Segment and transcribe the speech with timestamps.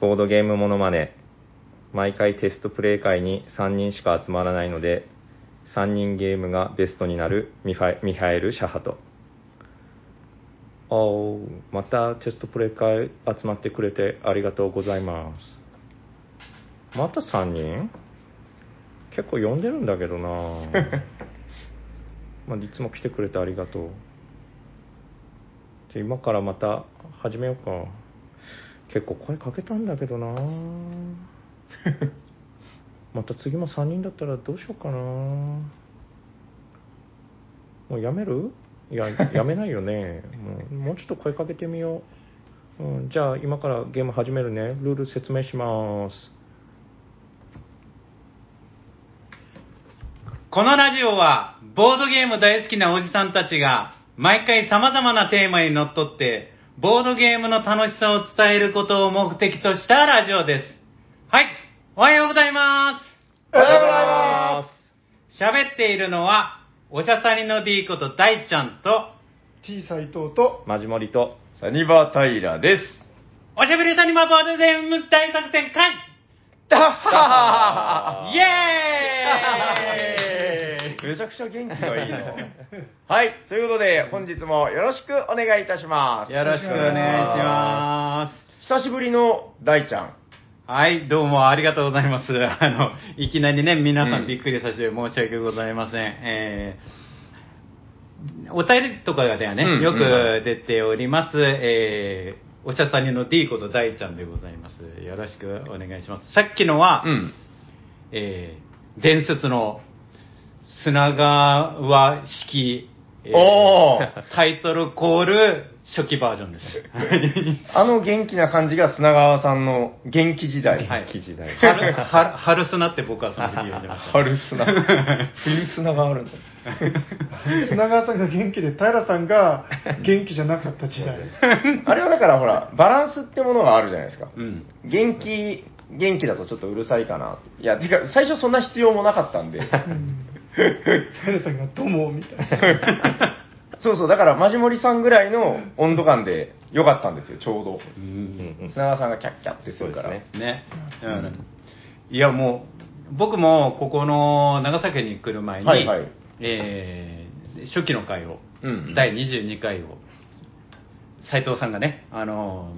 [0.00, 1.16] ボードゲームモノマネ。
[1.92, 5.08] 毎回テストプレイ会に3人しか集まらないので、
[5.74, 8.96] 3人ゲームがベストになるミファミハエル・シャハト。
[10.88, 11.40] おー、
[11.72, 15.40] またテストプレイ会集まってくれてありがとうございます。
[16.96, 17.90] また3人？
[19.10, 20.28] 結構呼んでるんだけどな
[22.46, 23.88] まあ、いつも来てくれてありがとう。
[25.92, 26.84] じゃあ今からまた
[27.20, 27.86] 始めようか。
[28.88, 30.34] 結構声かけたんだけどな
[33.14, 34.96] また次も3人だったらどうしようかな
[37.88, 38.52] もうやめる？
[38.90, 40.22] いや、やめないよね。
[40.36, 42.02] もうもうちょっと声かけてみよ
[42.78, 42.82] う。
[42.82, 44.76] うん、じゃあ今からゲーム始めるね。
[44.82, 46.32] ルール説明します。
[50.50, 60.78] このラジオは、ボードゲーム大好きなおじさんたちが、毎回様々なテーマにのっとって、ボードゲームの楽しさを伝えることを目的としたラジオです。
[61.28, 61.46] はい、
[61.96, 63.02] おはようございます。
[63.52, 64.68] おはようございま
[65.28, 65.42] す。
[65.42, 69.08] 喋っているのは、おしゃさりの D こと大ちゃんと、
[69.64, 72.84] T 斎藤と、マジモリと、サニバタイラです。
[73.56, 75.90] おしゃべりサニバボードゲーム大作戦会
[76.68, 80.17] ダッハイエーイ
[81.08, 82.18] めちゃくちゃ元気がいいの。
[83.08, 86.32] はい、ということで、本日もよろしくお願いいたします。
[86.32, 88.48] よろしくお願いします。
[88.60, 90.12] 久しぶりの大ちゃん。
[90.66, 92.34] はい、どうもありがとうございます。
[92.36, 96.14] あの、いきなりね、皆さうんんびっくりさせて申し訳ございません。
[96.20, 105.02] えー、お便りとかではね、うんよく出ております、えー、おしゃさんにの D こと大ちゃんでございます。
[105.02, 106.30] よろしくお願いします。
[106.32, 107.32] さっきのは、うん。
[108.12, 109.80] えー、伝説の
[110.84, 112.90] 砂川式、
[113.24, 113.98] えー
[114.34, 115.64] タイトルコール
[115.96, 116.84] 初期バージョンです。
[117.74, 120.86] あの元気な感じが砂川さんの元気時代。
[120.86, 121.48] はい記事代。
[121.56, 124.12] 春、春、春砂って僕はその時言ってました。
[124.12, 124.66] 春砂。
[125.44, 126.30] 冬砂があるんだ。
[127.68, 129.64] 砂川さんが元気で、平さんが
[130.02, 131.16] 元気じゃなかった時代。
[131.86, 134.28] あれはだからほら、バランスってものがあるじゃないですか。
[134.36, 134.66] うん。
[134.84, 137.38] 元気、元気だとちょっとうるさいかな。
[137.60, 139.60] いや、てか、最初そんな必要もなかったんで。
[139.60, 140.27] うん
[141.24, 143.36] 平さんがどうも、みたいな。
[143.80, 147.80] そうそう、だから、マジモリさんぐらいの温度感で良かったんですよ、ちょうど。
[147.96, 150.10] うんうん砂川さんがキャッキャってするから。
[150.10, 150.64] そうですね。
[151.04, 151.44] うん
[152.10, 152.66] いや、も
[153.12, 156.06] う、僕もここの長崎に来る前に、はいはい
[156.40, 157.28] えー
[157.74, 159.98] 初期の回を、うん第22回を、
[161.30, 162.72] 斉藤さんがね、あの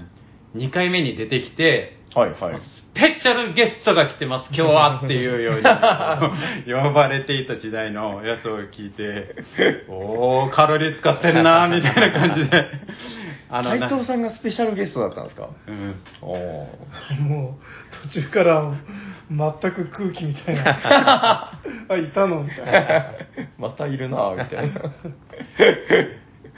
[0.56, 2.60] ー、2回目に出てきて、はいはい。
[2.60, 5.62] スペシャルゲストが来てます、今日はっていうように
[6.74, 9.36] 呼ばれていた時代のやつを聞いて、
[9.88, 12.66] おー、カロリー使ってるな、 みたいな感じで。
[13.52, 15.48] あ斉な藤さんがスペシャルゲストだったんですか？
[15.66, 18.72] うんおーもう、途中から
[19.30, 21.58] 全く空気みたいな。
[21.88, 23.06] あ、いたのみたいな。
[23.58, 24.80] またいるなぁ、みたいな。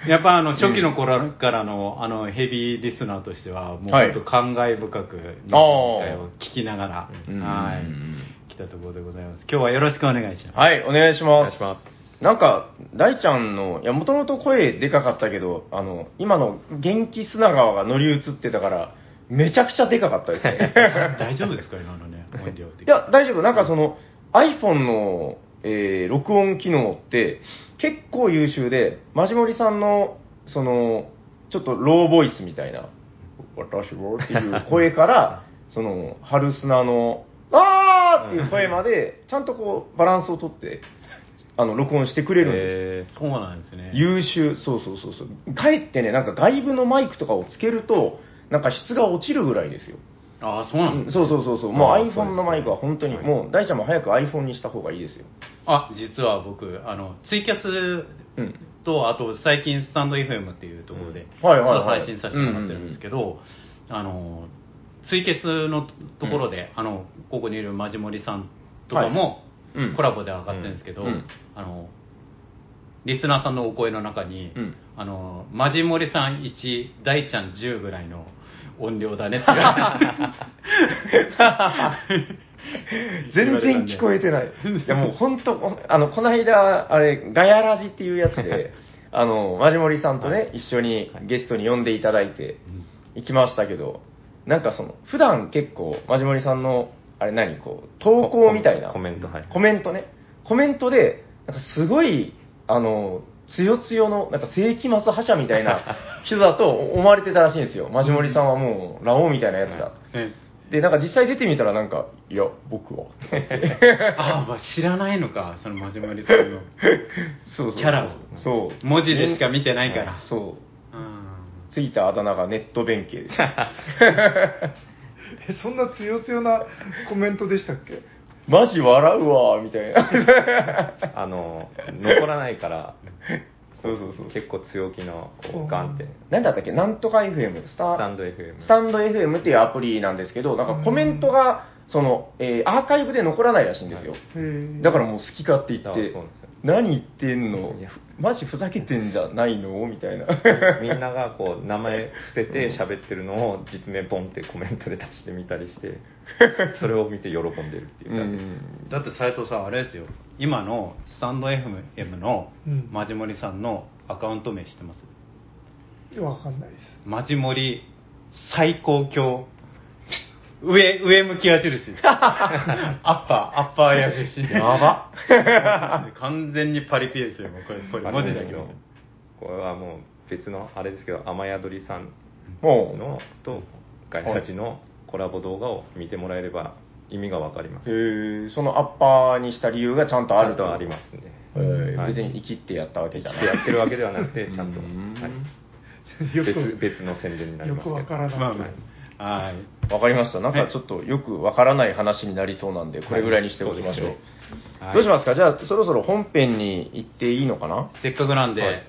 [0.08, 5.16] やっぱあの初期の頃からのあのヘビーリスナーとしては、もうはい本当感慨深く、
[5.48, 9.44] 聞きながら、うんはい、来たところでございます。
[9.48, 10.56] 今日はよろしくお願いします。
[10.56, 11.50] はい、お願いしおます。
[11.50, 11.80] 願いしま
[12.20, 12.24] す。
[12.24, 18.94] なんか、大ちゃんの、いや、もともと声でかかったけど、あの、今の元気砂川が乗り移ってたから、
[19.28, 20.72] めちゃくちゃでかかったですね。
[21.18, 23.42] 大丈夫ですか今のね、音量的にいや、大丈夫。
[23.42, 23.98] なんかその、
[24.32, 27.41] iPhone の、えー録音機能って、
[27.82, 31.10] 結構優秀で、マジモリさんの、その、
[31.50, 32.88] ちょっとローボイスみたいな、
[33.56, 40.81] 私はっていう声から、 その、春砂の、あーっていう声まで、ちゃんとこう、バランスをとって、
[41.56, 42.75] あの、録音してくれるんです。
[42.75, 43.91] えそうなんですね。
[43.94, 45.54] 優秀、そうそうそうそう。
[45.54, 49.97] かえってね、なんか外部のマイクとかをつけると、なんか質が落ちるぐらいですよ。
[50.41, 51.72] ああ、そうなんです、そうそうそうそう。
[51.72, 55.26] もう iPhone ねのマイクは本当に、はいもう大ちゃんも早く iPhone にした方がいいですよ。
[55.66, 57.68] あ、実は僕、あの、ツイキャス
[58.36, 58.54] うん。
[58.84, 61.48] と、あと最近スタンド FM っていうところで、うん。
[61.48, 62.00] はいはいはい。
[62.00, 63.40] 配信させてもらってるんですけど、
[63.88, 64.48] あの、
[65.09, 65.88] ツイキャスの
[66.18, 68.48] ところで、あの、ここにいるマジモリさん
[68.88, 69.44] とかも、
[69.74, 69.86] はい。
[69.86, 69.97] うん。
[69.97, 71.09] コラボで上がってるんですけど、うん。
[71.09, 71.24] うん。
[71.54, 71.88] あの、
[73.04, 74.74] リスナーさんのお声の中に、うん。
[74.97, 78.26] あの、マジモリさん1、大ちゃん10ぐらいの
[78.78, 79.98] 音量だねって言わ
[82.08, 82.38] れて
[83.34, 84.44] 全然聞こえてない。
[84.44, 88.72] いやもう本当、あの、この間、あれ、ガヤラジっていうやつで、
[89.12, 92.56] あの、マジモリさんとね、一緒にゲストに呼んでいただいて、
[93.14, 94.00] 行きましたけど、
[94.47, 99.44] なんかその、普段結構、マジモリさんの、あれ何、こう、投稿みたいな、コメントはい。
[99.48, 100.06] コメントね、
[100.44, 102.34] コメントで、なんかすごい、
[102.66, 105.80] あの、つよつよの、なんか世紀末覇者みたいな
[106.24, 107.91] 人だと思われてたらしいんですよ。
[107.91, 109.92] マジモリさんはもう、ラオウみたいなやつだ。
[110.15, 110.32] ね
[110.72, 113.04] で、なんか実際出てみたらなんか、いや、僕は。
[114.16, 116.60] ああ、まあ知らないのか、そのマジモリさんの
[117.57, 118.09] そうそうそうキャラを
[118.39, 118.86] そう。
[118.86, 120.15] 文字でしか見てないから。
[120.28, 120.57] そ
[120.92, 120.97] う。
[120.97, 121.13] うん
[121.71, 123.36] ついたあだ名がネット弁慶です。
[125.48, 126.65] えそんな強強な
[127.09, 128.01] コメントでしたっけ？
[128.48, 130.92] マジ笑うわ、みたいな。
[131.15, 131.71] あの、
[132.01, 132.95] 残らないから、
[133.82, 134.26] そうそうそう。
[134.30, 136.42] 結構強気の、こう、ガンって、なん。
[136.42, 136.72] だったっけ？
[136.72, 138.60] なんとか FM、スタスタンド FM。
[138.60, 144.14] スタンド FM っていうアプリなんですけど、なんかコメントが、その、えーアーカイブで残らないらしいんですよ。
[144.82, 145.88] だからもう好き勝手言って。
[145.90, 146.41] あそうなんです。
[146.41, 147.74] よ、何言ってんの？
[147.78, 149.84] いやふマジふざけてんじゃないの？
[149.86, 150.26] みたいな。
[150.80, 155.98] みんながこう名前伏せて喋ってるのを実名ポンってコメントで出してみたりして
[156.78, 158.44] それを見て喜んでるっていうう感じ。
[158.44, 158.88] ですん。
[158.91, 160.04] だって斉藤さん、あれですよ、
[160.38, 162.88] 今のスタンド FM のうん。
[162.92, 166.20] マジモリさんのアカウント名知ってます？
[166.20, 167.00] わかんないです。
[167.04, 167.82] マジモリ
[168.54, 169.47] 最高強
[170.62, 171.92] 上、上向き矢印。
[172.03, 174.41] アッパー、アッパー矢印。
[174.53, 175.10] やば。
[176.14, 177.62] 完全にパリピですよ、もう。
[177.62, 178.68] これ、これ文字だけど。
[179.41, 182.10] これはもう別のあれですけど雨宿りさん
[182.60, 183.62] ものと
[184.09, 186.74] ガイたちのコラボ動画を見てもらえれば
[187.10, 187.91] 意味がわかります。
[187.91, 190.72] う、へーそのアッパーにした理由がちゃんとあると。
[190.72, 192.06] ありますんでへーはい。
[192.08, 193.44] 別に生きってやったわけじゃない。
[193.44, 195.15] やってるわけではなくてちゃんと、うん。
[195.20, 197.97] はい、よく別別の宣伝になりよますけど。
[197.97, 198.38] くわからない。
[198.38, 198.68] まあまあ
[199.22, 199.92] はい。
[199.92, 200.41] わかりました。
[200.41, 204.07] なんかちょっとよくわからない話になりそうなんで、これぐらいにしておきましょう。
[204.07, 204.19] はいは
[204.91, 205.34] いどうしますか？
[205.36, 207.89] じゃあ、そろそろ本編に行っていいのかな？
[208.03, 208.83] せっかくなんで、はい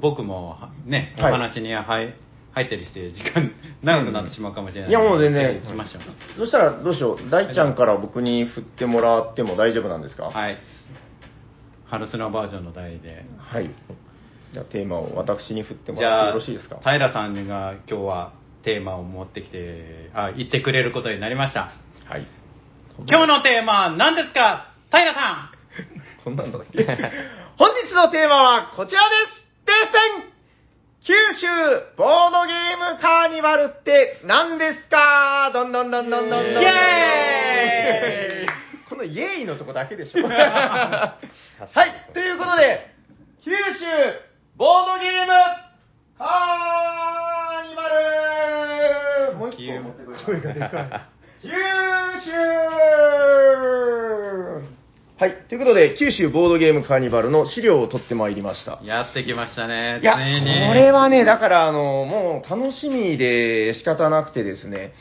[0.00, 0.56] 僕も
[0.86, 2.14] ね、おはい話に入
[2.52, 3.52] 入ったりして、時間
[3.82, 6.02] 長くなってしまうかもしれないいやもう全然行きましょう。
[6.38, 7.30] そしたらどうしよう？
[7.30, 10.24] 大ちゃんから僕に振ってもらっても大丈夫なんですか？
[10.24, 10.56] はい。
[11.84, 13.26] 春砂バージョンの題で。
[13.38, 13.70] はい。
[14.52, 16.78] じゃあテーマを私に振ってもらってよろしいですか？
[16.82, 18.32] 平さんが今日は
[18.66, 21.70] テーマを持ってきて、あ、言ってくれることになりました。
[22.10, 22.26] はい。
[23.08, 24.72] 今日のテーマは何ですか？
[24.90, 25.52] 平さ
[26.24, 26.82] こんなんだっけ？
[27.56, 29.46] 本日のテーマはこちらです。
[29.66, 29.72] 停
[30.20, 30.32] 戦。
[31.06, 31.46] 九州
[31.96, 35.52] ボードゲームカーニバルって何ですか？
[35.54, 36.62] どんどんどんどんどんどん。
[36.62, 38.88] イエーイ。
[38.88, 40.26] このイエーイのとこだけでしょ。
[40.26, 41.18] は
[41.64, 42.90] い、ということで、
[43.44, 43.56] 九州
[44.56, 45.32] ボードゲーム
[46.18, 47.88] カーニバ
[49.30, 51.10] ルもう一個持ってくれ声がでかい。
[51.42, 52.32] 九州
[55.18, 55.48] はい。
[55.48, 58.84] ということで、九州ボードゲームカーニバルの資料を取ってまいりましたん。
[58.84, 60.00] やってきましたね。
[60.02, 60.66] いや、ついに。
[60.68, 64.92] これはね、だから、あの、もう楽しみで仕方なくてですね、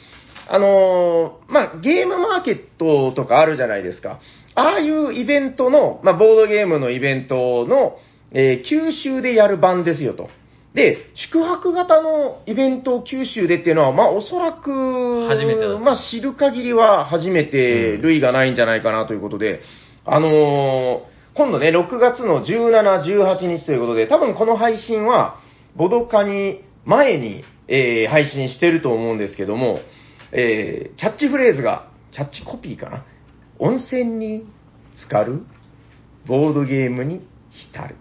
[0.48, 4.20] あの、まあ、ゲームマーケットとかあるじゃないですか。
[4.54, 7.98] ああいうイベントの、まあ、ボードゲームのイベントの、
[8.32, 10.30] えー九州でやる版ですよと。
[10.76, 19.62] で、宿泊型のイベントを九州でっていうのは、まあ、おそらく、初めてだまあ、知る限りは初めて類がないんじゃないかなということで、
[20.06, 21.00] あのー
[21.38, 25.40] 今度ね、6月の17、18日ということで、多分この配信は、
[25.76, 29.80] ボドカに前に、えー配信してると思うんですけども、
[30.32, 33.06] えーキャッチフレーズが、キャッチコピーかな？
[33.60, 34.46] 温泉に
[34.96, 35.42] 浸かる、
[36.26, 37.96] ボードゲームに浸る？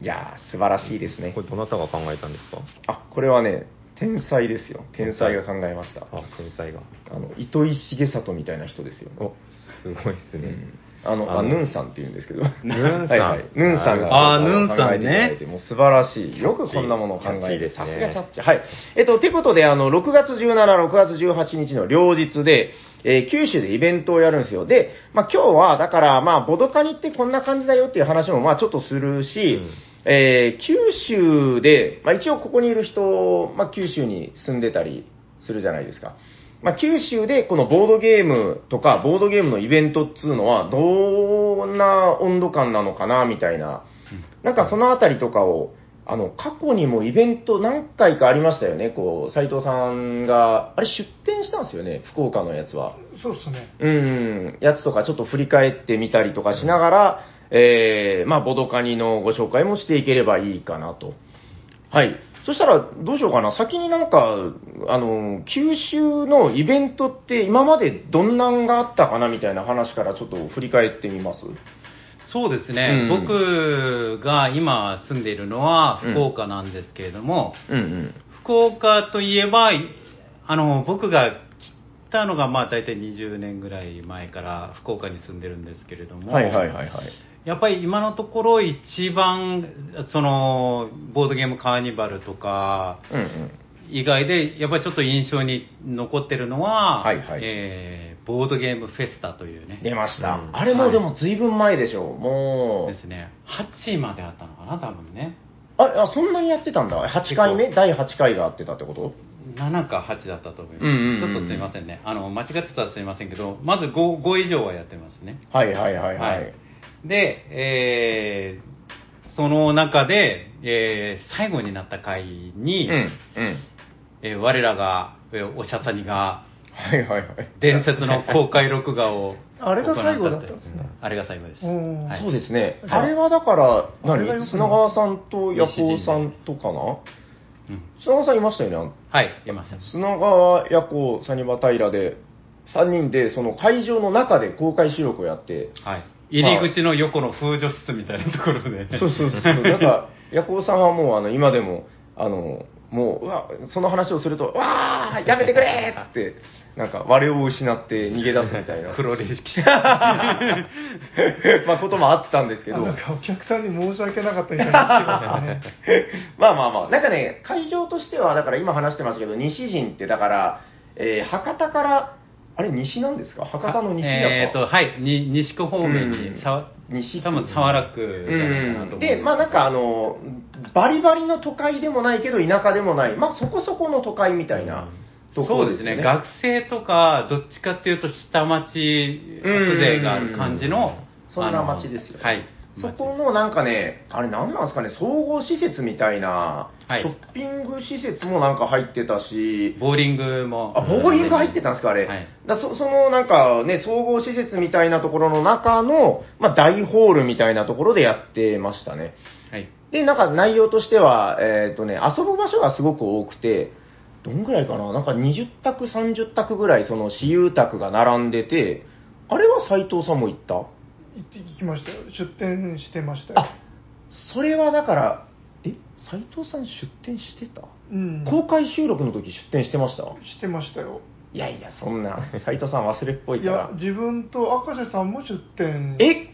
[0.00, 1.42] いやー、素晴らしいですねこ。
[1.42, 2.58] れどなたが考えたんですか？
[2.86, 3.66] あ、これはね、
[3.96, 4.84] 天才ですよ。
[4.92, 6.02] 天才が考えました。
[6.12, 6.80] あ天才が
[7.10, 9.10] あの、糸井重里みたいな人ですよ。
[9.18, 9.34] お
[9.82, 12.42] すごいですね、うんあの、あ、ヌンさんって言うんですけど。
[12.64, 13.44] ヌンさん。
[13.54, 14.34] ヌンさんが。
[14.34, 16.42] あーヌンさんねもう素晴らしい。
[16.42, 18.40] よくこんなものを考えて、さすがキャッチ。
[18.40, 18.62] はい。
[18.96, 22.72] えっと、てことで、あの、6月17、6月18日の両日で、
[23.04, 24.66] えー九州でイベントをやるんですよ。
[24.66, 29.70] で、まあ今日は、だから、まあ、ボドカニってこんな感じだよっていう話も、まあちょっとするし、うん
[30.04, 35.06] えー九州で、まあ一応ここにいる人、まあ九州に住んでたり
[35.40, 36.16] するじゃないですか。
[36.62, 43.84] まあ、九州でこのボードゲームとか、ボードゲームのイベントっつうのは、どんな温度感なのかな、みたいな。
[44.42, 45.74] なんかそのあたりとかを、
[46.10, 48.88] あの、過去にもイベント何回かありましたよね。
[48.88, 52.96] こう、斉藤さんが、あれ出店したんですよね、福岡のやつは。
[53.22, 53.68] そうっすね。
[53.78, 61.12] うん、やつとかちょっと振り返ってみたりとかしながら、えー、まあ、ボドカニのご紹介もしていければいいかなと。
[61.90, 62.18] はい。
[62.46, 63.52] そしたら、どうしようかな。
[63.52, 64.34] 先になんか、
[64.88, 71.44] あの、九州のイベントって今までどんなんがあったかなみたいな話からちょっと振り返ってみます
[72.32, 78.14] そうですね、うん僕が今住んでいるのは福岡なんですけれども、うんうん。
[78.42, 79.70] 福岡といえば、
[80.46, 81.34] あの、僕が来
[82.10, 86.88] たのがまあ大体20年ぐらい前から福岡に住んでるんですけれども、はいはいはいはい。
[87.44, 89.66] やっぱり今のところ一番、
[90.08, 93.50] その、ボードゲームカーニバルとか、うんうん。
[93.90, 100.34] 以外で、やっぱりちょっと印象に残ってるのは、はいはいえーボードゲームフェスタというね、出ました。
[100.34, 102.18] うんあれもでも随分前でしょう。
[102.18, 105.34] もですね、8まであったのかな、多分ね。
[105.78, 105.82] う。
[105.82, 107.08] あ、あそんなにやってたんだ。
[107.08, 107.70] 8回目？
[107.70, 109.14] 第8回があってたってこと
[109.56, 110.84] ？7か8だったと思います。
[110.84, 112.02] うんうんうんちょっとすいませんね。
[112.04, 115.40] あの、間違ってたらすいませんけど、まず 5, 5以上はやってますね。
[115.50, 116.42] はいはいはいはい。
[116.42, 116.54] はい
[117.04, 118.78] で、えー
[119.36, 123.56] その中で、えー最後になった回に、うん、うん。
[124.22, 127.48] えー我らが、えーおしゃさにが、はいはいはい。
[127.60, 130.88] 伝説の公開録画をあれが最後だったん行ですね。
[131.00, 131.64] あれが最後です。
[131.64, 132.80] はいそうですね。
[132.88, 136.98] ああれはだから、あれがよくない何砂川さんとヤコウさんとかな？
[137.70, 138.76] うん砂川さんいましたよね？
[138.76, 138.92] あの。
[139.10, 139.80] はい、いました。
[139.80, 142.16] 砂川、ヤコウ、サニバタイラで、
[142.74, 146.02] 3人でその会場の中で公開収録をやって、はい。
[146.30, 148.86] 入り口の横の風除室みたいなところで。
[148.98, 149.42] そうそうそう。
[149.62, 156.36] なんか、ヤコウさんはもう、あの、今でも、あの、もう、うわ、その話をすると、わー、やめてくれーっつって、
[156.76, 158.94] なんか、我を失って逃げ出すみたいな。
[158.94, 159.60] 黒歴史。
[159.66, 160.62] ま
[161.74, 162.78] あ、こともあったんですけど。
[162.78, 165.60] あなんかお客さんに申し訳なかったみたいになってましたね。
[166.38, 170.60] まあまあまあ、なんかね、会場としては、だから今話してましたけど、西陣って、だから、
[170.96, 172.17] えー博多から、
[172.58, 173.44] あれ、西なんですか？
[173.44, 176.10] 博多の西やえっと、はい、に西区方面うん。
[176.34, 178.98] に、さわ西区多分沢楽区じゃないかなと思う。
[179.00, 180.18] で、まあなんかあの、
[180.74, 184.88] バリバリの都会でもないけど、田舎でもない、まあそこそこの都会みたいな
[185.36, 186.02] とこそうでね、ろですすよね。
[186.02, 190.98] 学生とか、どっちかっていうと下町風情がある感じの、
[191.30, 192.24] そんなあの街ですよね。
[192.24, 192.42] はい。
[192.80, 200.72] そこのなんかね、あれなんなんですかね、総合施設みたいな、はいショッピング施設もなんか入ってたし、ボーリングも。
[200.76, 202.06] あ、ボーリング入ってたんですか、あれ？
[202.06, 209.14] はいだそそのなんかね、総合施設みたいなところの中の、まあ大ホールみたいなところでやってましたね。
[209.50, 209.68] はい。
[209.90, 213.72] で、なんか内容としては、えっ、とね、遊ぶ場所がすごく多くて、
[214.22, 214.92] どんぐらいかな？
[214.92, 218.84] なんか20択、30択ぐらいその私有宅が並んでて、
[219.28, 220.66] あれは斉藤さんも行った？
[221.18, 221.98] 行ってきましたよ。
[222.10, 223.40] 出店してましたよ。
[223.40, 223.56] あ、
[224.34, 225.28] それはだから、
[225.64, 225.74] え、
[226.10, 226.70] 斉藤さん出
[227.02, 228.24] 店してた、うん。
[228.24, 230.04] 公開収録の時出店してました？
[230.24, 231.00] してましたよ。
[231.32, 233.70] いやいや、そんな、斉藤さん忘れっぽいいや。
[233.74, 235.96] 自分と赤瀬さんも出店。
[235.98, 236.28] え？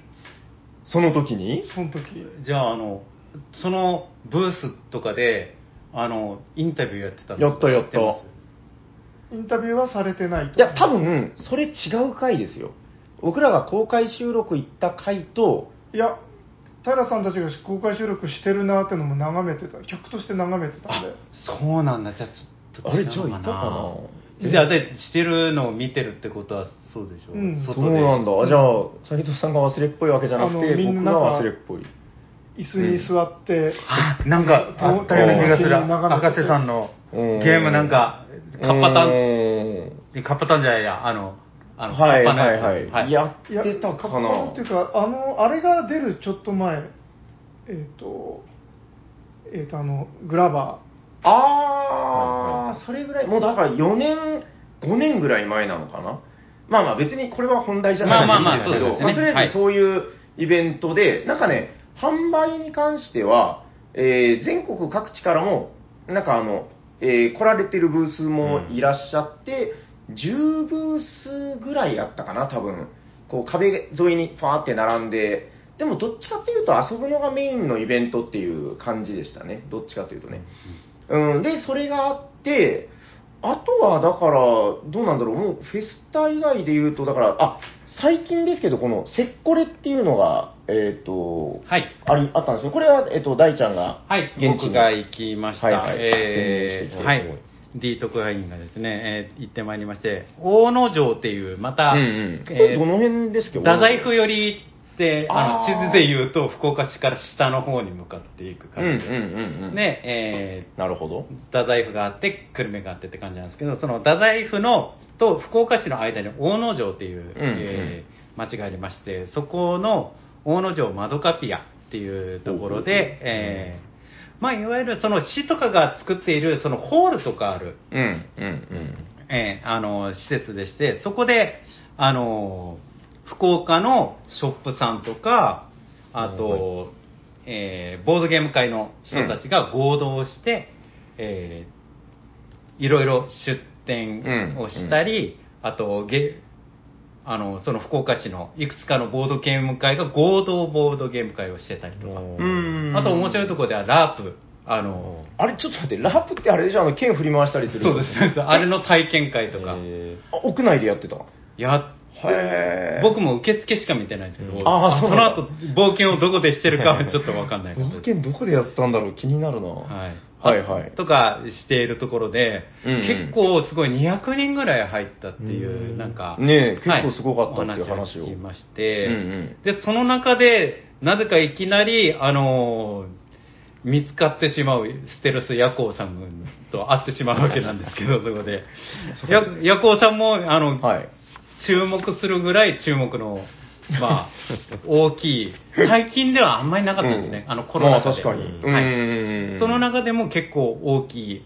[0.84, 1.64] その時に？
[1.74, 2.02] その時。
[2.44, 3.02] じゃあ、あの、
[3.62, 5.56] そのブースとかで、
[5.92, 11.72] あの、インタビューやってたのやったやった知てますインタビューはされてないといや、多分、それ違
[12.08, 12.72] う回ですよ。
[13.24, 16.18] 僕らが公開収録行った回と、いや、
[16.84, 19.82] 平さんたちが公開収録してるなってのも眺めてた。
[19.82, 22.12] 客として眺めてたんあで。、そうなんだ。
[22.12, 23.48] じゃあ、ちょっとあれじゃあいたか
[24.42, 24.50] な？
[24.50, 27.32] じゃあ、で、してるのを見てるってことはそうでしょ？
[27.32, 28.32] うん外でそうなんだ。
[28.42, 31.82] あじゃあ、斉藤さんが忘れっぽいわけじゃなくて、みんな僕が忘れっぽい。
[32.58, 35.74] 椅子に座って、あ、なんか、あったような気がする。
[35.74, 38.26] 赤瀬さんのゲうんームなんか、
[38.60, 40.22] カッパタン、ン。
[40.22, 41.36] カッパタンじゃないや、あの、
[41.76, 43.10] あの、はいはいはい。
[43.10, 43.54] やい。
[43.54, 46.88] やってたかなパっていうか、あの、あれが出るちょっと前、
[47.68, 48.44] えっ、と、
[49.52, 50.80] えっ、と、あの、グラバ
[51.24, 54.16] あー、それぐらい、もうだから4年、
[54.82, 56.20] 5年ぐらい前なのかな。
[56.68, 59.04] まあまあ別にこれは本題じゃないまあまあまあんですけど、そうですね。
[59.04, 60.02] まあとりあえずそういう
[60.36, 63.64] イベントで、なんかね、販売に関しては、
[63.94, 65.70] えー全国各地からも、
[66.06, 66.68] なんかあの、
[67.00, 69.72] えー来られてるブースもいらっしゃって、
[70.10, 72.88] 10ブースぐらいあったかな、多分。
[73.28, 79.64] こう壁沿いにファーって並んで、でもどっちかっていうと遊ぶのがメインのイベントっていう感じでしたね。
[79.70, 80.42] どっちかというとね。
[81.08, 82.88] うん、で、それがあって、
[83.42, 87.60] あとはだから、どうなんだろう、もうフェスタ以外で言うと、だから、あ、
[88.00, 91.84] 最近ですけど、このセッコレっていうのが、えっ、と、はい。
[92.06, 92.72] あり、あったんですよ。
[92.72, 95.66] これは、えっ、と、大ちゃんが、はい、現地が行きました。
[95.66, 97.22] はいはいえー、はい。
[97.74, 102.78] D 特派員がですね、えー行ってまいりまして、大野城っていう、また、うんうん。
[102.78, 103.60] どの辺ですけど？
[103.60, 104.60] 太宰府寄り
[104.94, 109.06] って、ああーの、地図で言うと、福岡市から下の方に向かっていくうんうん感じ。
[109.06, 109.74] うんうん。
[109.74, 111.20] で、えなるほど。
[111.22, 120.12] ー、太宰府があって、久留米があってって感じなんですけど、その太宰府のと福岡市の間に大野城っていう、んえー町がありまして、そこの
[120.44, 123.93] 大野城マドカピアっていうところで、えー
[124.44, 128.94] まあ、いわゆるその市とかが作っているそのホールとかある、うんうんうん。
[129.30, 131.62] えーあの施設でして、そこで、
[131.96, 132.76] あの
[133.24, 135.70] 福岡のショップさんとか、
[136.12, 136.92] あと、
[137.46, 140.68] えーボードゲーム界の人たちが合同して、
[141.16, 146.42] えーいろいろ出店をしたり、あとゲ、
[147.26, 152.92] あの、その福岡市のいくつかのボードゲーム会が合同ボードゲーム会をしてたりとか、うん。
[152.94, 154.36] あと面白いところではラープ。
[154.66, 156.82] あの、あれ、ちょっと待って、ラップってあれでしょ？
[156.82, 157.80] あの、剣振り回したりする。
[157.80, 158.40] そうです、そうです。
[158.40, 159.76] あれの体験会とか、
[160.42, 161.16] 屋内でやってた？
[161.58, 161.82] やっ
[163.02, 164.68] 僕も受付しか見てないんですけど、うん。
[164.68, 167.74] あーその後、冒険をどこでしてるかはちょっとわかんない。
[167.74, 169.14] けど冒険どこでやったんだろう？
[169.14, 169.68] 気になるな。
[169.68, 170.14] はい。
[170.44, 170.92] はいはい。
[170.92, 173.00] とかしているところで、うんうん。
[173.00, 175.98] 結構すごい200人ぐらい入ったっていう、うん。
[175.98, 183.24] なんか、ね結構すごかったっていうお話を聞きまして、うんうんで、その中で、なぜかいきなり、あのー
[183.84, 184.86] 見つかってしまう
[185.18, 188.64] ステルスヤコウさんと会ってしまうわけなんですけど、そこで。
[189.28, 191.08] やヤコウさんも、あの、はい。
[191.66, 193.44] 注目するぐらい注目の、
[194.00, 194.28] まあ、
[194.86, 198.22] 大きい、最近ではあんまりなかったですね、うんあのコロナ禍で。
[198.24, 198.72] まあ確かに。
[198.72, 201.42] はいうんその中でも結構大きい、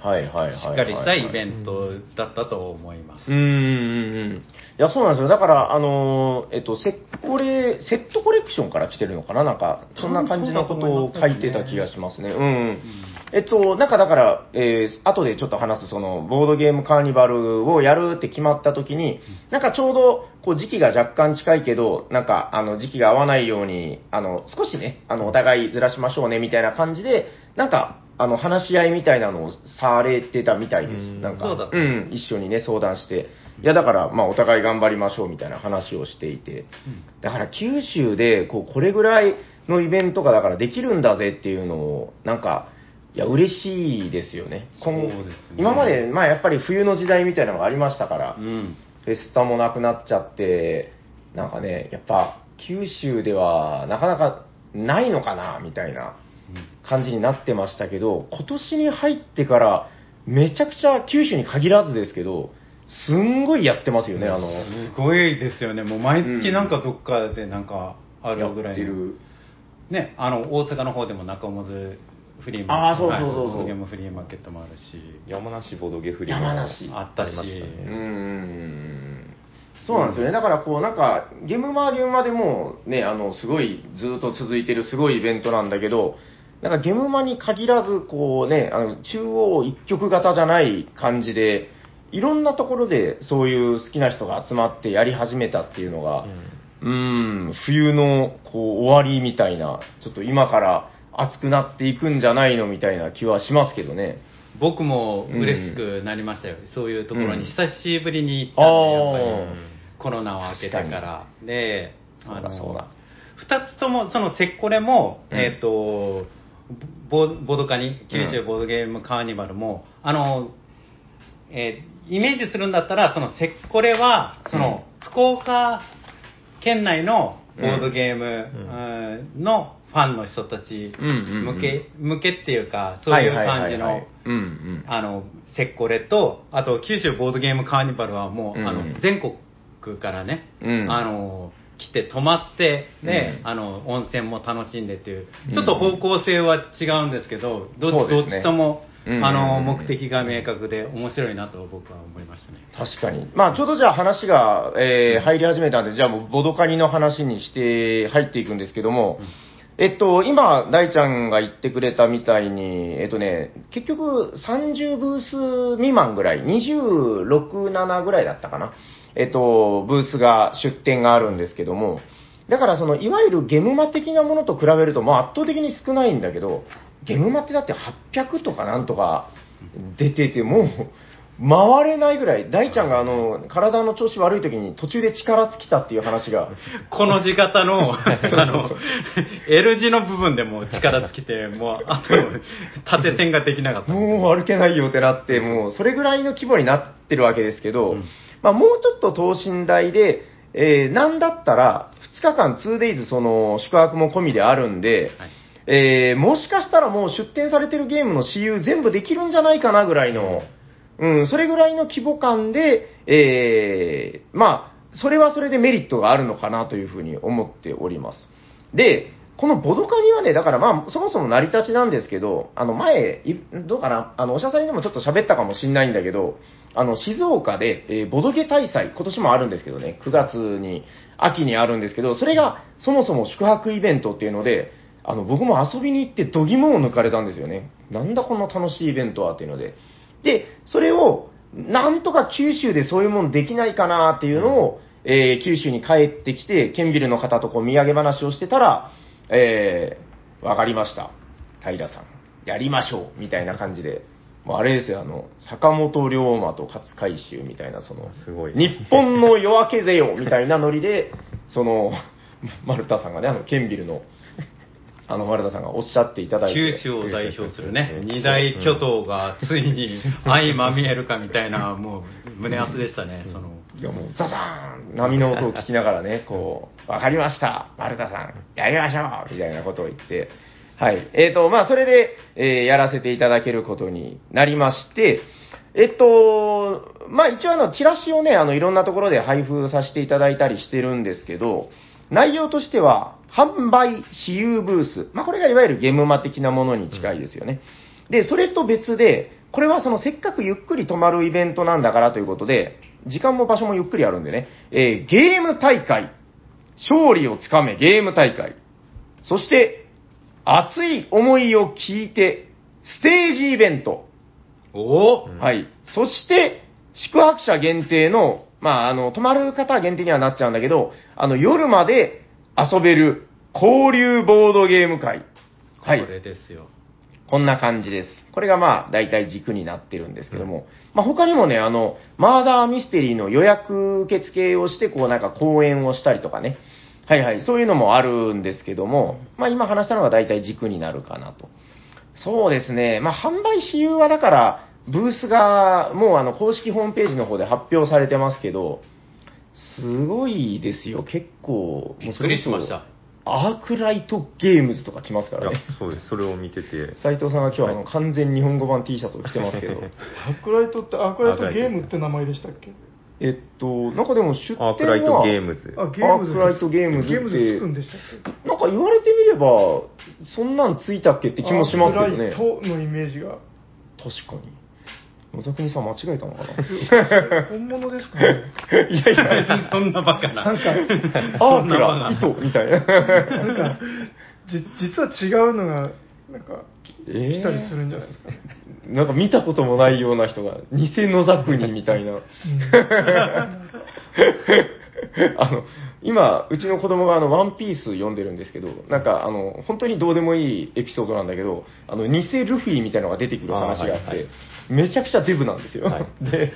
[0.00, 0.60] はいはいはいはい。
[0.60, 3.30] しっかりしたイベンントだったと思います。
[3.30, 4.36] うーん。
[4.36, 4.40] い
[4.76, 5.28] や、そうなんですよ。
[5.28, 9.42] だから、あのー、えっと、セッコレ、セットコレクションから来てるのかな？
[9.42, 12.30] なんか、そんな感じのことを書いてた気がしますね。
[12.30, 12.78] うん。
[13.32, 19.20] えっと、なんかだから、えー、後でちょっと話す、その、ボードゲームカーニバルをやるって決まった時に、
[19.50, 31.00] なんかちょうど、こう、時期が若干近いけど、なんか、あの、時期が合わないように、あの、少しね、あの、お互いずらしましょうね、みたいな感じで、なんか、あの、話し合いみたいなのをされてたみたいです。
[31.00, 33.28] うんなんか、そうん、一緒にね、相談して。
[33.62, 36.64] いや、だから、まあ、お互い頑張りましょうみたいな話をしていて。
[37.20, 39.34] だから、九州で、こう、これぐらい
[39.68, 42.68] のイベントが、だからできるんだぜっていうのを、なんか、
[43.18, 44.68] いや、嬉しいですよね。
[44.74, 48.76] そう今ですね今まで、まあ、やっぱり冬の時代みたいなのがありましたから、うん。
[49.04, 50.92] フェスタもなくなっちゃって、
[51.34, 56.14] なんかね、やっぱ、九州では、なかなかないのかな、みたいな
[56.84, 59.88] 感じになってましたけど、今年に入ってから、
[60.24, 62.50] めちゃくちゃ九州に限らずですけど、
[63.06, 65.82] すんごいやってますよね、あの、すごいですよね。
[65.82, 68.84] もう毎月なんかどっかでなんかあるぐらいの。
[68.84, 69.18] やってる。
[69.90, 71.64] ね、あの、大阪の方でも中本
[72.40, 73.44] フリーマーあーそうそうそうそう。
[73.44, 73.52] はい。
[73.52, 75.00] ボードゲームフリーマーケットもあるし。
[75.26, 76.90] 山梨ボドゲフリマ山梨。
[76.92, 77.96] あったしりましたうね。
[77.96, 79.34] ん。
[79.86, 80.32] そうなんですよね。
[80.32, 86.16] だからこう、なんか、ゲームマーゲームマでもね、あの、すごい、ずっと続いてるすごいイベントなんだけど、
[86.60, 91.70] なんかゲームマに限らず、こうね、あの、中央一極型じゃない感じで、
[92.10, 96.24] いろんなところでそういう好きな人が集まってやり始めたっていうのが、
[96.80, 104.18] うーん、冬のこう終わりみたいな、ちょっと今から暑くなっていくんじゃないのみたいな気はしますけどね。
[104.60, 106.56] 僕も嬉しくなりましたよ。
[106.74, 107.40] そういうところうん。
[107.40, 109.64] に久しぶりに行ったんで、やっぱり。
[109.64, 111.26] あコロナを明けてから。
[111.44, 112.86] で、そうだそうだ。
[113.36, 115.38] 二つとも、そのセッコレも、うん。
[115.38, 116.26] えっ、と、
[117.10, 120.50] ボボードカニ、九州ボードゲームカーニバルも、あの、
[121.50, 125.82] えーイメージするんだったら、そのセッコレは、その、福岡
[126.60, 128.24] 県内のボードゲーム、
[129.34, 134.06] うんのファンの人たち向け、向けっていうか、そういう感じの。
[134.86, 135.24] あの、
[135.56, 139.34] セッコレと、あと九州ボードゲームカーニバルはもう、うんあの、全国
[139.96, 140.90] からね、うん。
[140.90, 143.46] あの、来て泊まって、で、うん。
[143.46, 149.24] あの、温泉も楽しんでっていううん、ちょっと方向性は違うんですけど、どっちとも、うん。
[149.24, 152.58] あの、目的が明確で面白いなと僕は思いましたね。
[152.76, 153.30] 確かに。
[153.34, 159.20] まあ、ちょうどじゃあ話が、えー入り始めたんで、じゃあもうボドカニの話にして入っていくんですけども、
[159.80, 168.72] えっと、今、大ちゃんが言ってくれたみたいに、えっとね、結局30ブース未満ぐらい、26、7ぐらいだったかな。
[169.14, 172.00] えっと、ブースが、出店があるんですけども、
[172.48, 176.64] だからその、いわゆるゲムマ的なものと比べると、まあ圧倒的に少ないんだけど、
[177.04, 179.30] ゲムマってだって800とかなんとか
[179.96, 180.68] 出てて、も、
[181.40, 186.48] 回れないぐらい、大ちゃんがあの、体の調子悪い時に途中で力尽きたっていう話が、
[186.90, 188.70] この字型の、 あの、
[189.48, 192.14] L 字の部分でもう力尽きて、もう、あと、
[192.84, 193.92] 縦線ができなかった。
[193.92, 198.04] もう歩けないよってなって、もうそれぐらいの規模になってるわけですけど、うん。
[198.42, 200.24] まあもうちょっと等身大で、
[200.54, 205.30] えー、なんだったら、2日間 2days その宿泊も込みであるんで、はい。
[205.70, 210.42] えー、もしかしたらもう出展されてるゲームの私有全部できるんじゃないかなぐらいの、
[210.98, 218.28] うん、それぐらいの規模感で、えー、まあ、それはそれでメリットがあるのかなというふうに思っております。
[218.74, 223.22] で、このボドカニはね、だからまあ、そもそも成り立ちなんですけど、あの前、
[223.66, 226.38] どうかな、あの、おしゃさんにもちょっと喋ったかもしれないんだけど、
[226.74, 230.84] あの、静岡で、えーボドゲ大祭、今年もあるんですけどね、9月に、
[231.16, 234.72] 秋にあるんですけど、それがそもそも宿泊イベントっていうので、
[235.04, 237.70] あの、僕も遊びに行って度肝を抜かれたんですよね。
[237.90, 239.74] なんだこの楽しいイベントはっていうので。
[240.22, 248.90] で、それを、なんとか九州でそういうものできないかなっていうのを、えー九州に帰ってきて、ケンビルの方とこう土産話をしてたら、
[249.30, 251.10] えー、わかりました。
[251.60, 252.04] 平さん。
[252.44, 254.02] やりましょうみたいな感じで、
[254.44, 258.54] もうあれですよ、あの、坂本龍馬と勝海舟みたいな、その、すごい。
[258.54, 261.12] 日本の夜明けぜよみたいなノリで、
[261.48, 261.92] その、
[262.64, 264.00] 丸田さんがね、あの、ケンビルの、
[265.08, 266.72] あの、丸田さんがおっしゃっていただいて。
[266.72, 273.58] 九州を代表するね、二大巨頭がついに相まみえるかみたいな、もう胸熱でしたね、その。
[273.80, 280.28] いやもう、ザザーン波の音を聞きながらね、こう、わかりました丸田さん、やりましょうみたいなことを言って、
[280.76, 281.08] はい。
[281.12, 285.20] えっ、と、まあ、それで、えーやらせていただけることになりまして、
[285.74, 291.70] えっと、まあ、一応あの、チラシをね、あの、いろんなところで配布させていただいたりしてるんですけど、
[292.10, 295.08] 内容としては、販売、私有ブース。
[295.12, 297.60] まあ、これがいわゆるゲームマ的なものに近いですよね。
[298.10, 306.12] で、それと別で、これはそのせっかくゆっくり泊まるイベントなんだからということで、時間も場所もゆっくりあるんでね、えーゲーム大会、
[306.90, 308.56] 勝利をつかめゲーム大会、
[309.22, 309.86] そして、
[310.44, 312.48] 熱い思いを聞いて、
[312.82, 314.06] ステージイベント、
[314.72, 315.38] おおうん。
[315.38, 315.66] はい。
[315.94, 316.62] そして、
[316.94, 322.22] 宿泊者限定の、まあ、あの、泊まる方は限定にはなっちゃうんだけど、あの、夜まで
[322.58, 325.24] 遊べる交流ボードゲーム会。
[325.80, 326.00] はい。
[326.00, 326.66] これですよ。
[327.30, 328.08] こんな感じです。
[328.32, 336.58] これがまあ、大体軸になってるんですけども、まあ他にもね、あの、マーダーミステリーの予約受付をして、こうなんか講演をしたりとかね。
[337.06, 341.48] はいはい、そういうのもあるんですけども、まあ今話したのが大体軸になるかなと。
[342.14, 348.82] そうですね、まあ販売私有はだから、ブースがもうあの公式ホームページの方で発表されてますけど、
[349.80, 351.96] すごいですよ、結構。
[352.00, 352.84] びっくりしました。
[353.24, 355.60] アークライトゲームズとか来ますからね。
[355.78, 356.08] そうです。
[356.08, 356.96] それを見てて。
[357.02, 362.72] 斉藤さんが今日はあのはい完全日本語版 T シャツを着てますけど、アークライトってアークライトゲームって名前でしたっけ？
[363.20, 365.74] えっと、なんかでも出店は、アークライトゲームズ。
[365.76, 368.00] あゲームズアークライトゲームズってゲームズつくんでしたっ
[368.44, 368.48] け？
[368.48, 369.82] なんか言われてみれば、
[370.36, 372.26] そんなんついたっけって気もしますけどね。
[372.26, 373.38] アークライトのイメージが
[373.98, 374.52] 確かに。
[375.38, 377.44] 野沢国さん間違えたのかな？
[377.50, 378.42] 本物ですかね？
[378.90, 379.16] いやい
[379.48, 380.44] や、 そんなバカな。
[380.44, 380.70] なんか
[381.40, 382.80] アークラ、糸みたいな。
[382.80, 383.78] なんか
[384.48, 385.74] じ実は違うのが
[386.30, 386.62] なんか
[387.06, 387.40] えー？
[387.40, 388.30] 来たりするんじゃないですか、
[388.86, 392.12] なんか見たこともないような人が、偽野沢国みたいな。
[395.38, 395.62] あの、
[396.02, 404.26] 今、うちの子供があの、ワンピース読んでるんですけど、なんかあの、本当にどうでもいいエピソードなんだけど、あの、偽ルフィみたいなのが出てくる話があって、あーはいはい
[404.68, 405.86] めちゃくちゃデブなんですよ。
[405.86, 406.06] はい。
[406.20, 406.52] で、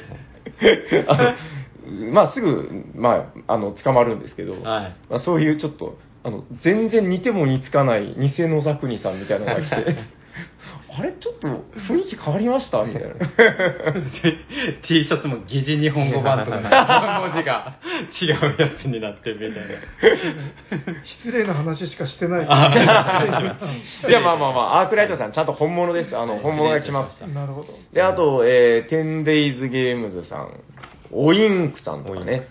[1.09, 4.63] あの、まあ、すぐ、まあ、あの、捕まるんですけど、はい。
[4.63, 9.97] まあ、そういうちょっと、あの、全然似ても似つかない偽野沢国さんみたいなのが来て、
[10.95, 12.85] あれちょっと雰囲気変わりました？
[12.85, 13.09] みたいな。
[14.87, 16.61] T シャツも疑似日本語版とか、
[17.33, 17.77] 文字が。
[18.21, 20.95] 違うやつになってるみたいな。
[21.23, 22.47] 失礼な話しかしてない。
[22.49, 22.73] あ
[24.09, 26.17] いや、まあまあまあ、アークライトさん、ちゃんと本物です。
[26.17, 27.21] あの、本物が来ます。
[27.27, 27.69] なるほど。
[27.93, 28.93] で、あと、えー、
[29.25, 30.61] 10days ゲームズさん、
[31.11, 32.43] オインクさんとかね。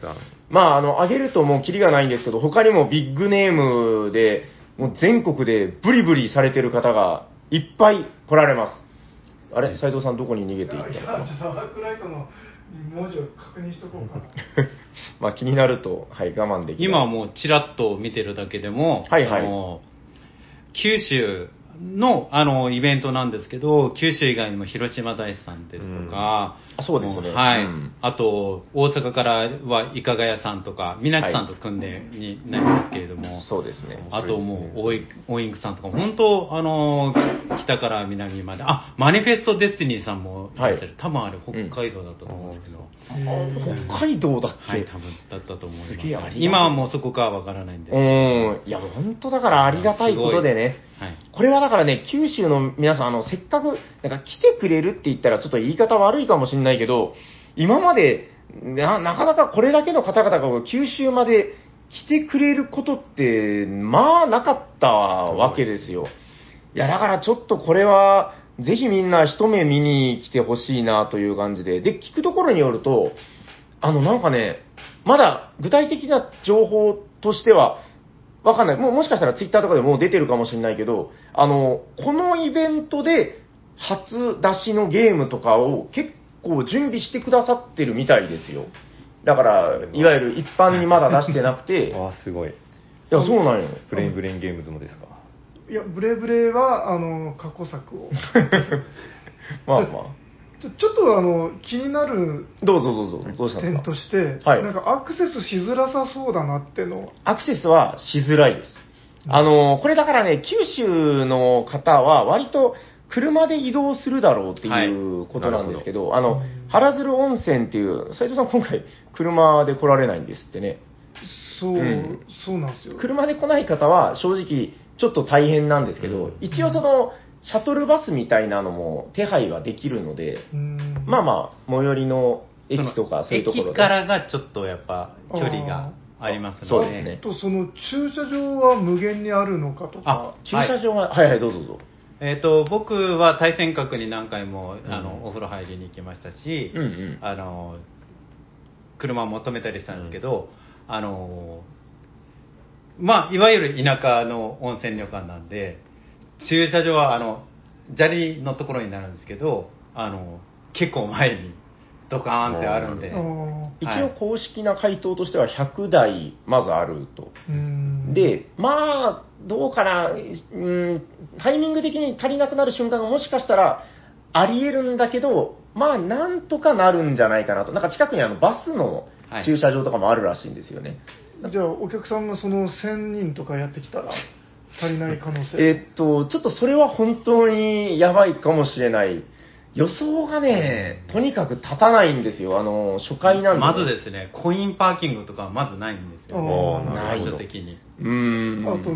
[0.49, 4.45] まあ、あの、あげるともうキリがないんですけど、他にもビッグネームで、
[4.77, 8.83] もう全国でブリブリされてる方がいっぱい来られます。
[9.53, 11.05] あれ斉藤さんどこに逃げていったの？
[11.05, 12.27] かなちょっとアークライトの
[12.95, 14.23] 文字を確認しとこうかな
[15.19, 16.87] まあ気になると、はい、我慢できない。
[16.87, 19.81] 今はもうちらっと見てるだけでも、はいはいあの
[20.73, 21.49] 九州
[21.81, 27.29] のあのイベントなんですけど、九州以外にも広島大師さんですとか、あそうですね。
[27.29, 27.91] もはい、うん。
[28.01, 34.07] あと大阪からはいかが屋さんとか、みなちさんと組んでになりますけれども、そうですね。
[34.11, 37.15] あともう、オイオインクさんとか、本当、あの
[37.63, 40.59] 北から南まで、あ、マニフェストデスティニーさんもい。
[40.59, 45.93] らっしゃる、はい多分あれ北海道だったと思うんですけど、あ北海道だっけ、はい、多分だったと思います。
[45.93, 46.43] すげえありがたい。
[46.43, 47.91] 今はもうそこかはわからないんで。
[47.91, 48.61] うん。
[48.65, 50.90] いや、本当だからありがたいことでね。
[51.01, 51.17] はい。
[51.31, 57.15] これはだからね、九州の皆さん、あの、せっかく、なんか来てくれるって言ったらちょっと言い方悪いかもしれないけど、
[57.55, 58.29] 今まで、
[58.61, 61.55] な、なかなかこれだけの方々が九州まで
[61.89, 66.05] 来てくれることって、まあなかったわけですよ。
[66.75, 71.81] いや、だからちょっとこれは、ぜひみんな一目見に来てほしいなという感じで。
[71.81, 73.11] で、聞くところによると、
[73.79, 74.57] あの、なんかね、
[75.03, 77.79] まだ具体的な情報としては、
[78.43, 78.77] わかんない。
[78.77, 83.39] もうもしかしたらツイッターとかでもう出てるかもしれないけど、あの、このイベントで
[83.77, 86.11] 初出しのゲームとかを結
[86.43, 88.65] 構準備してくださってるみたいですよ。
[89.25, 92.53] だから、いわゆる一般にまだ出してなくて、 いああ、すごい。
[93.11, 93.67] や、そうなんよ。
[93.89, 95.05] ブレインブレインゲームズもですか？
[95.69, 98.09] いやブレブレはあの過去作を
[99.65, 100.05] まあまちょ
[100.61, 102.65] ちょっとあの気になるあ。
[102.65, 103.83] どうぞどうぞ、どうしたんですか？
[103.83, 104.63] 点として、はい。
[104.63, 107.11] なんかアクセスしづらさそうだなっての。
[107.23, 108.73] アクセスはしづらいです。
[109.27, 112.75] あの、これだからね、九州の方は割と
[113.09, 120.79] 車で移動するだろうっていうことなんですけど、あの、原鶴温泉っていう、斉藤さん今回車で来られないんですってね。
[121.59, 122.19] そう、うん。
[122.45, 122.95] そうなんですよ。
[122.97, 126.33] 車で来ない方は正直ちょっと大変なんですけど、うん。
[126.41, 127.11] 一応その、
[127.43, 130.77] シャトルバスみたいなのも手配はできるので、うん
[131.07, 133.69] まあまあ、最寄りの駅とかそういうところで。
[133.71, 136.67] 駅からがちょっとやっぱ距離がありますので。
[136.67, 140.35] そうですねとその駐車場は無限にあるのかとか。
[140.43, 141.79] 駐車場が、はい、はいどうぞどうぞ。
[142.23, 147.77] えっ、と、僕は対戦閣に何回も、あうんの、お風呂入りに行きましたし、うんうんあの、
[148.99, 150.49] 車を求めたりしたんですけど、
[150.87, 151.63] あの、
[152.99, 155.79] まあ、いわゆる田舎の温泉旅館なんで、
[156.49, 157.43] 駐車場は、あの、
[157.95, 160.39] 砂利のところになるんですけど、あの、
[160.73, 161.53] 結構前に
[162.09, 163.07] ドカーンってあるんで
[163.79, 167.31] 一はい応公式な回答としては100台まずあると。
[167.49, 171.03] うん、で、まあ、どうかな、うん、
[171.39, 173.83] タイミング的に足りなくなる瞬間がもしかしたら
[174.33, 177.71] あり得るんだけど、まあ、なんとかなるんじゃないかなと。
[177.71, 180.97] なんか近くにあのバスのはい駐車場とかもあるらしいんですよね。
[181.49, 184.11] じゃあお客さんがその1000人とかやってきたら
[184.79, 185.57] 足りない可能性。
[185.57, 189.23] えーっと、ちょっとそれは本当にやばいかもしれない。
[189.73, 192.59] 予想がね、とにかく立たないんですよ。
[192.59, 197.77] あの、初回なんで、まずですね、コインパーキングとかはまずないんですよ、あーない場所的に。
[197.99, 198.81] うーん。
[198.81, 198.91] あと、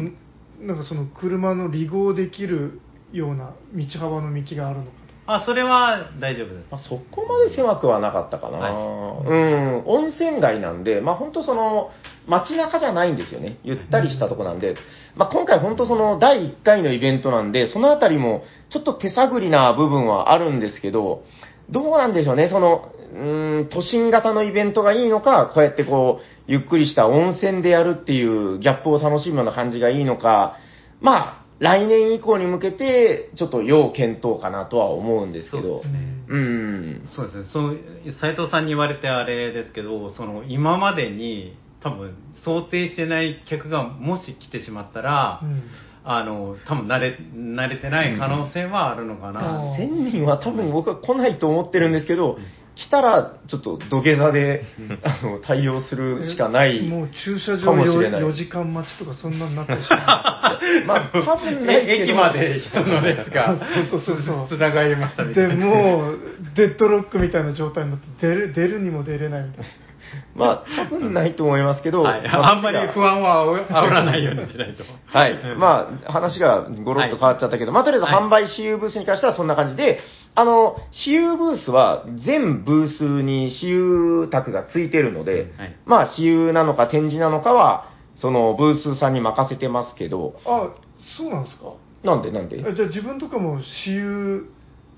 [0.65, 2.81] なんかその車の離合できる
[3.13, 4.91] ような道幅の道があるのか
[5.27, 6.67] あ、それは大丈夫です。
[6.69, 11.89] まあ、そこまで狭くはなかったかな、はうん、温泉街なんで、まあ本当その、
[12.27, 13.59] 街中じゃないんですよね。
[13.63, 14.75] ゆったりしたとこなんで、
[15.15, 21.23] まあ今回本当その第1回のイベントなんで、そのあたりもちょっと手探りな部分はあるんですけど、
[21.69, 23.17] どうなんでしょうね、その、う
[23.61, 30.57] ん、都心型のイベントがいいのか、こうやってこう、ゆっくりした温泉でやるっていうギャップを楽しむような感じがいいのか、
[31.01, 35.63] まあ、来年以降に向けて、ちょっと要検討かなとは思うんですけど。
[35.63, 35.99] そうです、ね。
[36.27, 37.09] うん。
[37.15, 37.77] そうですね、そう
[38.19, 45.47] 斉藤さんに言われてあれですけど、その今までに多分想定してない客がもし来てしまったら、な。
[45.47, 45.63] うん
[46.07, 49.73] あの多分慣れ慣れてない可能性はあるのかな。
[49.73, 52.37] うん1000人は多分僕は来ないと思ってるんですけど、
[52.75, 54.65] 来たらちょっと土下座で、
[55.03, 56.87] あの、対応するしかない。
[56.87, 62.01] もう駐車か場もしれない 4, 時間待ちとかそんなになってしま まあ、多分ないけど。
[62.01, 65.27] え駅まで人の列がそうそうそうそうつながりましたう。
[65.27, 65.55] みたいな。
[65.55, 66.19] でもう、
[66.55, 69.65] デッドロックみたいな状態になって、出る出るにも出れないみたいな。
[70.35, 74.83] まあ、多分ないと思いますけど、はい、まあんまり不安は煽らないようにしないと。
[75.07, 75.39] はい。
[75.57, 78.23] まあ、話がゴロッと変わっちゃったけど、まあ、とりあえずはい。
[78.23, 79.99] 販売私有ブースに関してはそんな感じで、
[80.35, 85.75] あの、私有ブースは全ブースに私有卓がついてるので、はい。
[85.85, 90.69] まあ、私有なのか展示なのかは、そのブースさんに任せてますけど、あ、
[91.17, 91.65] そうなんですか？
[92.03, 92.63] なんでなんで？
[92.67, 94.45] あじゃあ自分とかも私有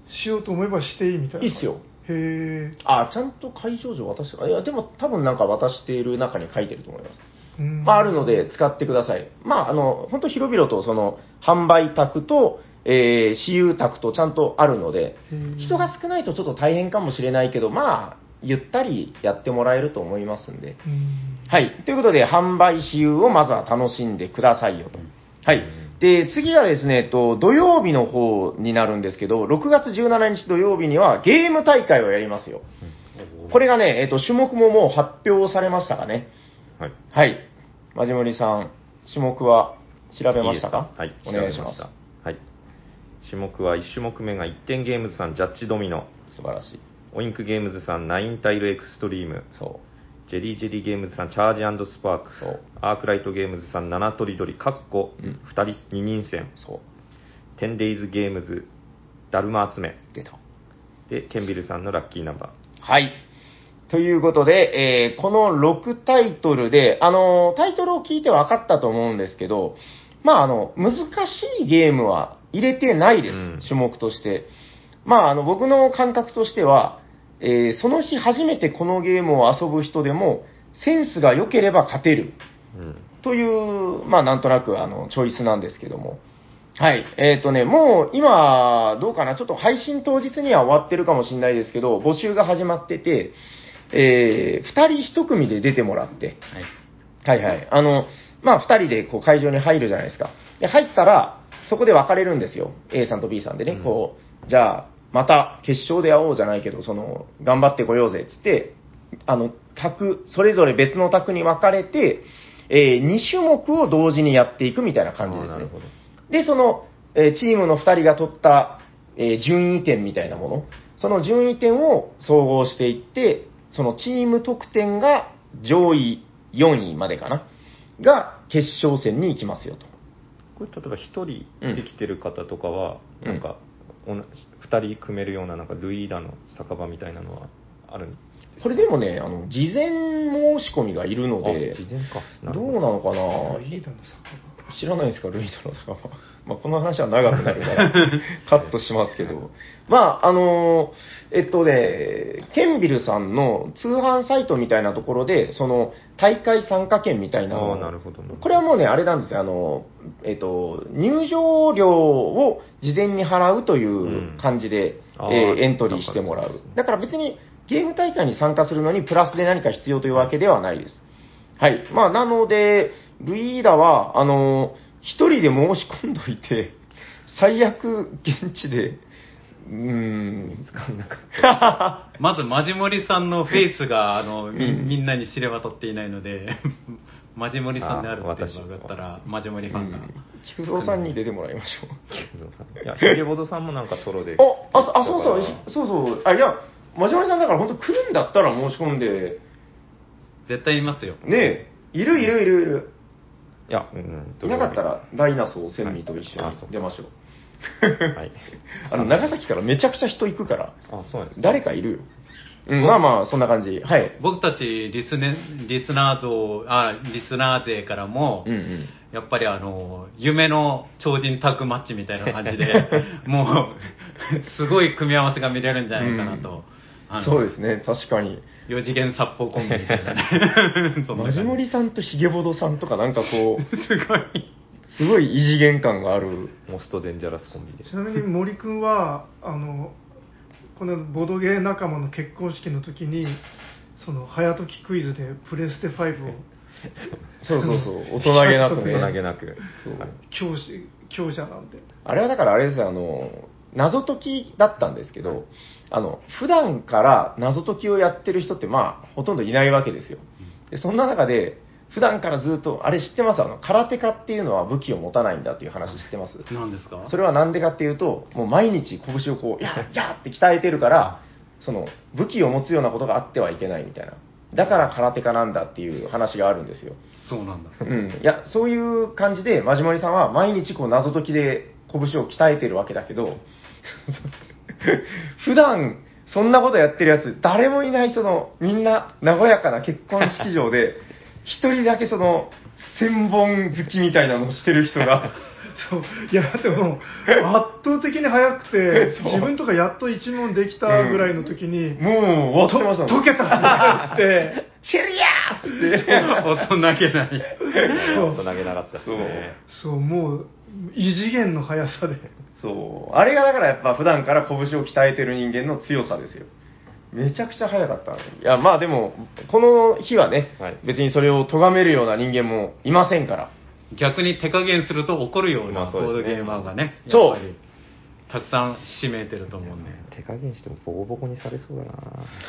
[0.07, 1.45] しようと思えばしていいみたいな。
[1.47, 1.77] いいっすよ。
[2.09, 2.71] へえ。
[2.85, 7.19] あ、ちゃんと会場上渡して、あいや、でも多分なんか渡している中に書いてると思います。
[7.59, 9.29] うんまあ、あるので使ってください。
[9.43, 15.17] まあ、あの、本当広々とその、販売宅と、えー、私有宅とちゃんとあるので
[15.57, 20.77] 人が少ないとちょっと大変かもしれないけど、まあ、ゆったりやってもらえると思いますんで。
[20.85, 21.83] うんはい。
[21.85, 24.99] ということで、販売私有をまずは楽しんでくださいよと。
[25.45, 25.63] はい。
[25.99, 32.61] で、次がですね、えっと、土曜日の方になるんですけど、6月17日土曜日にはゲーム大会をやりますよ。
[33.51, 36.27] これがね、えっと、種目ももう発表されましたかね。
[36.79, 36.91] はい。
[37.11, 37.39] はい。
[37.95, 38.71] マジモリさん、
[39.11, 39.77] 種目は
[40.21, 40.91] 調べましたか？
[40.97, 41.15] はい。
[41.25, 41.85] お願いします調
[42.23, 42.31] べ。
[42.31, 42.39] はい。
[43.29, 46.05] 種目は1種目目が1点ゲームズさんジャッジドミノ、
[46.35, 46.79] 素晴らしい。
[47.13, 49.79] オインクゲームズさんナインタイルエクストリーム、そ
[50.29, 56.79] ジェリージェリーゲームズさんチャージスパーク、そうアークライトゲームズさん七とりどり、かっこうん2人、二人戦う、、そう。
[57.59, 58.67] テンデイズゲームズ、
[59.31, 60.33] だるま集め、出た。
[61.09, 62.49] で、ケンビルさんのラッキーナンバ
[62.81, 63.11] はい。
[63.87, 69.77] ということで、えーこの6タイトルで、あの、タイトルを聞いて分かったと思うんですけど、
[70.23, 74.45] まあ、あの、難しいゲームは入れてないです、うん種目として。
[75.05, 76.99] まあ、あの、僕の感覚としては、
[77.39, 82.33] えーその日初めてこのゲームを遊ぶ人でも、センスが良ければ勝てる。
[83.21, 86.19] という、まあなんとなくあの、チョイスなんですけども。
[86.75, 87.05] はい。
[87.17, 93.31] えっ、とね、もう今、どうかな、ちょっと配信当日には終わってるかもしれないですけど、募集が始まってて、
[93.91, 96.37] えー、二人一組で出てもらって、
[97.25, 97.39] はい。
[97.39, 97.67] はいはい。
[97.71, 98.05] あの、
[98.43, 100.29] まあ二人でこう会場に入るじゃないですか。
[100.59, 102.71] で、入ったら、そこで分かれるんですよ。
[102.91, 108.73] A さんと B さんでね、うんこう、じゃあ、また決勝で会おうじゃないけど、その、頑張ってこようぜ、つって、
[109.25, 112.23] あの、卓、それぞれ別の卓に分かれて、
[112.69, 115.67] え2種目を同時にやっていくみたいな感じですね。
[116.29, 118.81] で、その、えーチームの2人が取った
[119.17, 120.65] えー順位点みたいなもの、
[120.95, 127.47] その順位点を総合していって、そのチーム得点が上位4位までかな、
[127.99, 129.85] が決勝戦に行きますよと。
[130.57, 130.99] これ例えば1
[131.61, 133.57] 人できてる方とかは、うんなんか、
[134.07, 137.49] 2人組めるようななんかルイーダの酒場みたいなのは
[137.89, 142.21] あるんですこれでもね、あの、事前申し込みがいるのあで、事前か。
[142.53, 142.61] ど。
[142.61, 143.59] うなのかな？
[143.59, 144.03] リーダーの
[144.67, 145.97] 酒知らないですか、ルイードの酒場。
[146.47, 147.91] まあ、この話は長くなるから、
[148.49, 149.51] カットしますけど。
[149.89, 150.91] まあ、あの
[151.31, 159.85] えっとね、ケンビルさんの通販サイトみたいなところで、その、大会参加券みたいなあーなるほどなるほどこれはもうね、あれなんですよ、あの、
[160.23, 166.51] えっと、入場料を事前に払うという感じで、うんえーエントリーしてもらう。
[166.75, 171.01] だから別にゲーム大会に参加するのにプラスで何か必要というわけではないです。
[171.57, 171.83] はい。
[171.91, 174.75] まあ、なので、ルイーダは、あの、
[175.07, 176.73] 一人で申し込んどいて、
[177.39, 178.99] 最悪、現地で、
[179.69, 182.11] うーん、見つかんなかった。
[182.19, 186.57] まず、マジモリさんのフェイスが、あの、みうんみんなに知れ渡っていないので、
[187.35, 189.99] マジモリさんであるっていうのあが分かったら、マジモリファンが。
[190.43, 191.89] 菊蔵さんに出てもらいましょう。
[192.09, 194.35] 菊蔵さんいや、ヒゲボドさんもなんかソロで。
[194.73, 196.47] あ、あ、そあそうそう、そうそう、あ、いや、
[196.97, 199.39] マジマリさんだから本当来るんだったら申し込んで、
[200.47, 201.15] 絶対いますよ。
[201.23, 202.93] ねえ、いるいるいるいる。
[203.69, 204.35] いや、うん。
[204.41, 207.07] いなかったら、ダイナソー千味と一緒に出ましょう。
[207.81, 208.31] はい。
[208.91, 211.97] あの、長崎からめちゃくちゃ人行くから、あ、そうなんですね誰かいるよ。
[212.69, 213.79] うん、まあまあ、そんな感じ。
[213.79, 214.17] はい。
[214.21, 215.35] 僕たちリスネ、
[215.67, 218.89] リスナー像、あ、リスナー勢からも、うんうん。
[219.13, 222.73] やっぱりあの、夢の超人タッグマッチみたいな感じで、
[223.25, 223.47] もう、
[224.57, 226.65] すごい組み合わせが見れるんじゃないかなと。
[227.09, 228.41] あのそうですね、確かに。
[228.67, 231.03] 4次元殺法コンビみたいなね。
[231.07, 234.19] そんな感じマジモリさんとヒゲボドさんとかなんかこう、すごい。
[234.85, 236.49] すごい異次元感がある。
[236.69, 237.83] モストデンジャラスコンビで。
[237.83, 239.93] ちなみに森君はあの
[240.77, 243.25] このボドゲー仲間の結婚式の時に
[243.97, 246.33] その早時クイズでプレステ5を
[247.41, 248.93] そうそうそう、大人げなく ね。
[248.93, 249.57] 大人げなく。
[249.83, 253.29] そうはい強し強者なんであれはだからあれですよ、あの、
[253.73, 255.45] 謎解きだったんですけど、
[255.89, 260.19] あの、普段から謎解きをやってる人ってまあ、ほとんどいないわけですよ。
[260.71, 263.41] で、そんな中で、普段からずっと、あれ知ってます？
[263.41, 266.37] あの、空手家っていうのは武器を持たないんだっていう話知ってます？
[266.51, 267.05] 何ですか？
[267.07, 271.21] それはなんでかっていうと、もう毎日拳をこう、やっやっって鍛えてるから、
[271.61, 274.13] その、武器を持つようなことがあってはいけないみたいな。
[274.53, 276.93] だから空手家なんだっていう話があるんですよ。
[277.29, 277.69] そうなんだ。
[277.79, 283.37] うん、いや、そういう感じで、マジモリさんは毎日こう謎解きで拳を鍛えてるわけだけど、
[285.45, 285.97] 普段
[286.27, 290.95] そんなことやってるやつ、誰もいないその、みんな和やかな結婚式場で、
[291.45, 292.51] 一人だけその、
[292.99, 295.31] 千本好きみたいなのをしてる人が、
[295.89, 296.01] そう。
[296.31, 303.23] いやでも圧倒的に早くて自分とかやっと一問できたぐらいの時に、もう終わってましたもん。
[303.23, 306.11] 解けたってシェリアーっつって。
[306.11, 307.29] 大人げない。
[308.15, 308.31] そう。
[308.31, 309.55] 大人げなかったですね。
[309.67, 310.45] そうもう
[310.95, 312.15] 異次元の速さで
[312.61, 313.15] そう。
[313.15, 316.45] あれがだからやっぱ普段から拳を鍛えてる人間の強さですよ。
[317.13, 318.13] めちゃくちゃ速かった。
[318.13, 319.13] いや、まあでも、
[319.49, 323.51] この日はね、はい別にそれを咎めるような人間もいませんから。
[323.97, 327.55] 逆に手加減すると怒るようなまあそうですねボードゲーマーがね、そうやっぱり
[328.29, 329.89] たくさん指名てると思うんで。
[330.15, 331.91] 手加減してもボコボコにされそうだな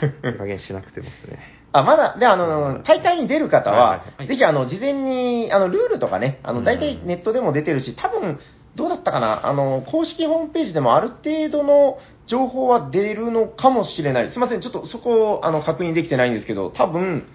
[0.33, 1.39] 手加減しなくてもですね。
[1.73, 8.41] あ、まだ、で、あの、大会に出る方は、はいはいぜひ、あの、事前に、あの、ルールとかね、あの、うん大体ネットでも出てるし、多分、
[8.79, 14.31] どうだったかな、あの、公式ホームページでもある程度の情報は出るのかもしれない。
[14.31, 17.27] すいません、ちょっとそこを、あの、確認できてないんですけど、多分、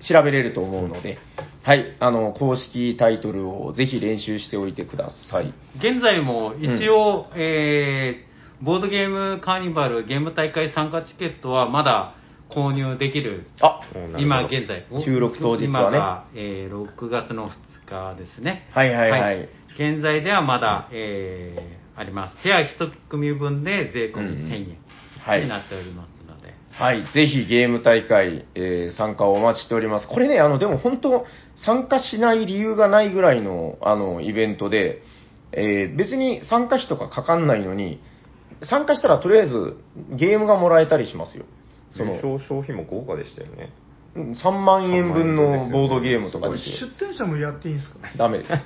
[0.00, 1.18] 調べれると思うので、
[1.62, 5.54] はい、あの、公式タイトルをぜひ練習しておいてください。
[5.78, 8.28] 現在も一応、えー
[8.60, 12.16] ボードゲームカーニバルゲーム大会参加チケットはまだ
[12.50, 13.46] 購入できる。
[13.60, 14.84] あ、うん今現在。
[15.04, 18.68] 収録当日はね今が、えー6月の2日ですね。
[18.72, 22.36] はいはいはい現在ではまだ、えーあります。
[22.44, 24.76] ペア1組分で税込みうんうん1000
[25.20, 26.54] はい円になっておりますので。
[26.70, 30.06] はい、ぜひゲーム大会、えー参加をお待ちしております。
[30.08, 31.26] これね、あの、でも本当、
[31.56, 35.02] 参加しない理由がないぐらいの、あの、イベントで、
[35.52, 38.00] えー別に参加費とかかかんないのに、
[38.62, 39.76] 参加したらとりあえず
[40.10, 41.44] ゲームがもらえたりしますよ。
[41.92, 43.72] その、表彰費も豪華でしたよね。
[44.18, 46.88] うん3万円分のボードゲームとかこれですよ。
[46.98, 48.50] 出店者もやっていいんですかダメです。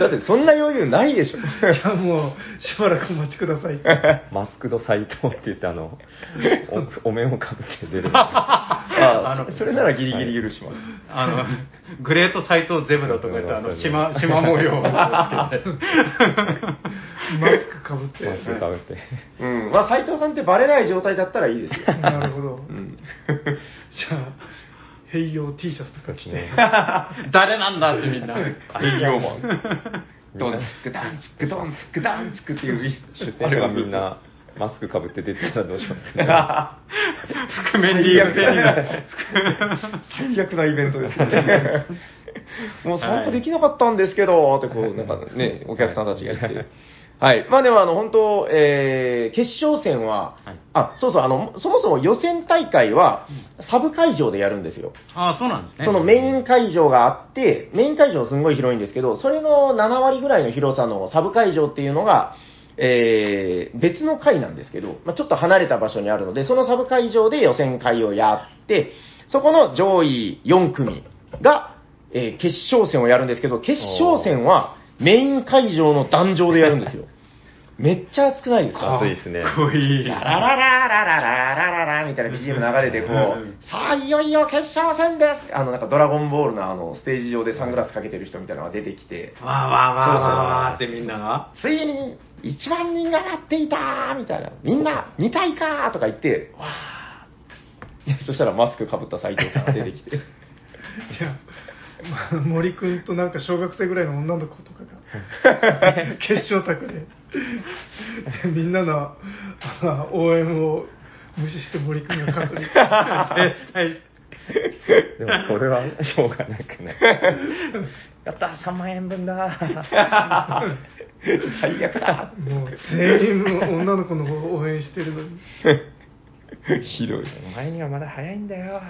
[0.00, 1.38] だってそんな余裕ないでしょ。
[1.38, 1.42] い
[1.84, 3.80] やもうしばらくお待ちください
[4.32, 5.98] マスクド斎藤って言って、あの、
[7.04, 8.10] おお面をかぶって出る。
[8.14, 10.76] あそれならギリギリ許します。
[11.10, 11.44] あの、
[12.02, 14.86] グレート斎藤ゼブラとか言って、あの、縞、縞模様をつ
[15.50, 15.64] けて。
[17.40, 18.24] マスクかぶって。
[18.28, 18.96] マスクかぶって。
[19.40, 19.70] うん。
[19.72, 21.94] まあ、斎藤さんってバレない状態だったらいいですよ。
[21.98, 22.60] なるほど。
[23.28, 23.44] うん。
[23.44, 24.32] じゃあ、
[25.12, 26.32] 併用 T シャツとか着て。
[26.32, 26.50] ね
[27.32, 28.36] 誰なんだってみんな。
[28.38, 28.52] 営
[29.00, 30.04] 業マン。
[30.36, 32.92] ドンツクダンツクドンツクダンツクっていう。
[33.14, 34.18] 出店者がみんな
[34.58, 36.00] マスクかぶって出てたらどうします
[37.72, 38.86] 覆面リーグ戦になる。
[40.16, 41.86] 最悪なイベントですよね。
[42.84, 46.66] もう参加できなかったんですけど、ってこう、なんかね、お客さんたちが言って。
[47.18, 47.46] はい。
[47.48, 53.26] まあでも、あの、本当、えー、決勝戦は、はいあ、そうそう、あの、そもそも予選大会は、
[53.60, 54.92] サブ会場でやるんですよ。
[55.14, 55.86] ああ、そうなんですね。
[55.86, 62.34] そのメイン会場があって、メイン会場すんごい広いんですけど、それの7割ぐらいの広さのサブ会場っていうのが、
[62.76, 68.92] えー別の会なんですけど、まあ、ちょっと離れた場所にあるので、そのサブ会場で予選会をやって、
[69.28, 71.02] そこの上位4組
[71.40, 71.74] が、
[72.12, 77.04] えー決勝戦をやるんですけど、決勝戦はメイン会場の壇上でやるんですよ。
[77.78, 78.96] めっちゃ熱くないですか？
[78.96, 79.42] 暑いですね。
[79.42, 80.08] かっこいい。
[80.08, 90.22] ララララララララララみたいな BGM 流れて、こう、さあ、いよいよ決勝戦ですあの、なんかドラゴンボールのあの、ステージ上でサングラスかけてる人みたいなのが出てきて、わーわーわーわー
[90.64, 91.48] わーってみんなが。
[91.60, 100.22] ついに1万人が待っていたみたいな、みんな見たいかとか言って、わーいやそしたらマスクかぶった斉藤さんが出てきて、いや、
[102.02, 107.06] まあ、森くんとなんか小学生ぐらいの女の子とかが、 決勝卓で、
[108.44, 109.16] みんなの
[109.60, 110.86] あの応援を
[111.36, 113.36] 無視して森くんが勝つみたいな。
[113.38, 114.00] え、はい。
[115.18, 116.96] でもそれはしょうがなくない。
[118.24, 119.58] やったー !3 万円分だ
[121.60, 125.40] 最悪だもう全員女の子の方を応援してるのに。
[126.82, 127.24] ひどい。
[127.46, 128.82] お前にはまだ早いんだよ。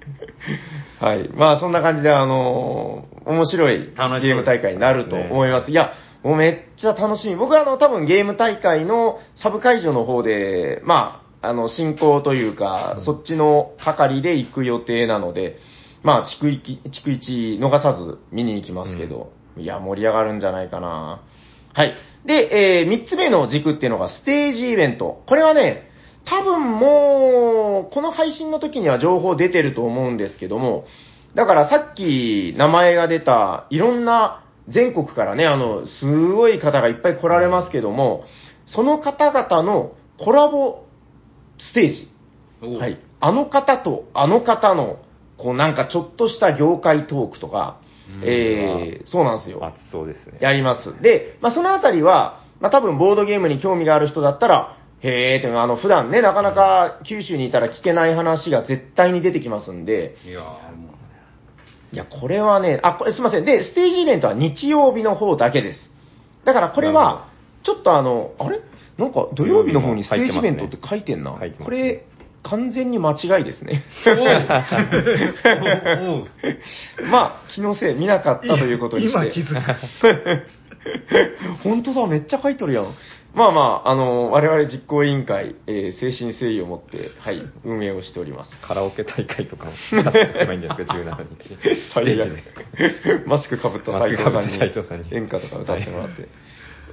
[1.00, 1.28] はい。
[1.34, 3.92] まあ、そんな感じで、あのー面白い
[4.22, 5.70] ゲーム大会になると思います。
[5.70, 5.92] いや、
[6.22, 7.36] もうめっちゃ楽しみ。
[7.36, 15.58] 僕は、あの、多分ゲーム大会のサブ会場の方で、まあ、あの、進行というか、そっちの係で行く予定なので、
[16.02, 21.20] まあ、地区一、地区一逃さず見に行きますけど、いや、盛り上がるんじゃないかな。
[21.72, 21.94] はい。
[22.24, 25.22] で、えー、三つ目の軸っていうのがステージイベント。
[25.26, 25.89] これはね、
[26.24, 30.84] 多分もう、この配信の時には情報出てると思うんですけども、
[31.34, 38.24] だからさっき名前が出た、いろんな全国からね、あの、すごい方がいっぱい来られますけども、
[38.66, 40.84] その方々のコラボ
[41.58, 42.10] ステージ。
[42.76, 42.98] はい。
[43.20, 44.98] あの方とあの方の、
[45.38, 47.80] こうなんかちょっとした業界トークとか、
[48.22, 49.64] うんえー、そうなんですよ。
[49.64, 50.38] 暑そうですね。
[50.40, 51.00] やります。
[51.00, 60.42] で、まあ、そのあたりは、まあ、多分ボードゲームに興味がある人だったら、へーってあの、普段ね、なかなか九州にいたら聞けない話が絶対に出てきますんで、いや
[61.92, 63.44] いや、これはね、あ、これすいません。
[63.44, 65.90] で、ステージイベントは日曜日の方だけです。
[66.44, 67.30] だからこれは、
[67.64, 68.60] ちょっとあの、あれ？
[68.98, 71.38] なんか土曜日の方にステージイベントって書いてんな。
[71.38, 72.04] ねこれ、
[72.42, 73.82] 完全に間違いですね。
[77.10, 79.18] まあ、気のせい、見なかったということにして。
[79.18, 80.46] 今気づく。
[81.64, 82.94] 本当だ、めっちゃ書いとるやん。
[83.34, 88.56] まあまあ、あの、我々実行委員会、えー精神誠意を持って、はい、 運営をしております。
[88.60, 91.56] カラオケ大会とかも出せばいいんじゃないですか、17日。
[91.94, 93.24] 最悪ステージで。
[93.26, 96.28] マスクかぶった斉藤さんに演歌とか歌ってもらって。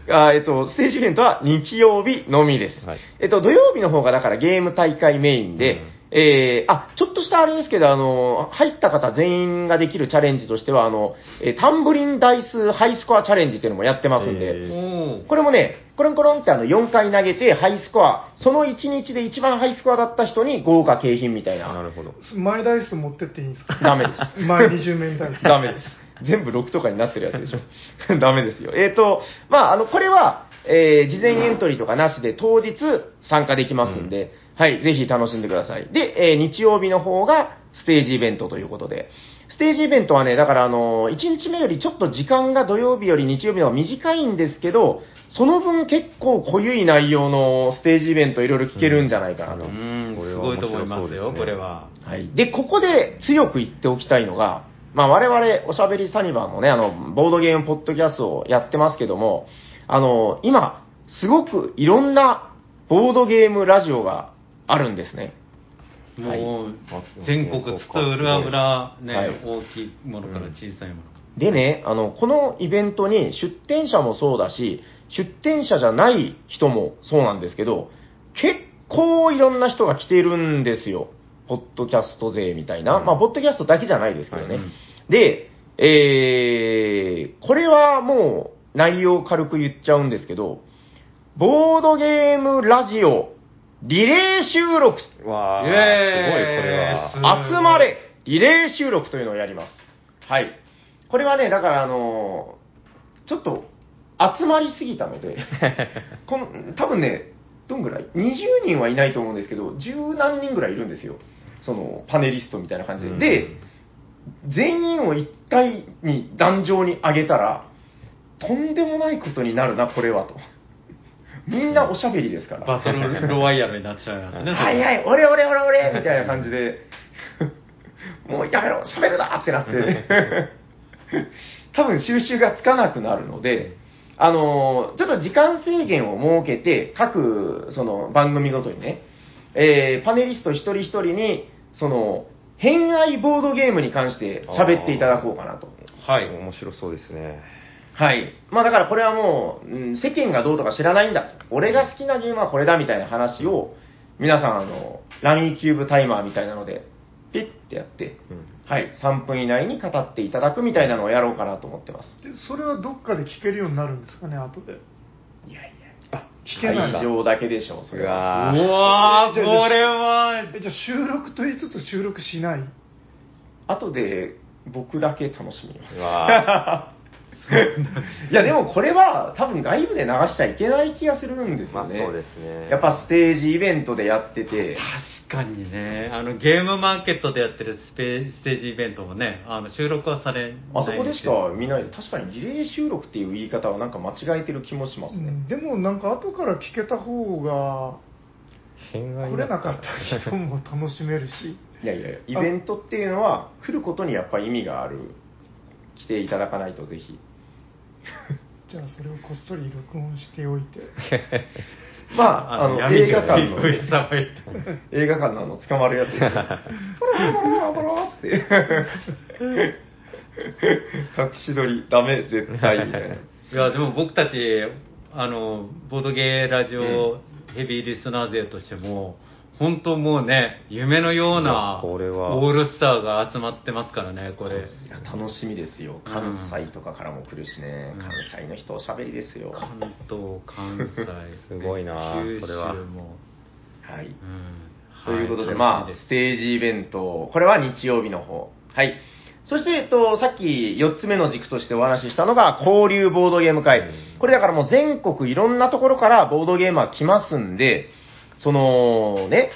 [0.10, 2.88] あえっと、ステージイベントは日曜日のみです。
[2.88, 5.80] はいえっと、土曜日の方がだからゲーム大会メインで、うん
[6.10, 21.74] えー、あ、ちょっとしたあれですけど、あの、入った方全員ができるチャレンジとしては、あの、えータンブリンダイスハイスコアチャレンジっていうのもやってますんで、これもね、コロンコロンってあの4回投げてハイスコア、その1日で一番ハイスコアだった人に豪華景品みたいな。
[21.74, 22.14] なるほど。
[22.36, 23.80] マイダイス持ってっていいんですか？
[23.82, 24.40] ダメです。
[24.48, 25.44] マイ20面ダイス。
[25.44, 25.86] ダメです。
[26.24, 27.60] 全部6とかになってるやつでしょ。
[28.20, 28.74] ダメですよ。
[28.76, 32.76] えっ、と、まあ、あの、これは、えー事前エントリーとかなしで当日
[33.24, 35.88] 参加できますんで、はい、ぜひ楽しんでください。
[35.92, 39.10] で、えー日曜日の方がステージイベントということで、
[39.50, 49.66] ステージイベントはね、だからあの、1日目よりちょっと時間が土曜日より日曜日の方が短いんですけど、その分結構濃ゆい内容のステージイベントいろいろ聞けるんじゃないかなと。
[49.66, 51.90] ううんん、すごいと思いますよ、これは。
[52.04, 52.30] はい。
[52.34, 59.48] で、ここで強く言っておきたいのが、まあ我々おしゃべりサニバーもね、あの、ボードゲームポッドキャストをやってますけども、
[59.88, 62.54] あの、今、すごくいろんな
[62.90, 64.34] ボードゲームラジオが
[64.66, 65.34] あるんですね。
[66.20, 66.74] はいもう、
[67.28, 71.18] 全国津々浦々ね、はい大きいものから小さいもの。
[71.38, 77.90] でね、あの、このイベントに出店者もそうだし、出店者じゃない人もそうなんですけど、
[78.34, 81.10] 結構いろんな人が来てるんですよ。
[81.48, 82.98] ポッドキャスト勢みたいな。
[82.98, 84.56] うんまあ、ポッドキャストだけじゃないですけどね。
[84.56, 84.64] はい
[85.10, 90.62] で、えー、これはもう、内容を軽く言っちゃうんですけど、
[91.38, 93.34] ボードゲームラジオ
[93.84, 96.78] リレー収録わー、ーイすごい、これ
[97.24, 97.48] は。
[97.48, 99.74] 集まれリレー収録というのをやります。
[100.28, 100.60] はい。
[101.10, 102.68] これはね、だからあのー
[103.28, 103.66] ちょっと
[104.38, 105.38] 集まりすぎたので、
[106.26, 107.32] この多分ね、
[107.68, 111.16] どんぐらい ?20 人はいないと思うんですけど、十何人ぐらいいるんですよ。
[111.62, 113.10] その、パネリストみたいな感じで。
[113.10, 113.48] うんで、
[114.48, 117.64] 全員を一回に壇上に上げたら、
[118.40, 120.36] とんでもないことになるな、これはと。
[121.48, 122.66] みんなおしゃべりですから。
[122.66, 124.52] バトルロワイヤルになっちゃいますね。
[124.52, 126.88] はいはい、俺俺俺俺みたいな感じで、
[128.28, 130.50] もうやめろ、喋るなってなって、
[131.74, 133.78] 多分収集がつかなくなるので、
[134.18, 139.02] あのーちょっと時間制限を設けて、各、その番組ごとにね、
[139.54, 142.26] えーパネリスト一人一人に、その、
[142.58, 145.68] 偏愛ボードゲームに関して喋っていただこうかなと。
[146.08, 146.30] はい。
[146.30, 147.40] 面白そうですね。
[147.94, 148.34] はい。
[148.50, 151.34] まあだからこれはもう、うん世間がどうとか知らないんだ。
[151.52, 153.76] 俺が好きなゲームはこれだみたいな話を、
[154.20, 156.88] 皆さんあの、ラミーキューブタイマーみたいなので、
[157.32, 162.10] ピッてやって、うんはい、3分以内に語っていただくみたいなのをやろうかなと思ってます。
[162.22, 164.74] でそれはどっかで聞けるようになるんですかね、後で。
[165.48, 165.74] いやい
[166.12, 167.06] あ、聞けないんだ会。
[167.06, 168.54] 場だけでしょう、それうは。
[168.54, 168.68] うわ
[169.28, 172.64] わー、これは、えじゃあ収録と言いつつ収録しない？
[173.68, 176.97] 後で僕だけ楽しみます。
[178.30, 182.00] いや、でもこれは多分外部で流しちゃいけない気がするんですよね。
[182.00, 182.68] まあそうですね。
[182.70, 184.76] やっぱステージイベントでやってて、
[185.30, 195.28] 確かにね、あの、ゲームマーケットでやってるスペステージイベントもね、あの、収録はされないんあそこでしかよ見ないで、確かにリレー収録っていう言い方はなんか間違えてる気もしますね。
[195.30, 197.96] うんでもなんか後から聞けた方が
[198.92, 205.12] 来れなかった人も楽しめるしいやいや、イベントっていうのは来ることにやっぱ意味がある。
[205.98, 207.20] 来ていただかないとぜひ。
[208.70, 210.80] じゃあそれをこっそり録音しておいて
[212.16, 214.32] まあ、あの、闇映画館の、食いさばいて
[214.92, 216.32] 映画館のあの、捕まるやつですよ。
[217.00, 218.28] ポロポロポロポロって。
[221.18, 223.16] 隠し撮り、ダメ、絶対、みたいな。
[223.16, 223.20] い
[223.52, 224.64] や、でも僕たち、
[225.14, 227.20] あの、ボードゲーラジオ
[227.56, 229.18] ヘビーリスナー勢としても、
[229.60, 234.52] 本当もうね、夢のよういなオールスターが集まってますからね、これ。
[234.52, 234.58] い
[234.90, 236.02] や楽しみですよ。
[236.06, 237.94] 関西とかからも来るしね。
[237.96, 239.52] うん関西の人おしゃべりですよ。
[239.52, 241.06] 関東、関西、
[241.50, 243.16] すごいな九れはも。
[243.82, 244.08] はい。
[244.08, 244.14] うん
[245.06, 248.52] ということで、はいまあ、ステージイベント、これは日曜日の方。
[248.74, 248.96] はい。
[249.46, 253.90] そして、えっと、さっき4つ目の軸としてお話ししたのが、交流ボードゲーム会。
[254.20, 257.90] これだからもう全国いろんなところからボードゲーマー来ますんで、
[258.38, 259.52] その、ね、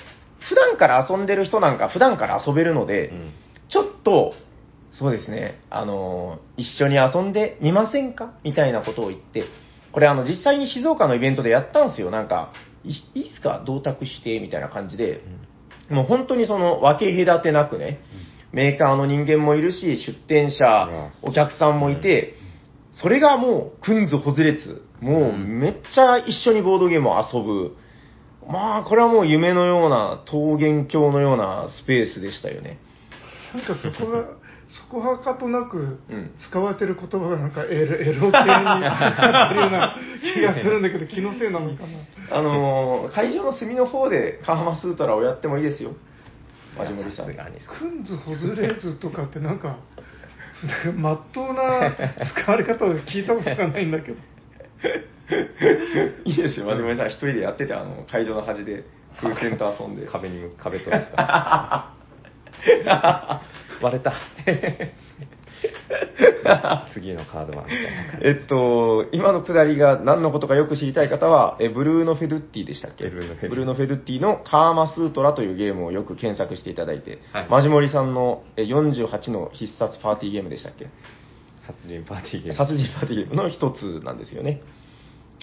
[0.50, 3.32] 普段から遊んでる人なんか普段から遊べるので、うん。
[3.70, 4.34] ちょっと、
[4.92, 8.34] そうですね、あの、一緒に遊んでみませんか？
[8.44, 9.46] みたいなことを言って、
[9.94, 12.12] これあの、実際に静岡のイベントでやったんですよ。
[12.12, 12.52] なんか、
[12.84, 15.22] いいいっすか同卓して、みたいな感じで、
[15.90, 18.00] もう本当にその分け隔てなくね、
[18.52, 22.36] メーカーの人間もいるし、出店者、お客さんもいて、
[22.92, 24.84] それがもう、くんずほずれつ。
[25.00, 27.78] もう、めっちゃ一緒にボードゲームを遊ぶ。
[28.48, 32.80] まあ、これはもう夢のような、桃源郷のようなスペースでしたよね。
[33.54, 34.26] なんかそこが
[34.72, 39.98] そこはかとなくうん使われてる言葉がなんかエロエロ系になってるような
[40.34, 41.84] 気がするんだけど気のせいなのか
[42.32, 45.92] なあのー会場の隅の方でカーマスートラをやってもいいですよ。
[46.78, 47.26] マジモリさん。
[47.26, 49.76] くんずほずれずとかってなんか
[50.96, 51.94] まっとうな
[52.34, 54.18] 使われ方を聞いたことがないんだけど
[56.26, 58.84] いいですよ、マジモリさん一人でやってて、あの、会場の端で
[59.22, 60.06] 風船と遊んで。
[60.08, 61.94] 壁に、壁とですか。
[63.82, 64.14] 割れた。
[66.94, 67.66] 次のカードは。
[68.22, 73.08] えっと、今のくだりが何のことかよく知りたい方は、えブルーノ・フェドゥッティでしたっけ？
[73.10, 80.88] ブルーノフェドゥッティブルーノ・フェドゥッティのカーマスートラというゲームをよく検索していただいて、はいマジモリさんのえ48の必殺パーティーゲームでしたっけ？
[81.68, 82.58] 殺人パーティーゲーム。
[82.58, 84.62] 殺人パーティーゲームの一つなんですよね。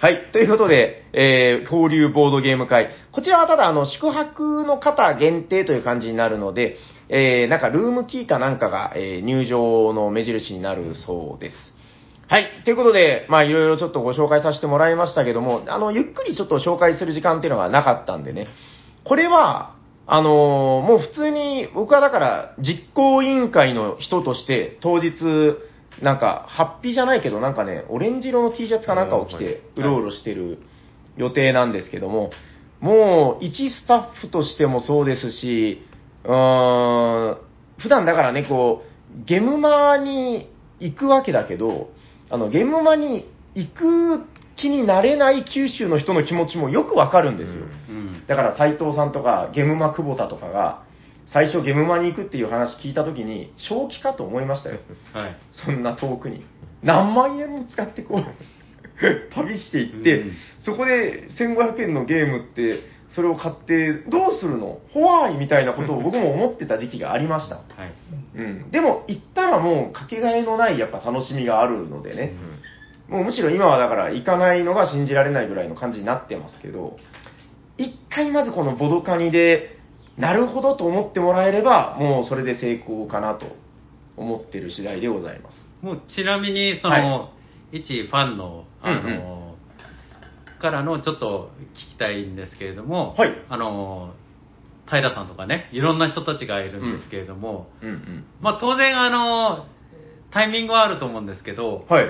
[0.01, 0.31] はい。
[0.33, 2.91] ということで、えー、交流ボードゲーム会。
[3.11, 6.77] こちらはただ、あの、宿泊の方限定という感じになるので、
[7.09, 11.57] えー、なんかルームキーかなんかが、えー入場の目印になるそうです。
[12.29, 12.47] はい。
[12.65, 18.47] ということで、まあ、いろいろちょっとご紹介させてもらいましたけども、あの、ゆっくりちょっと紹介する時間っていうのがなかったんでね。
[19.03, 19.75] これは、
[20.07, 25.57] あのーもう普通に、僕はだから、実行委員会の人として、当日、
[26.03, 30.59] なんか、ハッピーじゃないけど、なんかね、オレンジ色の T シャツかなんかを着はいて、うろうろしてる
[31.17, 32.31] 予定なんですけども、
[32.81, 35.83] もう、一スタッフとしてもそうですし、
[36.25, 37.39] うーん、
[37.79, 41.91] 普段だからね、こう、ゲームマに行くわけだけど、
[42.31, 44.25] あの、ゲームマに行く
[44.57, 47.65] 気になれない九州の人の気持ちもよくわかるんですよ。
[47.89, 48.27] うん。
[48.27, 50.83] だから斎藤さんとかゲムマ久保田とかが、
[51.33, 54.79] 最初ゲムマに行くっていう話聞いたときに、正気かと思いましたよ。
[55.13, 55.37] はい。
[55.53, 56.45] そんな遠くに。
[56.83, 58.25] 何万円も使ってこう、
[59.35, 64.81] 旅していって、うんそこで1500円のゲームって、それを買って、どうするの？
[64.93, 67.57] ホワイみたいなことを僕も思ってた時期がありました。
[67.57, 67.93] はい。
[68.37, 68.71] うん。
[68.71, 72.33] でも、行ったらもうかけがえのないやっぱ楽しみがあるのでね。
[73.09, 76.99] もうむしろ今はだから行かないのが信じられないぐらいの感じになってますけど、
[77.79, 79.78] 一回まずこのボドカニで、
[80.19, 83.47] なるほどと思ってもらえれば、もうそれで成功かなと
[84.17, 85.57] 思ってる次第でございます。
[85.81, 87.31] もうちなみに、その、
[87.71, 89.49] 一ファンの、あの、うん
[90.59, 94.15] からのちょっと聞きたいんですけれども、はいあの、
[94.87, 98.25] 平さんとかね、いろんな人たちがいるんですけれども、うんうん。
[98.41, 99.67] まあ当然あの、
[100.31, 102.07] タイミングはあると思うんですけど、はい。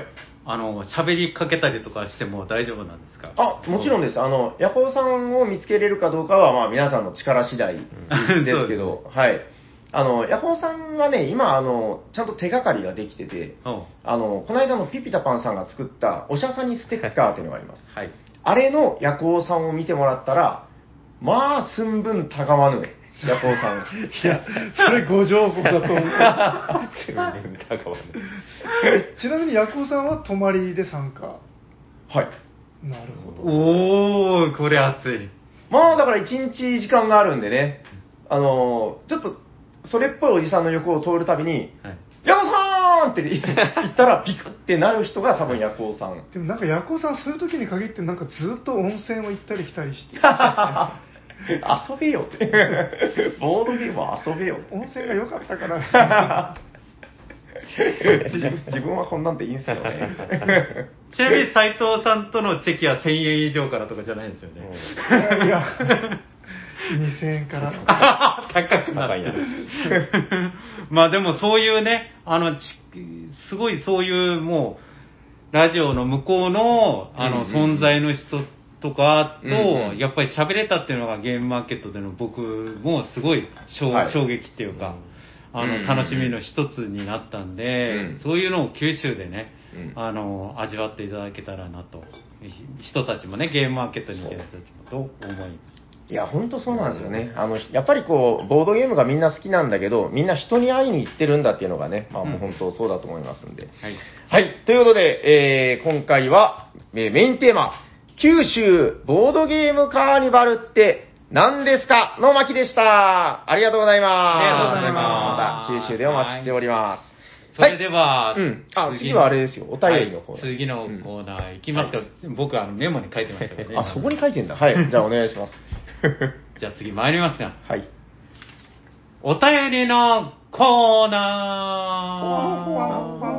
[0.50, 3.32] あの、喋りかけたりとかしても大丈夫なんですか？
[3.36, 4.18] あ、もちろんです。
[4.20, 7.80] あの、ヤホーさんを見つけれるかどうかは、まあ皆さんの力次第で
[8.54, 9.40] すけど、 はい。
[9.92, 17.82] あの、ヤホーさんはね、今、あの、ちゃんと手がかりができてて、うんあの、この間のピピタパンさんが作った、おしゃさにステッカーっていうのがあります。
[17.94, 18.10] はい。
[18.42, 20.64] あれのヤコウさんを見てもらったら、
[21.20, 22.86] まあ、寸分たがわぬ、
[23.26, 23.78] ヤコウさん。
[23.78, 24.44] いや、
[24.74, 25.98] それご情報だと思う。
[27.06, 28.02] 全然だからね
[28.84, 31.26] えちなみにヤコウさんは泊まりで参加。
[31.26, 32.86] はい。
[32.86, 33.42] なるほど。
[33.42, 35.28] おー、これ熱い。
[35.70, 37.82] まあ、だから一日時間があるんでね、
[38.28, 39.36] あの、ちょっと、
[39.86, 41.98] それっぽいおじさんの横を通るたびに、はい。
[42.24, 46.30] ヤコウさんって言ったら、ビクってなる人が多分ヤコウさん。
[46.32, 50.18] でもなんかヤコウさんそういう時に限ってなんかずっと温泉を行ったり来たりして、
[51.48, 52.46] 遊べよって。
[53.40, 54.74] ボードゲームは遊べよって。
[54.74, 56.56] 温泉が良かったから。
[58.66, 60.10] 自分はこんなんでいいんすよね。
[61.12, 64.62] ちなみに斉藤さんとのチェキは1000円以上からとかじゃないんですよね。
[65.10, 65.62] いやいや、
[66.92, 67.78] 2000円からの。
[68.52, 69.32] 高くなってる。
[70.90, 72.60] まあでもそういうね、あの、ち
[73.48, 74.78] すごいそういうも
[75.52, 78.40] う、ラジオの向こうの、あの、存在の人
[78.80, 82.40] とかと、うんうんやっぱり喋れたっていうのがゲームマーケットでの僕
[82.82, 83.48] もすごい
[83.80, 84.96] 衝,、はい衝撃っていうか、
[85.52, 92.04] あの、うんうんうん楽しみの一つになったんで、うんそういうのを九州でね、うんあの、味わっていただけたらなと。
[92.80, 95.58] 人たちもね、ゲームマーケットに行ける人たちもと思い。
[96.10, 97.32] いや、ほんとそうなんですよね。
[97.36, 103.68] あの、やっぱりこう、ボードゲームがみんな好きなんだけど、みんな人に会いに行ってるんだっていうのがね、まあもう本当そうだと思いますんで。
[103.82, 103.94] はい。
[104.28, 104.62] はい。
[104.64, 107.72] ということで、えー今回は、えーメインテーマ、
[108.20, 112.16] 九州ボードゲームカーニバルって何ですか？
[112.20, 113.48] の巻でした。
[113.50, 114.10] ありがとうございます。
[114.38, 116.98] ありがとうございますまた九州でお待ちしておりま
[117.52, 117.56] す。
[117.56, 121.98] それでは、はいうんあ次はあれですよお便りのコーナーはい次のコーナーいきますか、
[122.36, 123.76] 僕あのメモに書いてましたからね。
[123.76, 124.54] あ、そこに書いてんだ。
[124.56, 124.74] はい。
[124.90, 125.54] じゃあお願いします。
[126.58, 127.82] じゃあ次参りますが、はい。
[129.22, 133.37] お便りのコーナ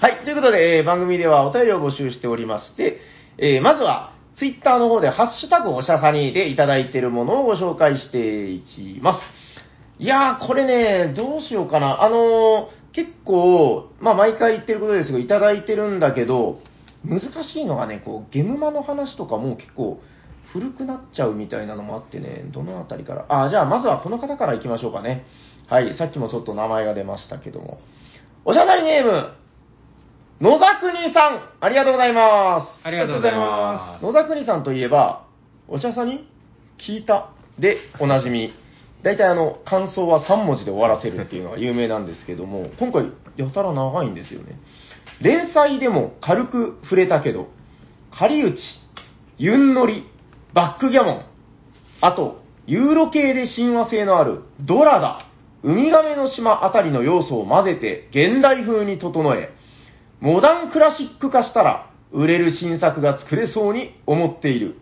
[0.00, 0.24] はい。
[0.24, 3.00] ということで、えー番組ではお便りを募集しておりまして、
[3.36, 9.20] えーまずは、ツイッターの方で、ハッシュタグおしゃさにでいただいているものをご紹介していきます。
[9.98, 12.04] いやー、これね、どうしようかな。
[12.04, 16.60] あのー結構、まあ、毎回言ってることですが、いただいてるんだけど、
[17.04, 20.00] 難しいのがね、こう、ゲムマの話とかも結構、
[20.52, 23.26] 古くなっちゃうみたいなのもあってね、どのあたりから。
[23.28, 25.26] あ、じゃあ、まずはこの方から行きましょうかね。
[25.68, 27.78] はい、さっきもちょっと名前が出ましたけども。
[28.44, 29.32] おしゃさにネーム、
[30.40, 32.86] 野田国さん、ありがとうございます。
[32.86, 35.26] ありがとうございます野田国さんといえば、
[35.66, 36.30] お茶さに
[36.78, 38.54] 聞いたでおなじみ。
[39.02, 44.60] 大体あの、感想は3文字で終わらせるっていうのが有名なんですけども、 今回やたら長いんですよね。
[45.20, 47.48] 連載でも軽く触れたけど、
[48.16, 48.56] 狩内、
[49.38, 50.06] ユンノリ、
[50.54, 51.22] バックギャモン、
[52.00, 55.26] あと、ユーロ系で親和性のあるドラダ、
[55.64, 59.57] ウミガメの島あたりの要素を混ぜて現代風に整え、
[60.20, 64.76] モダンクラシック化したら売れる新作が作れそうに思っている。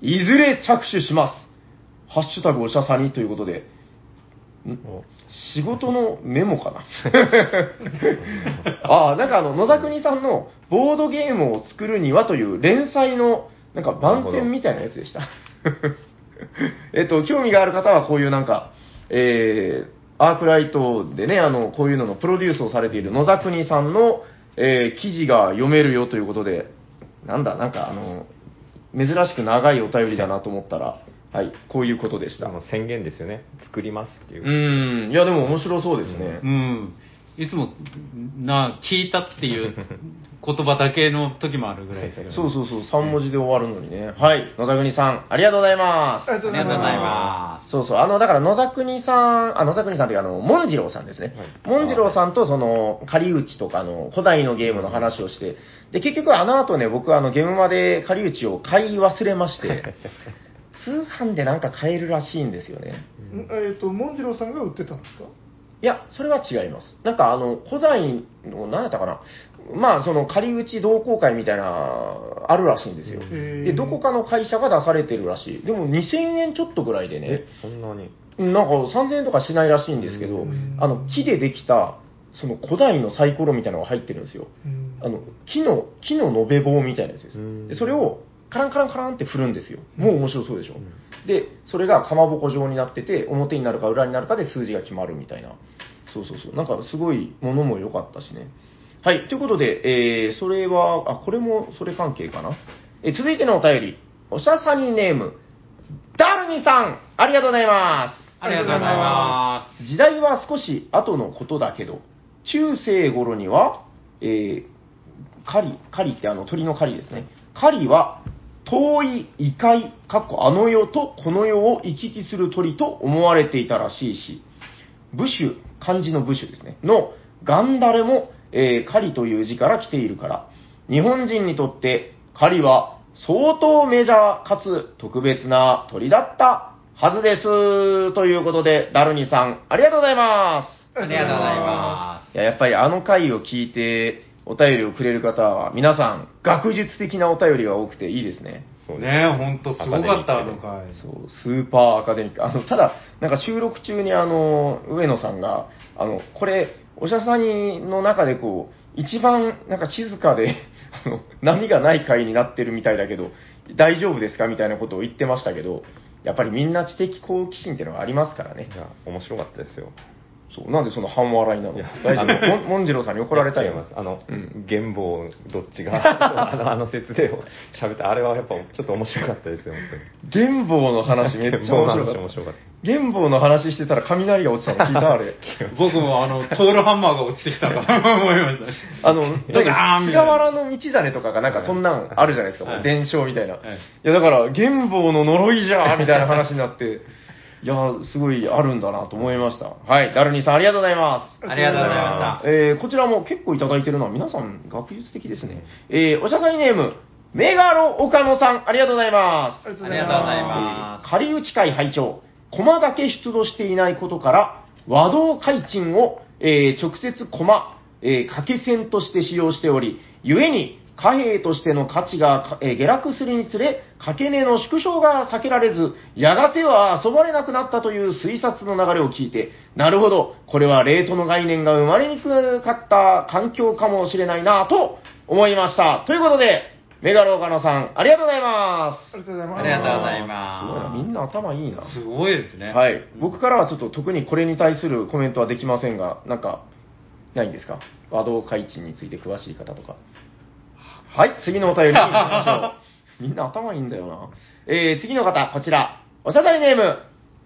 [0.00, 1.48] いずれ着手します。
[2.08, 3.66] ハッシュタグおしゃさにということで、
[4.66, 4.78] ん
[5.54, 6.84] 仕事のメモかな
[8.82, 15.20] ああ、なんかあの、野田国さんのボードゲームを作るにはという連載の、なんか番宣みたいなやつでした。
[16.92, 18.72] えっと、興味がある方はこういうなんか、
[19.08, 24.22] えー、アークライトでね、あの、こういうののプロデュースをされている野田国さんの、
[24.56, 26.70] えー記事が読めるよということで、
[27.26, 28.26] なんだ、なんかあの、
[28.94, 32.48] 珍しく長いお便りだなと思ったら、はい、こういうことでした。
[32.48, 33.44] あの宣言ですよね。
[33.64, 34.44] 作りますっていうう。
[34.44, 36.40] ーん、いやでも面白そうですね。
[36.42, 36.94] うん。
[37.38, 37.72] いつも、
[38.38, 39.74] な、聞いたっていう
[40.44, 42.32] 言葉だけの時もあるぐらいですけど。
[42.32, 44.12] そうそうそう、3文字で終わるのにね。
[44.18, 46.30] はい、野田国さん、ありがとうございます。
[46.30, 47.70] ありがとうございます。
[47.70, 51.34] そうそう、あの、だから野田国さん、あ、野田国さんというか、あの、モンジローさんですね。
[51.64, 55.56] モンジローさんと、その、仮打ちとかの古代のゲームの話をして、
[55.92, 59.94] で、結局あの後ね、僕はあの、ゲームまで仮打ちを買い忘れまして、
[60.84, 63.04] 通販でなんか買えるらしいんですよね。
[63.32, 65.24] んえっ、と、モンジローさんが売ってたんですか？
[65.82, 66.96] いや、それは違います。
[67.02, 69.20] なんかあの、古代の、何やったかな？
[69.74, 72.16] まあ、その仮打ち同好会みたいな、
[72.48, 73.20] あるらしいんですよ。
[73.20, 75.62] で、どこかの会社が出されてるらしい。
[75.64, 78.10] でも2000円ちょっとぐらいでねえ、、そんなに？
[78.38, 81.98] なんか3000円とかしないらしいんですけどうん、あの、木でできた、
[82.32, 84.48] その古代のサイコロみたいなのが入ってるんですよ。
[84.64, 87.68] うんあの、木の、木の延べ棒みたいなやつですうん。
[87.68, 89.80] で、それをカランカランカランって振るんですよ。
[89.96, 91.26] もう面白そうでしょん。
[91.26, 95.54] で、それがかまぼこ状になってて、表になるか裏になるかで数字が決まるみたいな。
[96.12, 96.54] そうそうそう。
[96.54, 98.48] なんかすごいものも良かったしね。
[99.04, 99.26] はい。
[99.26, 102.56] ということで、えー、それは、あ、これもそれ関係かな？
[103.02, 103.98] えー続いてのお便り。
[104.30, 105.34] おしゃさにネーム、
[106.16, 108.36] ダルニさん、ありがとうございます。
[108.38, 112.00] ありがとうございま時代は少し後のことだけど、
[112.44, 113.84] 中世頃には、
[114.20, 114.64] えー、
[115.44, 117.26] 狩り、狩りってあの鳥の狩りですね。
[117.54, 118.22] 狩りは、
[118.64, 124.44] 遠い異界、かっこあの世とこの世を行き来する鳥と思われていたらしいし、
[125.12, 130.48] ブシュ、漢字のブシュですね、のガンダレも、えー狩りという字から来ているから、
[130.88, 138.12] 日本人にとって狩りは相当メジャーかつ特別な鳥だったはずです。
[138.12, 140.82] ということで、ダルニさん、ありがとうございます。
[140.94, 140.98] す。
[140.98, 148.66] ありがとうございまいや、やっぱりあの回を聞いて、お便りをくれる方は、皆さん、学術的なお便りが多くていいですね。
[148.86, 149.02] そうす。
[149.02, 150.94] ねえ、ほんとすごかった、あの回。
[150.94, 152.44] そう、スーパーアカデミック。
[152.44, 160.56] あの、ただ、なんか収録中にあの、上野さんが、あの、これ、お医者さんの中でこう、一番なんか静かで、
[161.06, 163.30] あの、波がない会になってるみたいだけど、
[163.74, 164.46] 大丈夫ですか？
[164.48, 165.82] みたいなことを言ってましたけど、
[166.24, 168.76] やっぱりみんな知的好奇心っていうのがありますからねい。
[168.78, 169.88] や、面白かったですよ。
[170.54, 171.76] そう、なんでその半笑いなの？
[171.76, 172.46] いや大丈夫？
[172.48, 173.92] もんもんじろうさんに怒られたよいや違います。
[173.96, 175.94] あの、うん玄坊どっちが、
[176.52, 177.30] あの、あの説で
[177.80, 180.46] 喋った、あれはやっぱちょっと面白かったですよ、本当に。
[180.48, 182.28] 玄坊の話めっちゃ面白かった面。
[182.28, 185.34] 白かっ玄坊の話してたら雷が落ちたの聞いたあれ。
[185.78, 188.58] 僕もあの、トールハンマーが落ちてきたかと思いまし
[189.02, 189.06] た。
[189.08, 193.54] あの、だガーンみたいな菅原の道真とかがなんかそんなんあるじゃないですか、はい伝承みたいな。
[193.54, 197.00] いはいや、だから、玄坊の呪いじゃみたいな話になって、
[197.62, 199.76] いや、すごいあるんだなと思いました。
[199.86, 201.46] はい、ダルニーさんありがとうございます。
[201.46, 202.50] ありがとうございました。
[202.50, 205.62] えー、こちらも結構いただいてるのは皆さん学術的ですね。
[205.88, 206.94] えー、おしゃさんネーム、
[207.34, 209.68] メガロ岡野さん、ありがとうございます。
[209.68, 236.04] ありがとうございえまー仮打ち会会長、駒だけ出土していないことから、和道開鎮を、えー直接駒、えー掛け線として使用しており、故に貨幣としての価値が、えー下落するにつれ、掛け値の縮小が避けられず、やがては遊ばれなくなったという推察の流れを聞いて、なるほど、これはレートの概念が生まれにくかった環境かもしれないなと思いました。
[236.06, 236.62] ということで、
[237.00, 239.16] メガローカノさん、ありがとうございます。
[239.16, 239.60] ありがとうございます。
[239.60, 241.82] ありがとうございすごいな、まみんな頭いいな。
[241.82, 241.94] す。
[241.94, 242.72] すごいですね。
[242.72, 243.02] はい。
[243.18, 246.62] 僕からはちょっと特にこれに対するコメントはできませんが、なんか、
[247.34, 247.80] ないんですか？
[248.10, 249.96] 和道開地について詳しい方とか。
[251.14, 252.72] はい、次のお便りに行きましょう。
[253.22, 254.28] みんな頭いいんだよな。
[254.66, 256.00] えー、次の方、こちら。
[256.24, 256.98] おしゃさりネーム、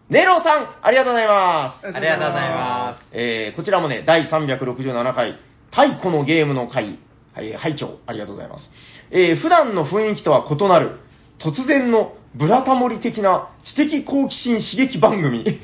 [0.08, 1.86] ネロさん、ありがとうございます。
[1.86, 5.38] ありがとうございまえー、こちらもね、第367回、
[5.70, 7.00] 太古のゲームの会、
[7.34, 8.70] はい、拝聴ありがとうございます。
[9.10, 11.00] えー、普段の雰囲気とは異なる、
[11.40, 15.44] 突然のブラタモリ的な知的好奇心刺激番組。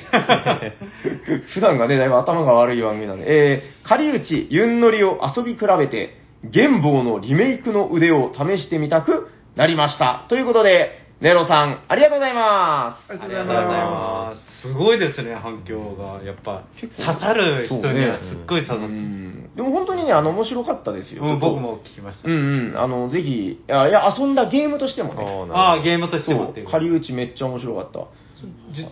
[1.55, 10.26] 普段がね、だいぶ頭が悪い番組なんで、えー、仮打ち、ユンノリを遊び比べて、玄坊のリメイクの腕を試してみたくなりました。
[10.28, 13.12] ということで、ネロさん、ありがとうございます。
[13.12, 14.62] ありあがとうございまます。
[14.68, 16.22] すごいですね、反響が。
[16.24, 18.88] やっぱ、刺さる人にはすっごい刺さうる。
[18.88, 21.22] んでも本当にね、あの、面白かったですよ。
[21.24, 22.28] うん僕も聞きました。
[22.28, 25.22] うんうん、あの、ぜひ、いや、いや遊んだゲームとしてもた。
[25.22, 28.01] ね、あーあゲームとしてもって仮打ちめっちゃ面白かった。
[28.40, 28.47] す。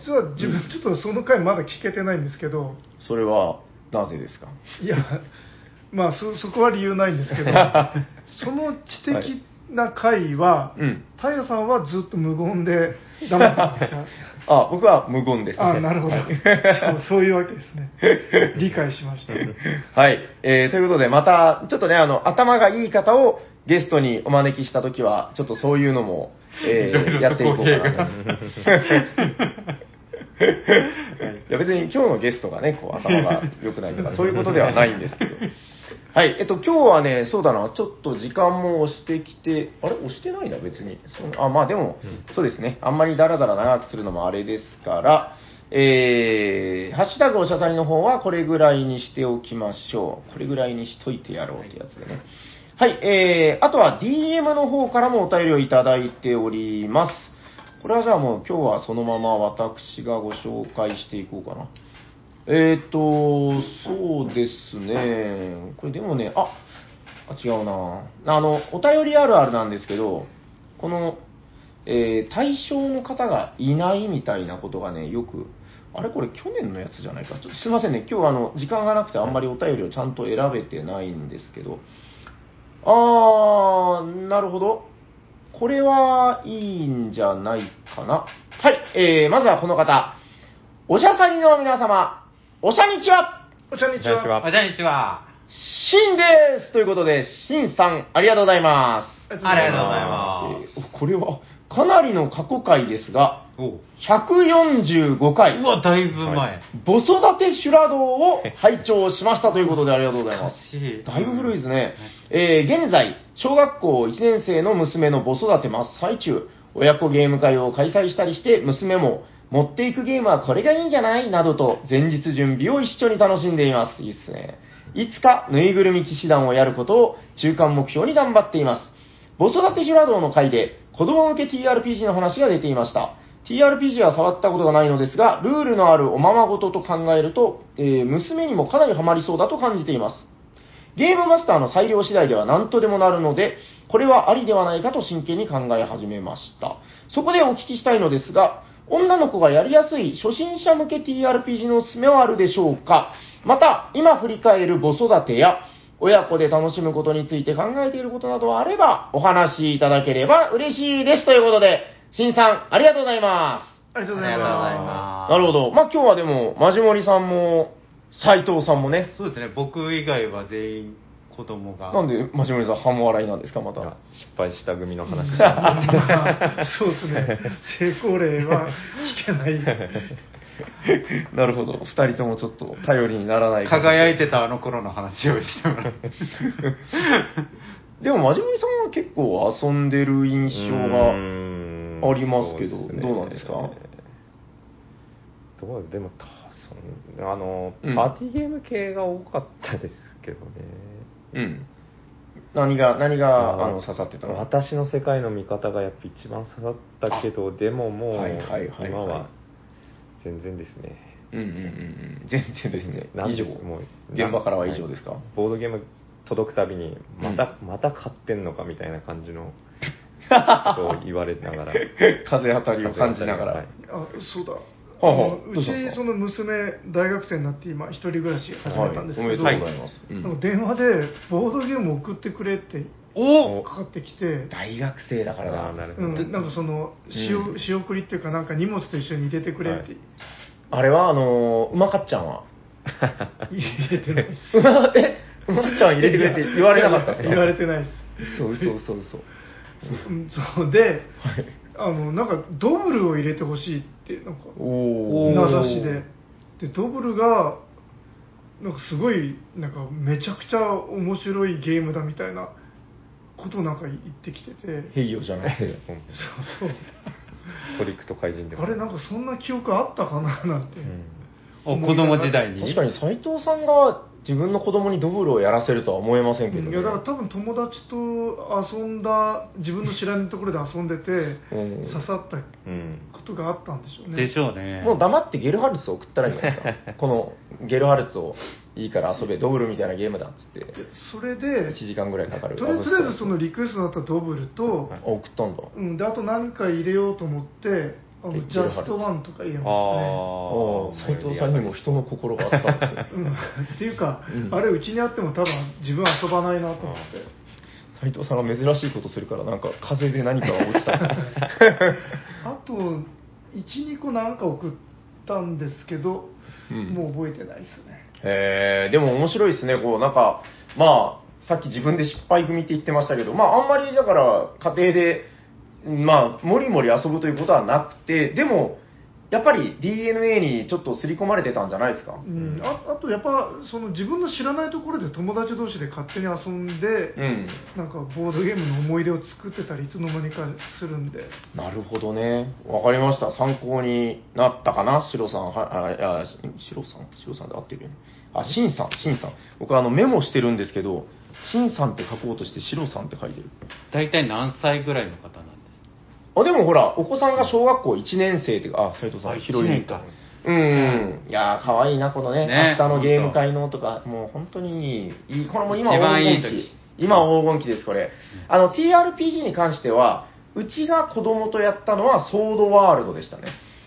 [0.07, 3.59] 実は自分ちょっとその回まだ聞けてないんですけど、それは、
[3.91, 4.47] なぜですか？
[4.81, 4.95] いや、
[5.91, 7.51] まあそそこは理由ないんですけど、
[8.43, 11.03] その知的な回は、うん。
[11.19, 12.95] 平さんはずっと無言で
[13.29, 14.15] 黙ってたんです
[14.45, 15.65] かあ、僕は無言です、ね。
[15.65, 16.25] あなるほど、は い
[16.79, 17.91] そうそういうわけですね。
[18.57, 19.33] 理解しました。
[19.99, 20.19] はい。
[20.43, 26.33] えー、ということで、また、ちょっとね、あの、頭がいい方をゲストにお招きしたときは、ちょっとそういうのも、
[26.65, 27.97] えー、いろいろとやっていこうかなと。
[27.97, 28.03] 語
[28.81, 29.75] 弊が
[31.49, 35.35] や別に今日のゲストがね、こう頭が良くないとか、そういうことではないんですけど。
[36.13, 39.95] はい、えっと、今日はね、そうだな、ちょっと時間も押してきて、あれ？
[39.95, 40.99] 押してないな、別に。
[41.37, 41.99] あ、まあでも、
[42.35, 45.37] そうですね、あんまりダラダラ長くするのもあれですから、
[45.71, 50.33] えー、ハッシュタグおしゃさりの方はこれぐらいにしておきましょう。
[50.33, 52.21] これぐらいにしといてやろうってやつでね。
[52.75, 57.13] はい、えー、あとは DM の方からもお便りをいただいております。
[57.81, 61.69] これはじゃあもう今日はそのまま私がご紹介していこうかな。
[62.47, 65.73] えーと、そうですね。
[65.77, 66.51] これでもね、あ、
[67.29, 68.03] あ違うな。
[68.25, 70.25] あの、お便りあるあるなんですけど、
[70.79, 71.17] この、
[71.85, 75.47] えー対象の方がいないみたいなことがね、よく、
[75.93, 77.35] あれこれ去年のやつじゃないか。
[77.39, 78.05] ちょっとすいませんね。
[78.09, 81.79] 今日はあの、時間がなくてあんまりお便りをちゃんと選べてないんですけど、
[82.83, 84.89] あー、なるほど。
[85.53, 87.61] これはいいんじゃない
[87.95, 88.25] かな。
[88.49, 90.15] はい、えー、まずはこの方。
[90.87, 92.20] おしゃさりの皆様、
[92.63, 94.21] おしゃにちはお茶にちは。
[94.21, 95.25] こんにちはあ、じゃあ、こんにちは。
[95.49, 99.43] しんですということで、しんさん、ありがとうございます。
[99.43, 100.77] ありがとうございます。
[100.77, 101.39] えーこれは、
[101.69, 106.35] かなりの過去回ですが、おう145回う、わ、だいぶ前。
[106.35, 110.77] はい母育て修羅道を拝聴しましたということでありがとうございます。
[110.77, 111.95] 懐かしいだいぶ古いですね。
[112.29, 121.29] えー現在、小学校1年生の娘の母育て真っ最中、親子ゲーム会を開催したりして、娘も、持っていくゲームはこれがいいんじゃない？
[121.29, 124.01] などと、前日準備を一緒に楽しんでいます。
[124.01, 124.57] いいっすね。
[124.93, 128.91] いつか、ぬいぐるみ騎士団をやることを中間目標に頑張っています。
[129.37, 133.15] 母育て修羅道の回で、子供向け TRPG の話が出ていました。
[133.49, 140.25] TRPG は触ったことがないのですが、ルールのあるおままごとと考えると、えー娘にもかなりハマりそうだと感じています。
[140.95, 143.57] ゲームマスターの裁量次第では何とでもなるので、
[143.89, 146.77] これはありではないかと真剣に考え始めました。
[147.09, 153.13] そこでお聞きしたいのですが、女の子がやりやすい初心者向け TRPG のおすすめはあるでしょうか？
[153.45, 155.61] また、今振り返る母育てや、
[155.99, 161.25] 親子で楽しむことについて考えていることなどあれば、お話しいただければ嬉しいです。
[161.25, 163.81] ということで、しんさん、ありがとうございます。
[163.93, 165.31] ありがとうございまます。
[165.31, 165.71] なるほど。
[165.71, 167.73] まあ、今日はでも、マジモリさんも、
[168.11, 170.97] 斉藤さんもね、そうですね、僕以外は全員
[171.41, 171.91] 子供が。
[171.93, 173.81] なんでマジモリさん半笑いなんですか、また。
[173.81, 175.31] いや失敗した組の話
[176.77, 177.39] そうですね。
[177.79, 178.67] 成功例は
[179.25, 179.59] 聞けない。
[181.33, 181.79] なるほど。
[181.79, 183.65] 二人ともちょっと頼りにならない。
[183.65, 185.93] 輝いてたあの頃の話をしてもらう。
[188.03, 190.87] でも、マジモリさんは結構遊んでる印象が。
[190.87, 191.11] が
[192.09, 193.53] ありますけどどうなんですか？
[195.61, 196.09] どうでも
[197.19, 200.51] あの、うんパーティーゲーム系が多かったですけどね
[201.33, 201.65] うん。
[202.53, 204.37] 何が、何が、ああの、刺さってたの？
[204.37, 209.29] 私の世界の見方がやっぱ一番刺さったけどでももう、はいはいはいはい今は
[210.23, 210.95] 全然ですね
[211.31, 212.21] うんうんうんうん。
[212.27, 213.09] 全然ですね。
[213.13, 213.21] 以上。
[213.21, 213.81] なんですもう
[214.13, 215.83] 現場からは以上ですか、ボードゲーム
[216.25, 219.53] 届くたびにまた、また買ってんのかみたいな感じの
[220.29, 221.73] ことを言われながら
[222.25, 223.53] 風当たりを感じながら。
[223.53, 224.53] はいあ、そうだ。
[225.01, 230.01] はあはああのうち、その娘、大学生になって今、一人暮らし始めたんですけど、はいおめでとうございます。
[230.09, 232.85] うんなんか電話で、ボードゲーム送ってくれって
[233.15, 235.69] おかかってきて、大学生だからな。
[235.69, 239.95] あーなるほど、うん、なんかその仕送うん仕送りっていうか、なんか荷物と一緒に入れてくれって、
[240.69, 242.43] あれは、あのー、うまかっちゃんは？
[243.51, 244.57] 入れてないです。
[244.57, 247.29] え、うまっちゃん入れてくれって言われなかったんですか？
[247.29, 247.85] 言われてないで
[248.25, 248.37] す。
[248.37, 249.21] そうそうそうそう。
[250.09, 251.01] うんそうで、
[251.77, 256.03] あのなんかドブルを入れてほしいってなんかお名指しで。
[256.59, 257.57] でドブルが
[258.61, 262.49] なんかすごいなんかめちゃくちゃ面白いゲームだみたいな
[263.35, 264.89] ことをなんか言ってきてて。
[264.93, 265.65] ヘイヨじゃなくて。
[265.65, 265.73] うん
[266.59, 266.69] そう
[267.79, 270.79] トリックと怪人であれなんかそんな記憶あったかななんて、
[271.65, 271.83] うん。
[271.83, 272.61] お子供時代に？
[272.61, 276.69] 確かに斉藤さんが自分の子供にドブルをやらせるとは思えませんけどね。
[276.69, 277.95] いやだから多分友達と
[278.71, 281.11] 遊んだ自分の知らないところで遊んでて、
[281.51, 284.83] うん刺さったうんことがあったんでしょうねでしょうね。
[284.85, 286.93] もう黙ってゲルハルツを送ったらいいんじゃないですか。
[286.99, 288.35] このゲルハルツを
[288.75, 290.65] いいから遊べ、ドブルみたいなゲームだっつって、
[291.11, 292.55] それで1時間ぐらいかかる。
[292.55, 295.63] とりあえずそのリクエストだったドブルと、あ送ったんだ。
[295.75, 297.95] うん、であと何か入れようと思って
[298.49, 300.05] ジャストワンとか入れましたね。
[300.05, 303.09] ああ、斉藤さんにも人の心があったんですね。
[303.15, 304.53] うん、っていうか、うん。
[304.53, 305.45] あれうちにあっても多分
[305.81, 307.01] 自分遊ばないなと思って。
[307.99, 310.93] 斉藤さんが珍しいことするから、なんか風で何かが落ちた。
[312.45, 312.73] あと
[313.55, 314.71] 12個なんか送っ
[315.25, 316.29] たんですけど、
[316.71, 316.89] うん。
[316.89, 318.01] もう覚えてないですね。
[318.23, 320.43] へえ、でも面白いですね、こう、なんか、
[320.77, 325.25] まあ、さっき自分で失敗組って言ってましたけど、まあ、あんまりだから、家庭で、
[325.85, 328.77] まあ、もりもり遊ぶということはなくて、でも、
[329.31, 332.15] やっぱり DNA にちょっと刷り込まれてたんじゃないですか？
[332.15, 337.47] うん、ああとやっぱその自分の知らないところで友達同士で勝手に遊んで、うん。
[337.77, 340.45] なんかボードゲームの思い出を作ってたりいつの間にか
[340.77, 341.21] するんで
[341.55, 342.53] なるほどね。
[342.67, 343.31] わかりました。
[343.31, 345.07] 参考になったかな？
[345.09, 345.45] シロさん。
[345.53, 346.25] は、あ、いや、
[346.57, 347.07] シロさん？
[347.17, 347.95] シロさんで合ってるよね。
[348.33, 349.31] あ、シンさん、シンさん。
[349.59, 351.05] 僕あのメモしてるんですけど、
[351.53, 353.49] シンさんって書こうとしてシロさんって書いてる。
[353.93, 355.60] 大体何歳ぐらいの方なんです
[356.41, 359.69] あ、でもほら、お子さんが小学校1年生っていうか、あ、斉藤さあん、広い
[360.43, 361.29] うんうん。
[361.29, 365.39] いやー、可愛いな、このね、ね明日のゲーム会のとか、もう本当にいい。
[365.39, 366.71] いいこれも今黄金期時。
[366.97, 368.11] 今黄金期です、これ。
[368.47, 373.43] あの、TRPG に関しては、うちが子供とやったのはソードワールドでしたね。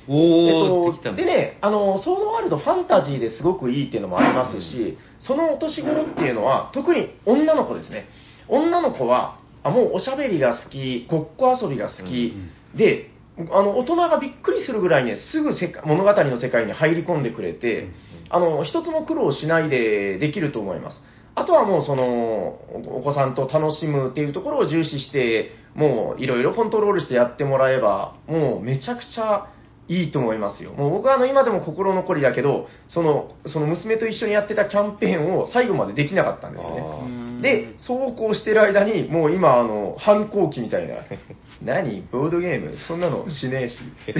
[0.09, 8.07] おー、えできたのでね、あの、ソードワールドファンタジーですごくいいっていうのもありますし、そのお年頃っていうのは、特に女の子ですね。
[8.49, 12.35] 女の子は、あもうおしゃべりが好き、ごっこ遊びが好き、
[12.77, 13.11] で、
[13.51, 17.89] あの、大人がびっくりするぐらいね、すぐ世界物語の世界に入り込んでくれて、
[18.29, 21.03] あの、一つも苦労しないでできると思います。
[21.35, 29.51] あとはもうその、おお子さんと楽しむっていうところを重視して、もういろいろコントロールしてやってもらえば、もうめちゃくちゃ
[29.89, 30.73] いいと思いますよ。
[30.73, 37.24] もう僕はあの今でも心残りだけど、その、その娘と一緒にやってたキャンペーンを最後までできなかったんですよあね。
[37.53, 40.95] うんで、そうこうしてる間に、もう今、あの、反抗期みたいな。
[41.63, 42.03] 何？
[42.11, 42.77] ボードゲーム？
[42.79, 43.79] そんなのしねえし。
[44.05, 44.13] そ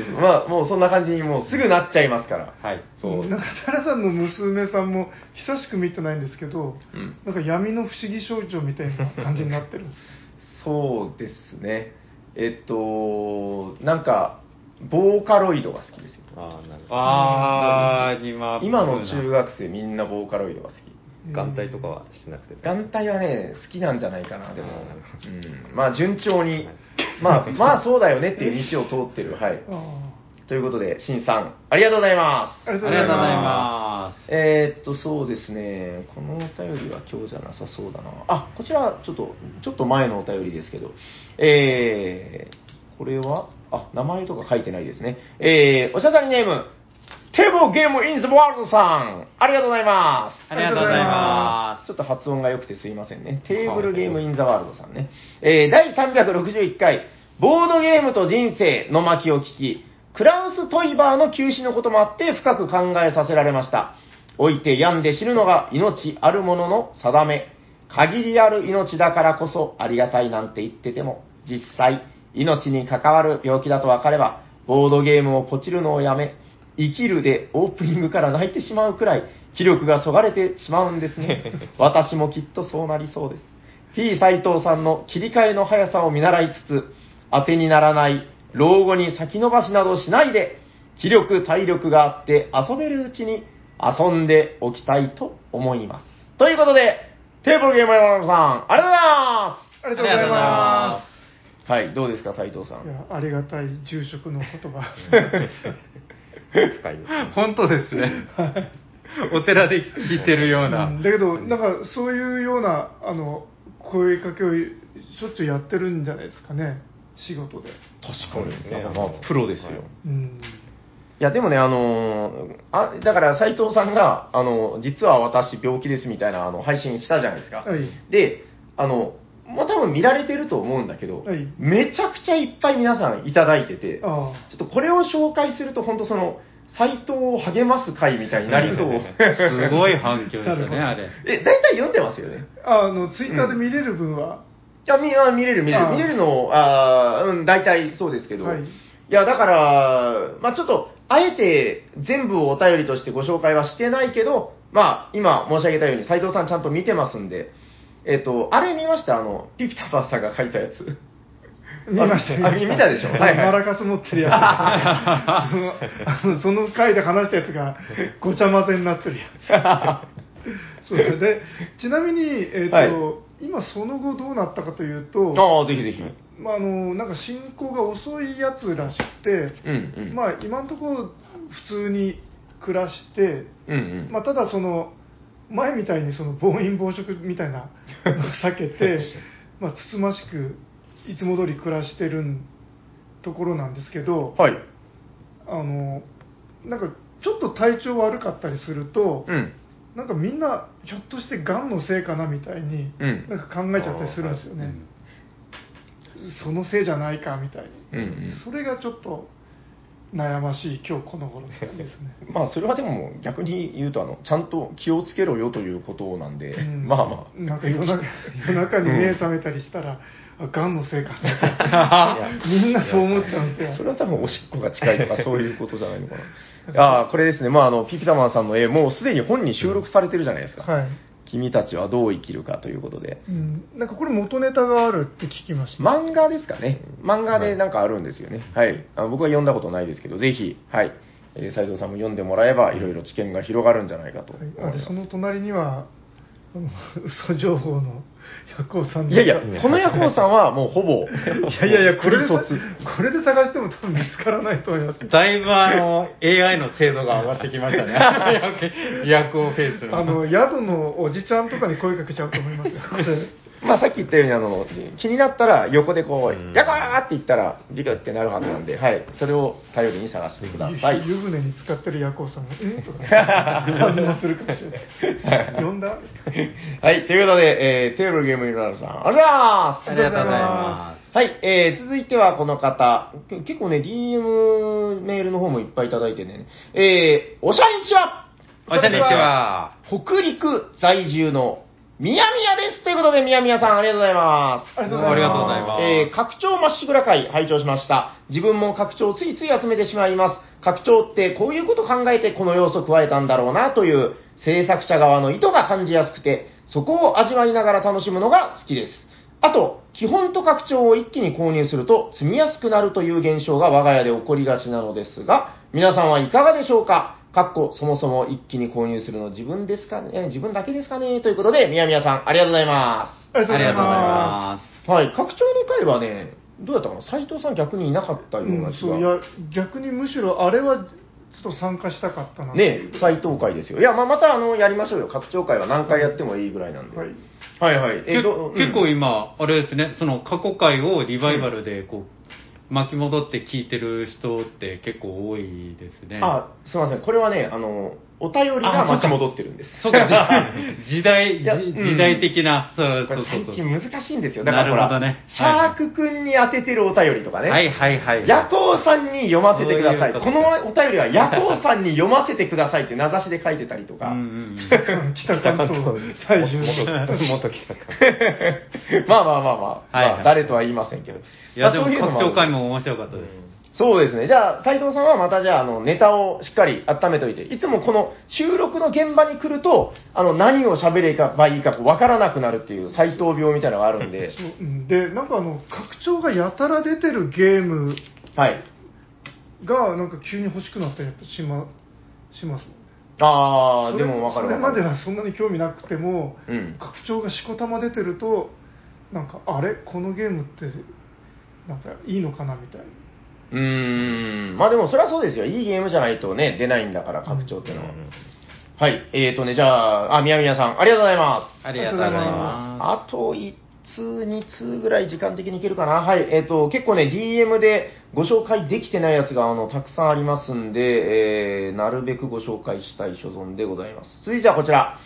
[0.00, 2.54] うそうまあ、もうそんな感じにもうすぐなっちゃいますから。
[2.60, 2.82] はい。
[3.00, 3.26] そう。
[3.26, 10.00] なんか平さんの娘さんも久しく見てないんですけど、うんなんか闇の不思議少女みたいな感じになってるんです
[10.64, 11.92] そうですね。
[12.34, 14.40] えっと、なんか、
[14.90, 16.22] ボーカロイドが好きですよ。
[16.36, 16.90] ああ、なるほど。
[16.90, 20.78] あー、今、今の中学生みんなボーカロイドが好き。
[21.32, 22.56] 眼帯とかはしなくて。
[22.62, 24.68] 眼帯はね、好きなんじゃないかな、でも。
[24.68, 26.68] うん、まあ、順調に、
[27.22, 29.34] まあ、まあ、そうだよねっていう道を通ってる。
[29.36, 29.62] はい。
[29.70, 30.08] あ
[30.48, 32.70] ということで、しんさん、ありがとうございます。
[32.70, 33.16] ありがとうございま
[34.08, 34.24] ます。
[34.28, 38.10] えーっと、そうですね、このお便りは今日じゃなさそうだな。
[38.28, 40.92] あ、こちら、ちょっと、ちょっと前のお便りですけど、
[41.36, 45.18] えー、これは、あ、名前とか書いてないですね。
[45.40, 46.64] えー、おしゃべりネーム、
[47.32, 50.52] テーブルゲームインザワールドさん、ありがとうございます。
[50.52, 53.42] ありがとうございまちょっと発音が良くてすいませんね。
[53.46, 55.10] テーブルゲームインザワールドさんね。
[55.42, 57.06] えー、第361回、
[57.38, 63.94] ボードゲームと人生の巻を聞き、クラウス・トイバーの休止のこともあって深く考えさせられました。
[64.38, 67.52] 老いて病んで死ぬのが命あるものの定め。
[67.88, 72.02] 限りある命だからこそありがたいなんて言ってても、実際、
[72.34, 76.34] 命に関わる病気だと分かれば、ボードゲームをポチるのをやめ、
[76.76, 79.24] 生きるでオープニングから泣いてしまうくらい、
[79.56, 81.52] 気力がそがれてしまうんですね。
[81.78, 83.44] 私もきっとそうなりそうです。
[83.94, 86.94] T 斎藤さんの切り替えの速さを見習いつつ、
[87.32, 90.60] 当てにならない老後に先延ばしなどしないで、
[90.96, 93.44] 気力、体力があって遊べるうちに
[93.80, 96.04] 遊んでおきたいと思います。
[96.38, 97.08] ということで、
[97.42, 101.07] テーブルゲーム山田さん、ありがとうございまありがとうございます
[101.68, 102.86] はい、どうですか、斉藤さん？
[102.86, 104.80] いやありがたい住職の言葉
[106.50, 107.30] 深いですね。
[107.36, 108.10] 本当ですね。
[109.32, 110.86] お寺で聞いてるような。
[110.86, 113.46] うんだけどなんかそういうようなあの
[113.78, 116.80] 声かけをしょっちゅうやってるんじゃないですかね
[117.16, 117.70] 仕事で
[118.02, 119.82] 確かにですねまあ、プロですよ。
[120.06, 120.40] うん
[121.20, 127.64] いや、でもね、あのーあ、だから斉藤さんが、あの、実は私病気ですみたいなあの配信したじゃないですか。
[127.66, 128.44] はいで、
[128.76, 129.14] あの、
[129.48, 136.40] もう多分見られてると思うんだけど、はいめちゃくちゃいっぱい皆さんいただいてて、あちょっとこれを紹介すると、本当その、
[136.76, 139.00] 斎藤を励ます会みたいになりそう。
[139.00, 141.08] すごい反響でしたね、なあれ。
[141.24, 142.44] え、大体読んでますよね？
[142.62, 144.40] ああのツイッターで見れる分は、
[144.86, 145.86] いや、見あ見れる見れる。
[145.92, 148.44] 見れるの、あーうん、大体そうですけど。
[148.44, 148.64] はいい、
[149.08, 157.50] や、だから、まあちょっと、あえて全部をお便りとしてご紹介はしてないけど、まあ今申し上げたように斉藤さんちゃんと見てますんで、
[158.08, 159.18] えっ、と、あれ見ました？
[159.18, 160.96] あの、ピピタパンさんが書いたやつ。
[161.90, 163.10] 見ましたあ見見たでしょ？
[163.12, 165.72] はいはいマラカス持ってるやつその
[166.04, 167.76] あのその回で話したやつが
[168.20, 170.02] ごちゃ混ぜになってるや
[170.84, 171.42] つそうですねで
[171.78, 172.90] ちなみに、えーとはい
[173.40, 176.02] 今その後どうなったかというとああ、ぜひぜひ。
[176.38, 179.30] まあ、あのなんか進行が遅いやつらしくて、
[179.64, 180.14] うんうん。
[180.14, 181.12] まあ、今のところ
[181.48, 182.20] 普通に
[182.60, 184.08] 暮らして、うんうん。
[184.10, 184.92] まあ、ただその
[185.50, 187.68] 前みたいにその暴飲暴食みたいなのを
[188.42, 189.00] 避けて
[189.60, 190.56] まあつつましく
[191.06, 192.36] いつも通り暮らしてる
[193.22, 194.58] ところなんですけど、はい。
[195.46, 196.02] あの
[196.64, 196.92] なんか
[197.22, 199.52] ちょっと体調悪かったりすると、うん。
[199.96, 204.72] なんかみんなひょっとしてがんのせいかなみたいに、うんなんか考えちゃったりするんですよね。
[206.44, 209.28] そのせいじゃないかみたいに、うんうんそれがちょっと
[210.14, 211.54] 悩ましい今日この頃で
[211.84, 212.16] すね。
[212.32, 218.02] まあそれはでも逆に言うとあのちゃんと気をつけろよということなんで、うん まあまあなんか夜中
[218.48, 219.98] 夜中に目覚めたりしたら、
[220.40, 223.76] あがんのせいかなみんなそう思っちゃうんですよ。
[223.76, 226.22] それは多分おしっこが近いとかそういうことじゃないのかな。
[226.76, 227.48] ああ、これですね。
[227.48, 230.70] まあ、あの、ピピタマンさんの絵、もうすでに本に収録されてるじゃないですか。
[230.70, 230.86] はい。
[231.30, 233.22] 君たちはどう生きるかということで。
[233.28, 235.82] うん、なんかこれ元ネタがあるって聞きました。
[235.82, 236.80] 漫画ですかね。
[237.02, 238.40] 漫画でなんかあるんですよね。
[238.54, 238.86] はい。
[238.96, 240.92] あの僕は読んだことないですけど、ぜひ、はい。
[241.34, 244.78] えー斉藤さんも読んでもらえば、いろいろ知見が広がるんじゃないかと思いはい、あます。
[244.78, 245.86] でその隣には
[246.54, 246.68] あの
[247.04, 248.02] 嘘情報の
[248.56, 252.38] ヤコウさんいやいや、このヤコウさんはもうほぼ、いやいやいや、これでこ
[253.02, 255.08] れで探しても多分見つからないと思います。
[255.08, 257.92] だいぶあの、AI の精度が上がってきましたね。
[259.06, 259.98] 役をフェイスの。
[259.98, 262.80] あの宿のおじちゃんとかに声かけちゃうと思いますよ。
[263.62, 264.66] まあさっき言ったように、あの、
[264.98, 266.52] 気になったら横でこうん。
[266.52, 269.04] う、ヤコーって言ったら、ビクってなるはずなんで、はい。
[269.18, 271.06] それを頼りに探してください。
[271.06, 272.98] 湯湯船に使ってるヤコウさんが、えとか。
[273.04, 275.64] 反応するかもしれない。
[275.64, 275.98] 呼んだ？
[276.82, 279.90] はい、ということで、えー、テーブルゲームユナルさん、ありがとうございます。
[279.90, 281.16] ありがとうございます。
[281.16, 288.26] はい、えー、続いてはこの方、け結構ね、DM メールの方もいっぱいいただいてね、えー、おしゃにちは。
[288.68, 289.72] おしゃにちは。
[289.88, 291.64] 北陸在住の
[292.00, 294.78] みやみやですということで、みやみやさん、ありがとうございます。
[294.78, 295.82] ありがとうございますありがとうございます。
[295.82, 298.12] えー、拡張まっしぐら会拝聴しました。
[298.30, 300.40] 自分も拡張をついつい集めてしまいます。
[300.62, 308.92] 拡張ってこういうこと考えてこの要素加えたんだろうなという制作者側の意図が感じやすくて、そこを味わいながら楽しむのが好きです。
[309.40, 317.17] あと、基本と拡張を一気に購入すると積みやすくなるという現象が我が家で起こりがちなのですが、皆さんはいかがでしょうか？
[317.38, 320.26] かっこ、そもそも一気に購入するの自分ですかね？
[320.26, 321.20] 自分だけですかね？
[321.20, 323.36] ということで、みやみやさん、ありがとうございます。
[323.36, 324.90] ありがとうございまます。
[324.90, 327.02] はい、拡張の回はね、どうやったかな？
[327.02, 328.50] 斉藤さん逆にいなかったよす。
[328.50, 328.80] う、うなん気が。
[328.80, 329.20] そういや
[329.54, 332.54] 逆にむしろあれはちょっと参加したかったな。
[332.54, 333.78] ね斉藤会ですよ。
[333.78, 335.08] いや、まあ、またあの、やりましょうよ。
[335.08, 336.96] 拡張会は何回やってもいいぐらいなんで。
[336.96, 337.08] はい。
[337.60, 338.04] はい、はい。
[338.04, 342.17] けど結構うん今、あれですね、その過去回をリバイバルでこう、
[342.70, 346.20] 巻き戻って聞いてる人って結構多いですね。
[346.22, 347.00] あ、すみません。
[347.00, 349.70] これはね、あの、お便りが巻き戻ってるんです。
[349.80, 350.08] そうか、
[350.90, 353.26] 時代、時代的な、そうそうそう。
[353.30, 354.44] 最近難しいんですよ。
[354.44, 357.50] だからほら、ねシャークくんに当ててるお便りとかね。
[357.50, 358.26] はいはいはい。
[358.26, 360.12] ヤコウさんに読ませてください。
[360.12, 364.08] このお便りはヤコウさんに読ませてくださいって名指しで書いてたりとか。
[364.08, 365.14] うんうんうん。
[365.14, 365.80] 北関東
[366.28, 367.28] 在住の。
[367.28, 367.80] 元来たか
[369.06, 371.18] まあまあまあまあ、誰とは言いませんけど。
[371.18, 373.47] いや、でも拡張回あるも面白かったです。
[373.72, 374.26] そうですね。
[374.26, 384.32] じゃあ、斉藤さんはまたじゃあ、あの、ネタをしっかり温めといて、いつもこの収録の現場に来ると、あの、何を喋ればいいかわからなくなるっていう斎藤病みたいなのがあるんで、
[384.88, 387.94] で、なんかあの、拡張がやたら出てるゲーム
[388.36, 388.64] はい。
[389.64, 391.66] が、なんか急に欲しくなったりやっぱしま、
[392.32, 392.78] しますもんね。
[393.20, 394.80] あー、それでもわかるそれまで。
[394.80, 398.50] はそんなに興味なくても、うん拡張がしこたま出てると、
[399.12, 399.74] なんか、あれ？
[399.84, 400.66] このゲームって、
[401.68, 402.54] なんかいいのかな？
[402.54, 402.86] みたいな。
[403.52, 404.56] うーん。
[404.56, 405.44] まあでもそれはそうですよ。
[405.44, 407.94] いいゲームじゃないとね、出ないんだから、拡張っていうのは。
[408.78, 409.02] はい。
[409.12, 411.66] えーとね、じゃあ、あ、みやみやさん、ありがとうございます。
[411.66, 413.54] ありがとうございまあと1
[413.96, 416.02] 通、2通ぐらい時間的にいけるかな。
[416.02, 416.28] はい。
[416.30, 424.22] えっ、と、結構ね、DM でご紹介できてないやつが、あの、たくさんありますんで、えー、なるべくご紹介したい所存でございます。
[424.24, 424.98] 続いてはこちら。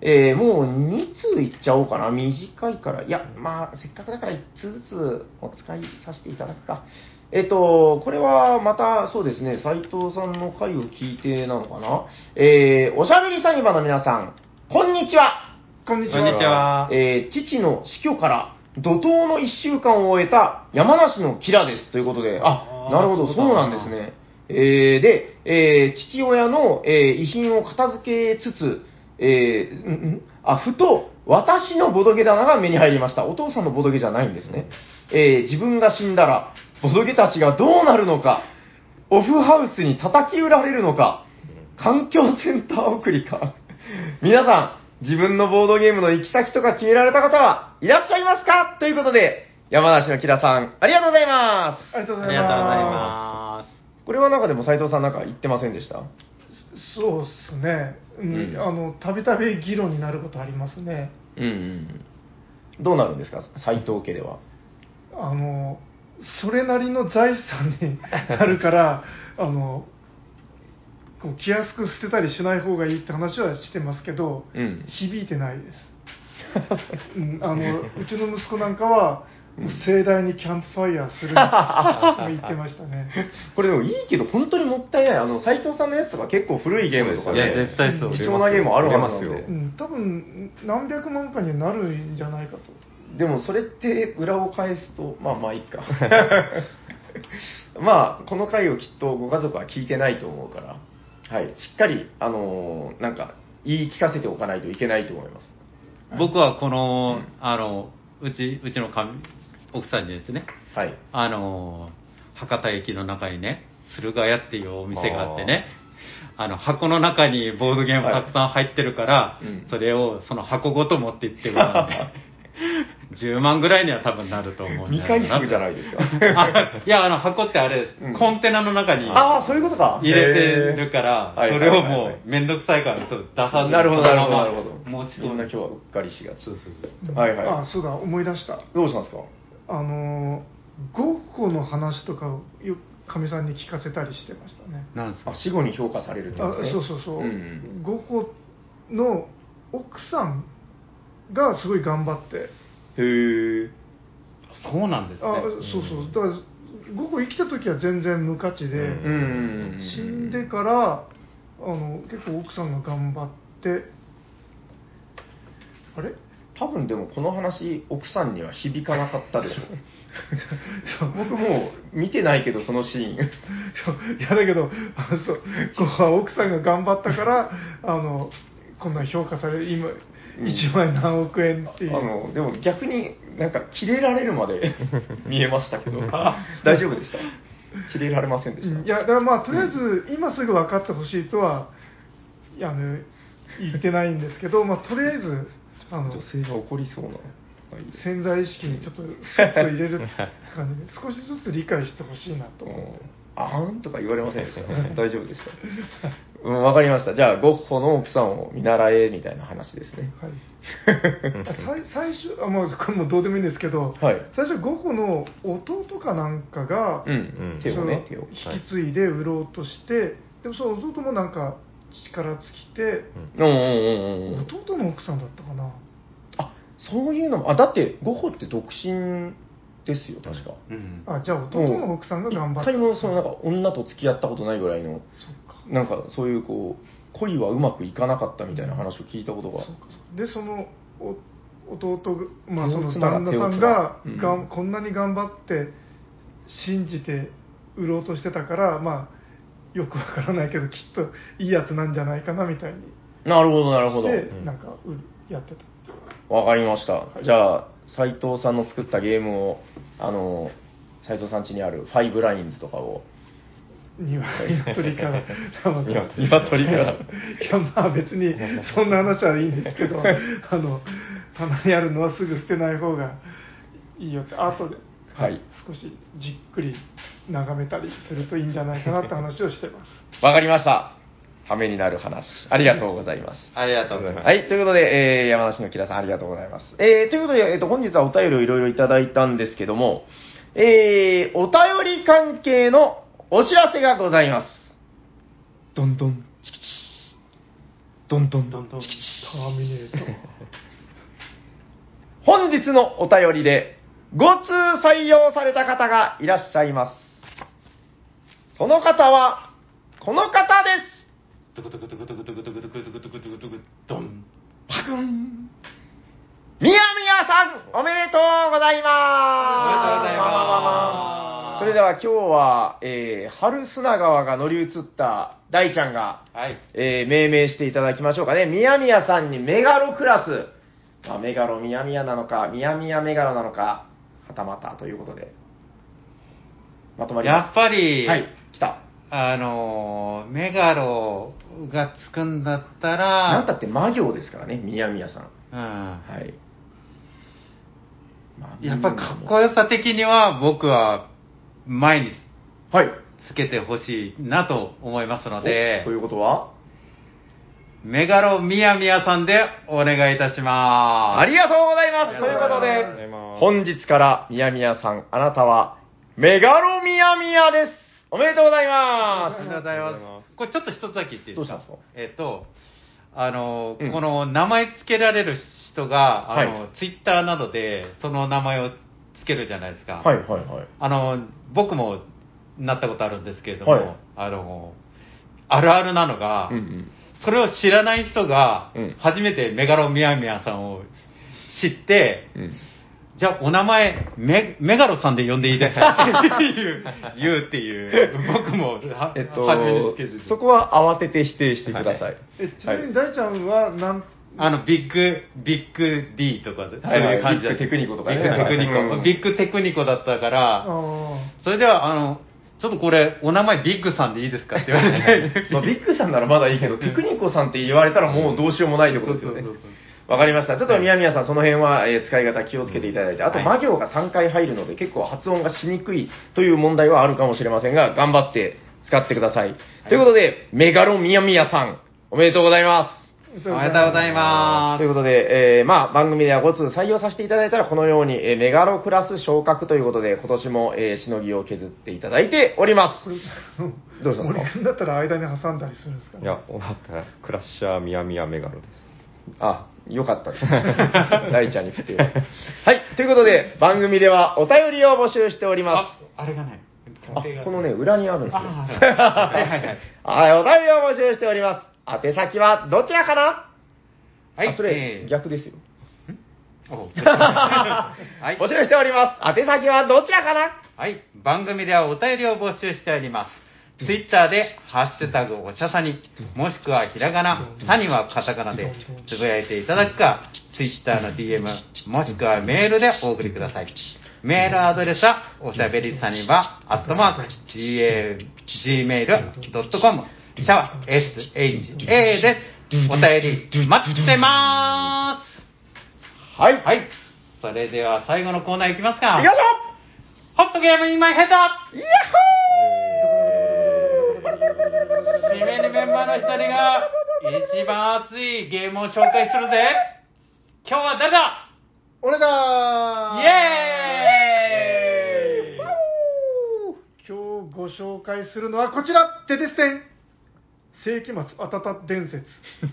[0.00, 2.10] えー、もう2通いっちゃおうかな。
[2.10, 3.02] 短いから。
[3.02, 6.84] いや、まあ、せっかくだから1通ずつお使いさせていただくか。
[7.30, 12.06] えっと、これはまたそうですね、斉藤さんの回を聞いてなのかな？
[12.36, 14.34] えー、おしゃべりサニバの皆さん、
[14.72, 15.58] こんにちは。
[15.86, 16.18] こんにちは。
[16.18, 16.88] こんにちは。
[16.90, 24.14] えー父の死去から怒涛の1週間を終えた山梨のキラですということで、あなるほど、そそうななんですね。
[24.48, 28.80] えーで、えー父親の、えー遺品を片付けつつ、
[29.18, 30.22] えーんん？
[30.44, 33.26] あ、ふと私のボドゲ棚が目に入りました。
[33.26, 34.66] お父さんのボドゲじゃないんですね。
[35.12, 38.42] えー自分が死んだら、ボドゲたちがどうなるのか、
[39.10, 41.24] オフハウスに叩き売られるのか、
[41.76, 43.54] 環境センター送りか。
[44.22, 48.76] 皆さん、自分のボードゲームの行き先とか決められた方はいらっしゃいますか？
[48.80, 51.96] ということで、山梨のキラさん、ありがとうございます。
[51.96, 52.42] ありがとうごあざいます。
[52.42, 53.66] りがとうございま
[54.06, 56.02] これは中でも斉藤さんなんか言ってませんでした？
[56.96, 57.96] そうですね。
[58.18, 61.10] うん、うんあの、たびたび議論になることありますね。
[61.36, 62.04] うんうんうん。
[62.82, 63.42] どうなるんですか？
[63.64, 64.38] 斉藤家では。
[65.14, 65.78] あの、
[66.40, 69.04] それなりの財産になるから、
[69.38, 69.86] あの、
[71.20, 75.98] こう気安く捨てたりしない方がいいって話はしてますけど、うん響いてないです。
[77.16, 79.24] うん、あのうちの息子なんかは
[79.84, 83.10] 盛大にキャンプファイヤーすると言ってましたね。
[83.56, 85.16] これでもいいけど、本当にもったいない。
[85.16, 88.14] あの、斎藤さんのやつとか結構古いゲームとかね、絶対そう。
[88.14, 92.62] 貴重なゲームあるはずなんでうん、多分何百万かにはなるんじゃないかと。
[93.16, 95.82] でもそれって裏を返すと、まあまあいいか。
[97.80, 100.76] まあ、この回をきっとご家族は聞いてないと思うから、
[101.30, 105.54] はい、しっかり、あのーなんか、言い聞かせておかないといけないと思います。
[106.18, 107.90] 僕はこの、あの、
[108.20, 109.20] うち、うちのかみ
[109.72, 110.44] 奥さんにですね、
[110.74, 110.94] はい。
[111.12, 111.90] あの、
[112.34, 113.66] 博多駅の中にね、
[113.96, 115.66] 駿河屋っていうお店があってね、
[116.36, 119.66] あの、箱の中にボードゲームたくさん入ってるから、うん。
[119.68, 122.12] それをその箱ごと持って行ってるので、
[123.14, 125.98] 10万ぐらいには多分なると思うん未開封じゃないですか。
[126.36, 130.00] あいや、あの、箱ってあれ、うんコンテナの中にああ、そういうことか。
[130.02, 134.90] 入れてるから、へーそれをもうめんどくさいからそう出さずになるほど、なるほど、なるほど。
[134.90, 136.50] 持ち込んんな今日はうっかりしがちそ。
[136.52, 136.58] う
[137.06, 138.58] そうはいはいあ、そうだ、思い出した。
[138.74, 139.18] どうしますか？
[139.68, 142.76] あのー、ゴッホの話とかをよ
[143.06, 144.84] かみさんに聞かせたりしてましたね。
[144.94, 145.30] なんですか？
[145.32, 146.80] あ、死後に評価されるってあことですね。
[146.80, 148.30] そうそうそう、んんゴッホ
[148.90, 149.26] の
[149.72, 150.44] 奥さん
[151.32, 153.70] がすごい頑張って、へえ。
[154.70, 155.28] そうなんですね。
[155.28, 159.80] あそうそう、だからゴッホ生きた時は全然無価値で、うんうんうんうん。
[159.80, 161.04] 死んでから
[161.60, 163.28] あの結構奥さんが頑張っ
[163.62, 163.84] て、
[165.96, 166.12] あれ？
[166.58, 169.62] 多分でもこの話、奥さんには響かなかったでしょ。
[171.16, 173.14] 僕もう見てないけど、そのシーン。
[173.14, 173.18] い
[174.22, 175.42] やだけどあのそう
[175.76, 177.50] こう奥さんが頑張ったから
[177.84, 178.30] あの
[178.80, 179.94] こんな評価される今うん
[180.40, 184.74] 1万何億円っていう、あの、でも逆になんか切れられるまで
[185.26, 186.00] 見えましたけど、
[186.64, 187.18] 大丈夫でした？
[187.92, 188.78] 切れられませんでした？
[188.78, 191.68] うんいやだからまあとりあえず今すぐ分かってほしいとは
[192.56, 192.98] いやあの
[193.60, 195.48] 言ってないんですけど、まあ、とりあえず
[195.90, 197.10] あの女性が怒りそうな。
[197.10, 197.18] はい
[198.02, 199.06] 潜在意識にちょっとス
[199.38, 200.00] ッと入れる
[200.56, 203.04] 感じで 少しずつ理解してほしいなと思って。
[203.36, 204.62] あーんとか言われませんでした。
[204.96, 205.50] 大丈夫でした。
[206.44, 207.14] うん、わかりました。
[207.14, 210.12] じゃあ、ゴッホの奥さんを見習え、みたいな話ですね。
[210.20, 210.32] はい、
[211.92, 217.14] 最最初あ、まあ、これもうどうでもいいんですけど、はい最初ゴッホの弟かなんかが、うんう
[217.56, 218.28] ん手をね、手を。
[218.30, 221.56] 引き継いで売ろうとして、でもその弟もなんか
[222.12, 223.04] 力尽きて、
[223.36, 224.40] うんうんうんうんうん。
[224.42, 225.70] 弟の奥さんだったかな？
[226.38, 229.32] あ、そういうのも、あ、だって、ゴッホって独身
[229.84, 230.52] ですよ、確か。
[230.70, 235.00] うんあじゃあ弟の奥さんが頑張った一回もそのなんか女と付き合ったことないぐらいの、
[235.68, 239.64] なんかそういうこう、恋はうまくいかなかったみたいな話を聞いたことが。
[240.16, 240.66] でその
[241.00, 241.16] お
[241.70, 241.98] 弟
[242.48, 245.68] が、まあ、その旦那さんが手をつなうんがんこんなに頑張って
[246.46, 247.30] 信じて
[247.76, 252.80] 売ろうとしてたからまあよくわからないけどきっといいやつなんじゃないかなみたいに
[253.28, 254.08] なるほど、なるほど。
[254.08, 254.74] してなんか
[255.28, 257.06] やってたわかりました。
[257.22, 259.60] じゃあ、斉藤さんの作ったゲームを、
[259.98, 260.50] あの、
[261.06, 263.02] 斉藤さん家にあるファイブラインズとかを、
[263.98, 265.22] 鶏から
[266.16, 266.96] 鶏からい
[267.50, 268.34] やまあ別に
[268.74, 270.00] そんな話はいいんですけど
[270.50, 270.80] あの
[271.36, 273.12] 棚にあるのはすぐ捨てない方が
[273.98, 274.76] いいよって後で、
[275.14, 276.76] はい少しじっくり
[277.28, 280.92] 眺めたりするといいんじゃないかなって話をしてますわかりました。
[281.48, 282.26] ためになる話。
[282.50, 283.50] ありがとうございます。
[283.56, 284.26] ありがとうございます。
[284.26, 286.74] はい、ということで、えー山梨の木田さんありがとうございます。
[286.78, 290.04] えーということで、えーと、本日はお便りをいろいろいただいたんですけども、
[290.54, 294.48] えーお便り関係のお知らせがございます。
[295.74, 296.64] どんどん、チキチ。
[298.08, 300.02] どんどん、どんどんターミネーター
[302.24, 303.78] 本日のお便りで、
[304.16, 304.52] 5通
[304.82, 307.08] 採用された方がいらっしゃいます。
[308.56, 309.50] その方は、
[310.00, 311.54] この方です。
[311.54, 314.24] トクトクトクトクトクトクトクトクトクトクトクドン。
[314.68, 315.50] パクン。
[316.60, 319.64] みやみやさん、おめでとうございます。
[319.64, 321.27] おめでとうございます
[321.58, 326.58] それでは今日は、えー、春砂川が乗り移った大ちゃんが、はい。
[326.74, 328.46] えー、命名していただきましょうかね。
[328.46, 330.46] みやみやさんにメガロクラス。
[331.08, 333.86] まあ、メガロみやみやなのか、みやみやメガロなのか、
[334.28, 335.32] はたまたということで。
[336.96, 337.44] まとまります。
[337.46, 338.78] やっぱり、はい、来た。
[339.10, 341.32] あのー、メガロ
[341.72, 345.28] がつくんだったら、なんたって魔行ですからね、みやみやさん。
[345.52, 345.58] うん。
[345.58, 346.34] はい。
[348.38, 351.07] まあやっぱかっこよさ的には僕は
[351.68, 352.12] 前に
[352.72, 352.90] はい。
[353.28, 356.52] つけてほしいなと思いますのでおと、いうことは？
[357.84, 361.20] メガロミヤミヤさんでお願いいたします。
[361.20, 362.18] ありがとうございます。
[362.18, 365.78] ということありがとうございで、ます本日からみやみやさん、あなたは
[366.16, 367.72] メガロミヤミヤです。
[368.10, 369.86] おめでとうございあまりがとうございま。
[369.86, 371.36] ありがとうございますこれちょっと一つだけ言っていいですか？
[371.36, 371.78] どうしたんですか？
[371.94, 372.46] えっ、と、
[373.14, 375.36] あの、うんこの名前つけられる
[375.72, 378.70] 人が、あの、はツイッターなどでその名前を
[379.28, 380.02] けるじゃないですか。
[380.04, 380.68] はいはいはい。
[380.80, 382.02] あの、僕も
[382.58, 384.72] なったことあるんですけれども、はいあの、
[385.48, 386.90] あるあるなのが、うんうん。
[387.24, 390.82] それを知らない人が、初めてメガロミヤミヤさんを
[391.60, 392.52] 知って、うん。
[393.18, 396.84] じゃあお名前メ、メガロさんで呼んでいいですかっていう、
[397.18, 398.80] 言うっていう、僕も、
[399.16, 402.16] えっ初めてとですけ、どそこは慌てて否定してください。
[402.38, 404.04] えちなみに大ちゃんはなん
[404.36, 408.16] あの、ビッグ、ビッグ D とか、ああいう感じだビッグテクニコとかね。
[408.22, 409.02] ビッグテクニコ。
[409.02, 410.64] ビッグテクニコだったから、
[411.42, 412.20] それでは、あの、
[412.60, 414.56] ちょっとこれ、お名前ビッグさんでいいですか？
[414.56, 415.46] って言われて。
[415.52, 419.42] まあ、ビッグさんならまだいいけど、テクニコさんって言われたらもうどうしようもないってことですよね。
[420.08, 420.56] わかりました。
[420.56, 429.54] ちょっと宮宮さん、その辺は、え使い方気をつけていただいて、あと、魔行が3回入るので、結構発音がしにくいという問題はあるかもしれませんが、頑張って使ってください。
[429.88, 431.78] ということで、メガロ宮宮さん、
[432.10, 433.07] おめでとうございます。
[433.46, 434.78] おはようございます。
[434.78, 443.08] ということで、えー、まあ、番組では5通採用させていただいたら、このように、えー、メガロクラス昇格ということで、今年も、えー、しのぎを削っていただいております。
[444.02, 444.38] どうしますか？
[444.38, 448.88] 森君だったら間に挟んだりするんですか、ね、いや、おなったら、クラッシャーミヤミヤメガロです。
[449.38, 450.46] あ、よかったです。
[451.30, 451.96] 大ちゃんに振って。
[451.96, 456.04] はい、ということで、番組ではお便りを募集しております。
[456.16, 456.60] あ、あれがない。
[457.44, 458.40] このね、裏にあるんですよ。
[458.40, 459.78] はいはいはい。
[460.02, 461.67] はい、お便りを募集しております。
[462.02, 463.46] 宛先はどちらかな？
[464.36, 464.54] はい。
[464.56, 465.54] それ、えー逆ですよ。
[466.70, 467.94] お は
[468.32, 468.36] い。
[468.38, 469.38] 募集しております。
[469.40, 470.60] 宛先はどちらかな？
[470.76, 471.00] はい。
[471.22, 473.84] 番組ではお便りを募集しております。
[473.84, 476.02] ツイッターで、ハッシュタグお茶さに、
[476.34, 478.72] もしくはひらがな、さにはカタカナで
[479.06, 480.24] つぶやいていただくか、
[480.56, 481.42] ツイッターの DM、
[481.86, 483.72] もしくはメールでお送りください。
[484.24, 487.28] メールアドレスは、おしゃべりさには、アットマーク、
[488.66, 490.04] gmail.com、
[490.44, 490.86] シャワー。
[490.86, 491.82] SHA
[492.22, 492.36] で
[492.70, 492.76] す。
[492.90, 493.02] お便
[493.50, 496.40] り待ってまーす。
[496.40, 496.62] はい。
[496.62, 496.88] はい。
[497.40, 499.18] それでは最後のコーナーいきますか。
[499.18, 499.42] いきましょう。
[500.36, 505.38] ホットゲームインマイヘッドイヤホー。
[505.40, 506.88] 締めるメンバーの一人が
[507.54, 509.74] 一番熱いゲームを紹介するぜ。
[510.68, 511.48] 今日は誰だ？
[512.00, 512.26] 俺だ
[513.20, 515.66] イエーイ。
[517.08, 519.24] 今日ご紹介するのはこちら。
[519.26, 519.82] テテステン。
[520.84, 522.24] 世紀末あたた伝説、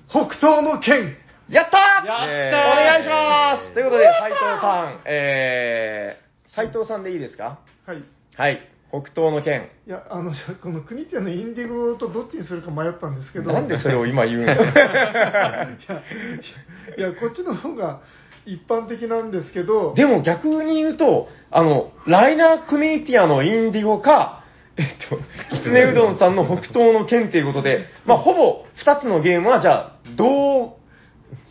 [0.10, 1.16] 北東の剣。
[1.50, 7.60] やったーやったーお願いしますということで、斎藤さん、えー、斎藤さんでいいですか？
[7.86, 8.04] はい。
[8.36, 8.68] はい。
[8.90, 9.70] 北東の剣。
[9.88, 10.32] いや、あの、
[10.64, 13.52] この国ちゃんのインディゴとどっちにするか迷ったんですけど。
[13.52, 15.68] なんでそれを今言うんだ いや、
[16.98, 18.00] いやこっちの方が
[18.46, 24.44] 一般的なんですけど、でも逆に言うと、あの、ライナー・クニティアのインディゴか、
[24.78, 25.18] えっと、
[25.56, 30.78] きつねうどんさんの北東の県ということで、まあ、ほぼ2つのゲームは、じゃあ、同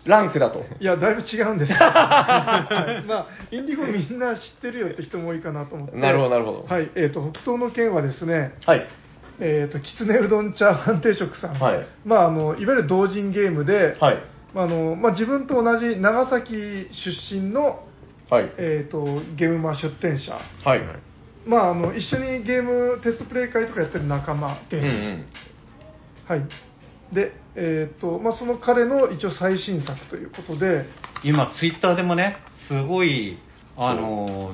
[0.05, 0.63] ランクだと？
[0.81, 5.97] いや、だいぶ違うんです はい、まあ、インディゴみんな知ってるよって人も多いかなと思って。
[5.97, 6.67] なるほど、なるほど。
[6.69, 8.87] はい、えっ、ー、と、北東の県はですね、はい。
[9.41, 11.55] えっ、ー、と、きつねうどんチャーハン定食さん。
[11.55, 11.87] はい。
[12.05, 14.19] まあ、あの、いわゆる同人ゲームで、はい。
[14.57, 16.55] あのまあ、自分と同じ長崎
[16.93, 17.81] 出身の、
[18.31, 20.81] はいえーと、とゲームマ出店者、はい、
[21.47, 25.27] まあ、あの一緒にゲームテストプレイ会とかやってる仲間です、うんうん、
[26.27, 26.49] はい。
[27.15, 30.87] で、えーとまあ、その彼の一応最新作ということで。
[31.23, 32.37] 今ツイッターでもね
[32.69, 33.39] すごい
[33.77, 34.53] あの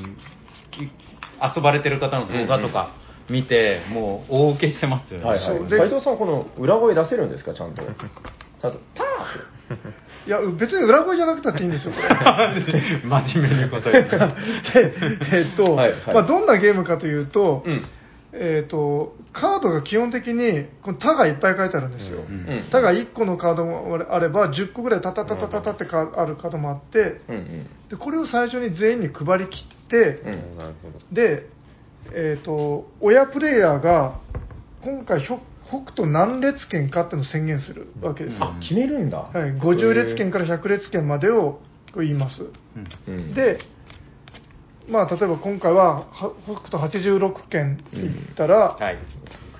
[1.56, 2.94] 遊ばれてる方の動画とか
[3.28, 3.96] 見て、うん。
[3.96, 7.82] うん、もう大受けしてますよね、はいはい、斉藤さんこの裏声出せるんですかちゃんと。
[7.82, 9.76] ちゃんと「ター!」
[10.26, 12.08] いや、別に裏声じゃなくたっていいんですよ、これ。
[13.04, 14.18] 真面目に答 えて。
[14.18, 14.24] で、
[15.32, 17.84] えー、っと、はいはい、まあ、どんなゲームかというと、うん、
[18.32, 22.18] えー、っと、カードが基本的に、この他がいっぱい書いてあるんですよ。
[22.70, 27.20] 他、うん、が1個のカードもあれば、10個ぐらいタタタタタたって、あるカードもあって、
[27.88, 30.20] で、これを最初に全員に配りきって、
[31.10, 31.46] で、
[32.12, 34.14] えー、っと、親プレイヤーが、
[34.82, 35.40] 今回ひょっ
[35.70, 41.60] 北斗何列圏かっての宣言するわけですよ、あ決めるんだ、はい、50列圏から100列圏までを
[41.96, 42.42] 言います、
[43.06, 43.60] うん、で
[44.88, 46.08] まあ例えば今回は
[46.44, 48.98] 北斗86件って言ったら、うん、はい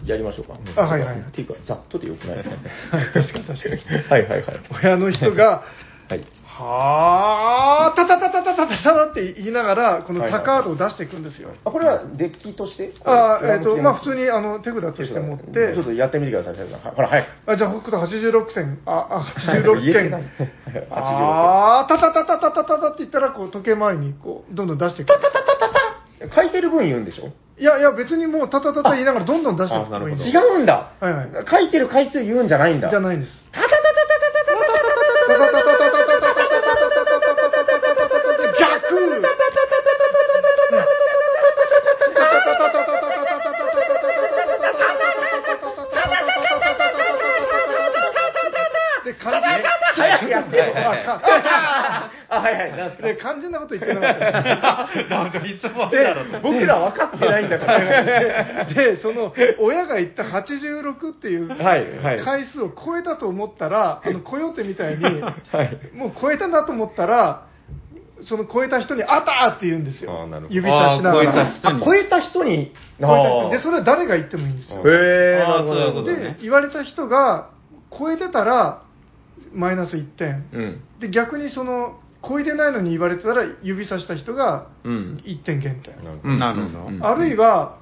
[0.06, 0.58] やりましょうか。
[0.76, 1.18] あ、はいはい。
[1.18, 2.56] っていうか、ざっとでよくないですか？
[2.56, 3.10] ね。
[3.12, 4.02] 確かに確かに。
[4.08, 4.60] はいはいはい。
[4.82, 5.62] 親の人が、
[6.08, 6.24] はい。
[6.62, 11.50] はあ、たたたたたたたたって言いながら、このタカードを出していくんですよ。
[11.64, 12.92] あ、これはデッキとして？
[13.04, 15.72] あえっ、と、まあ普通にあの手札として持って。
[15.74, 16.54] ちょっとやってみてください、
[16.94, 17.26] ほら、はい。
[17.46, 20.10] あじゃあ北斗86戦、あ、86件。
[20.12, 20.24] はい、
[20.90, 25.08] ああ、たたたたたたたたって言ったら、こう時計回りにこう、どんどん出していく。
[25.08, 25.68] たたたた
[26.28, 27.28] た書いてる分言うんでしょ？
[27.58, 30.30] いやいや、別にもう、たたたた言いながらどんどん出していくいい。
[30.32, 30.92] 違うんだ。
[30.98, 31.28] はいはい。
[31.50, 32.88] 書いてる回数言うんじゃないんだ。
[32.88, 33.32] じゃないんです。
[33.52, 34.88] たたたたたたたたたたた
[35.28, 35.79] たたたたたた
[50.94, 51.36] やってよ。
[51.36, 53.02] あ かあ、はいはい、なんすか？
[53.06, 56.40] で肝心なこと言ってなかった なんかいつもだろうと。
[56.40, 57.78] 僕ら分かってないんだから。
[58.66, 65.78] ででその親が言った86っていうはいはい回数を超えたと思ったら、あのコヨーテみたいに、はい。
[65.94, 67.42] もう超えたなと思ったら、
[68.22, 70.48] その超えた人に、あったーって言うんですよあーなるほ。
[70.48, 71.54] ど指さしながら。
[71.82, 74.82] 超えた人にあ超えた人に、で、それは誰が言ってもいいんですよ。
[74.84, 75.80] へえ、なるほど。
[75.80, 77.48] あーそういうことでね、言われた人が
[77.98, 78.82] 超えてたら、
[79.52, 80.46] マイナス1点。
[80.52, 80.80] うん。
[81.00, 85.22] で、逆にその、超えてないのに言われてたら、指さした人がうん。
[85.24, 85.96] 1点減点。
[86.04, 87.78] なるほうんなるほどうんあるいは、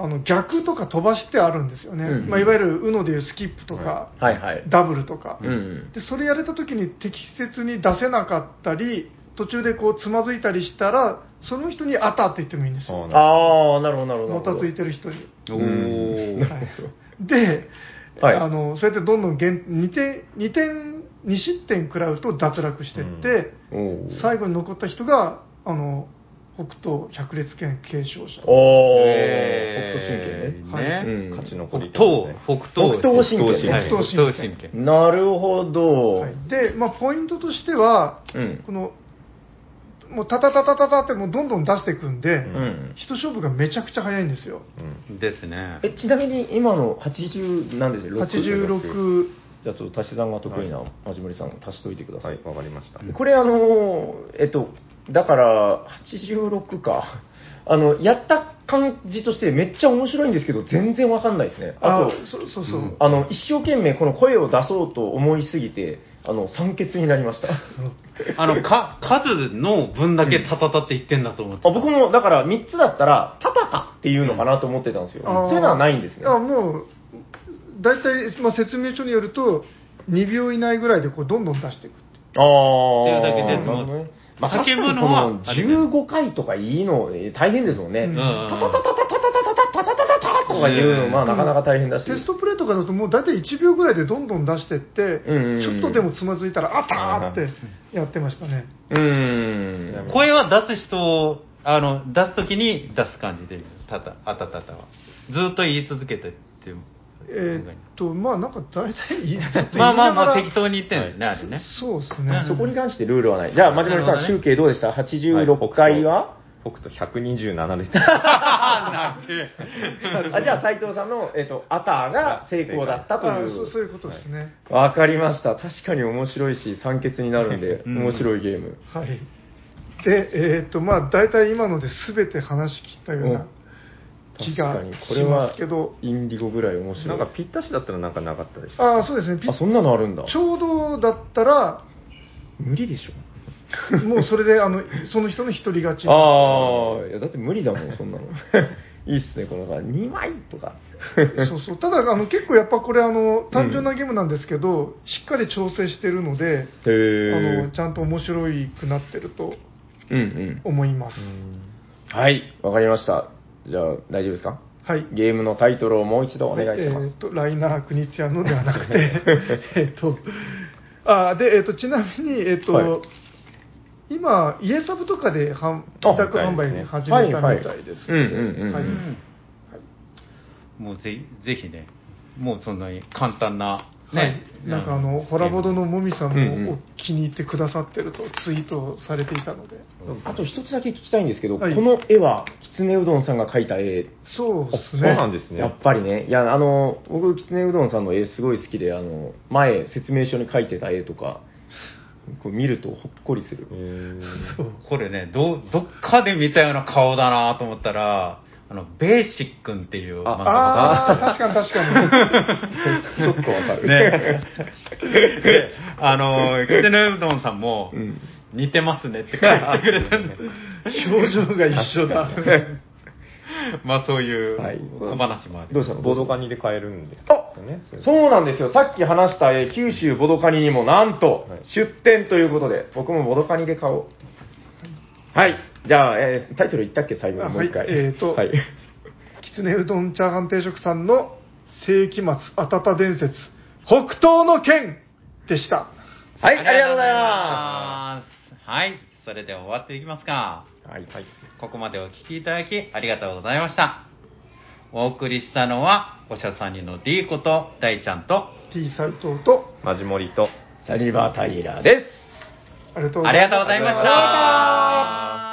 [0.00, 4.64] あの逆とか飛ばしってあるんですよね、うんまあ、いわゆる UNO でいうスキップとか、はいはい。
[4.68, 5.90] ダブルとか、うん。
[5.92, 13.16] でそれやれた時に適切に出せなかったり途中でこうつまずいたりしたらその人に「あた」って言ってもいいんですよど。
[13.16, 14.34] あああ、なるほど、なるほど。
[14.34, 15.16] もたついてる人に。
[15.50, 16.40] おうんー。
[16.48, 16.68] はい
[17.20, 17.68] で、
[18.20, 20.97] はいあのそうやってどんどん減2点 ,2 点
[21.28, 26.08] 2失点食らうと脱落していって、おー最後に残った人があの
[26.56, 30.72] 北斗百裂拳継承者おー、え北斗神経ね。
[30.72, 32.98] はいうん勝ち残り北東、北東。
[32.98, 34.78] 北東神経はい北東神経北東神経。
[34.78, 36.14] なるほど。
[36.20, 38.92] はい、で、まあ、ポイントとしては、うんこの
[40.10, 42.94] もうタタタタタタってもうどんどん出していくんで、うん。
[42.96, 44.62] 一勝負がめちゃくちゃ早いんですよ。
[45.10, 45.80] うんですね。
[45.82, 49.28] え、ちなみに今の80なんですよ、86、
[49.62, 52.28] じゃあちょっと足し算が得意なマジモリさん足しといてくださ。
[52.28, 53.00] はいい、わかりました。
[53.00, 54.68] これあの、えっと、
[55.10, 57.22] だから、86か。
[57.66, 61.76] あの、やった感じとしてめっちゃ面白いんですけど、全然わかんないですね。
[61.80, 67.48] あと、そうそうそう、うんあの、一生懸命この声を出そうと思いすぎて、あの、酸欠になりました。
[68.36, 71.68] あの、か、数の分だけタタタって言ってんだと思ってた。
[71.68, 75.24] あ僕も、だから3つだったら、タタタっていうのかなと思ってたんですよ。
[75.26, 76.26] あーそういうのはないんですね。
[76.26, 76.86] あもう、
[77.80, 79.64] 大体、まあ、説明書によると、
[80.10, 83.02] 2秒以内ぐらいでこうどんどん出していくってああ。
[83.04, 84.10] っていうだけでなるほどね
[84.40, 88.04] まあ、叫ぶ叫ぶののはは15回とかいいの、えー大変ですもんね。
[88.04, 92.06] うんタタタタタタタタタタタタタとか言うの、まあなかなか大変だし。
[92.06, 95.22] テストプレイとかだともう大体1秒ぐらいでどんどん出していって、
[95.60, 98.66] ちょっとでもつまずいたら、あったーってやってましたね。
[98.90, 100.10] うーん。
[100.12, 104.84] 声は出す人を、あの、出すときに出す感じで、たた、あたたたは。
[105.30, 106.32] ずっと言い続けてっ
[106.62, 106.78] ていう。
[107.30, 111.60] えーっと、まあなんか大体いい、ずっと まあまあまあ適当に言ってるんですね、あれね。
[111.78, 112.42] そうですね。
[112.44, 113.52] そこに関してルールはない。
[113.52, 117.94] じゃあ、マジモリさん、ね集計どうでした ?86 回は、北斗127です。
[117.94, 119.48] なんて。
[120.32, 123.46] あじゃあ、斉藤さんの、えっ、と、アターが成功だったという。
[123.46, 124.54] あそうそういうことですね。
[124.70, 125.54] わかりました。
[125.54, 128.76] 確かに面白いし、酸欠になるんで、うん面白いゲーム。
[128.92, 129.06] はい。
[130.04, 133.46] で、えーっと、まあ大体今ので全て話し切ったような
[134.38, 137.08] 気が確かに、これしまはすけど、インディゴぐらい面白。
[137.16, 138.82] ないんかぴったしだったらなんかなかったでしょ。
[138.82, 139.40] ああ、そうですね。
[139.40, 140.24] ピあ、そんなのあるんだ。
[140.24, 141.84] ちょうどだったら、
[142.58, 143.12] 無理でしょ。
[144.06, 144.82] もうそれで、あの、
[145.12, 146.08] その人の一人勝ち。
[146.08, 148.24] ああ、いやだって無理だもん、そんなの。
[149.06, 150.76] いいっすね、このさ、2枚とか。
[151.48, 151.76] そうそう。
[151.78, 158.42] ただ、あの、結構やっぱこれ、あの、単純なゲームなんですけど、しっかり調整してるので、へあの、ちゃんと面白
[158.78, 159.54] くなってると
[160.10, 160.60] うんうん。
[160.64, 161.20] 思います。
[162.08, 163.30] はい、わかりました。
[163.66, 164.60] じゃあ、大丈夫ですか？
[164.84, 165.06] はい。
[165.12, 167.06] ゲームのタイトルをもう一度お願いします。
[167.06, 169.22] えーと、ライナー・クニツィアンのではなくて、
[169.76, 170.18] えっと、
[171.04, 173.00] あで、えっ、と、ちなみに、えっ、と、はい
[174.10, 178.10] 今、家サブとかで販あ委託販売始めたみたいです。
[178.10, 178.84] はいはいうんうんうんはい
[180.78, 181.88] もうぜぜひね、
[182.38, 183.84] もうそんなに簡単な、ね。
[184.12, 189.76] はい、なんかあの、ホラボドのもみさんもお気に入ってくださってるとツイートされていたので、
[190.24, 191.74] あと一つだけ聞きたいんですけど、はい。
[191.74, 194.06] この絵は、きつねうどんさんが描いた絵。
[194.24, 195.14] そうですそうね。
[195.14, 195.60] なんですね。
[195.60, 201.40] やっぱりね、いや、あの、僕、きつねうどんさんの絵すごい好きで、あの、前、説明書に書いてた絵とか、
[202.42, 203.66] こう見るとほっこりする。
[203.70, 203.74] え。
[203.74, 204.22] ー。
[204.56, 204.72] そう。
[204.88, 208.40] これね、ど、どっかで見たような顔だなと思ったら、
[208.70, 212.58] あの、ベーシックンっていう漫画ああ、が確かに確か
[213.22, 213.88] ちょっとわかる。
[213.88, 214.40] ね。
[215.42, 218.20] で、あの、キツネうどんさんも、うん
[218.54, 220.34] 似てますねって書いてくれたんで。
[220.42, 221.14] に。
[221.14, 222.26] 表情が一緒だ。
[223.84, 226.00] まあそういうはい小話もありどうしたの？
[226.00, 227.82] ボードカニで買えるんですあよね。
[227.92, 228.70] れそうなんですよ。
[228.70, 234.04] さっき話した、えー九州ボドカニにもなんとはい出店ということで、僕もボドカニで買おう。
[235.38, 235.54] はい。
[235.86, 237.52] じゃあ、えータイトル言ったっけ最後に？
[237.52, 237.86] もう一回。
[237.86, 238.52] はいえーとはい。
[239.42, 241.38] きつねうどんチャーハン定食さんの
[241.86, 242.24] 世紀末
[242.56, 243.34] あたた伝説、
[243.86, 244.98] 北東の剣
[245.48, 245.88] でした。
[246.40, 248.54] はい、ありがとうございまます。
[248.70, 248.94] はい、
[249.24, 250.66] それでは終わっていきますか。
[250.82, 250.88] す。
[250.88, 251.06] はい。
[251.06, 251.24] はい。
[251.60, 254.04] ここまでお聞きいただきありがとうございました。
[254.92, 260.48] お送りしたのは、おしゃさんにの D こと大ちゃんと、T 斎藤と、マジモリと、
[260.80, 262.06] サニバー・タイラーです。
[262.94, 265.47] ありがとうごありざいますがとうございましありがとうございまた。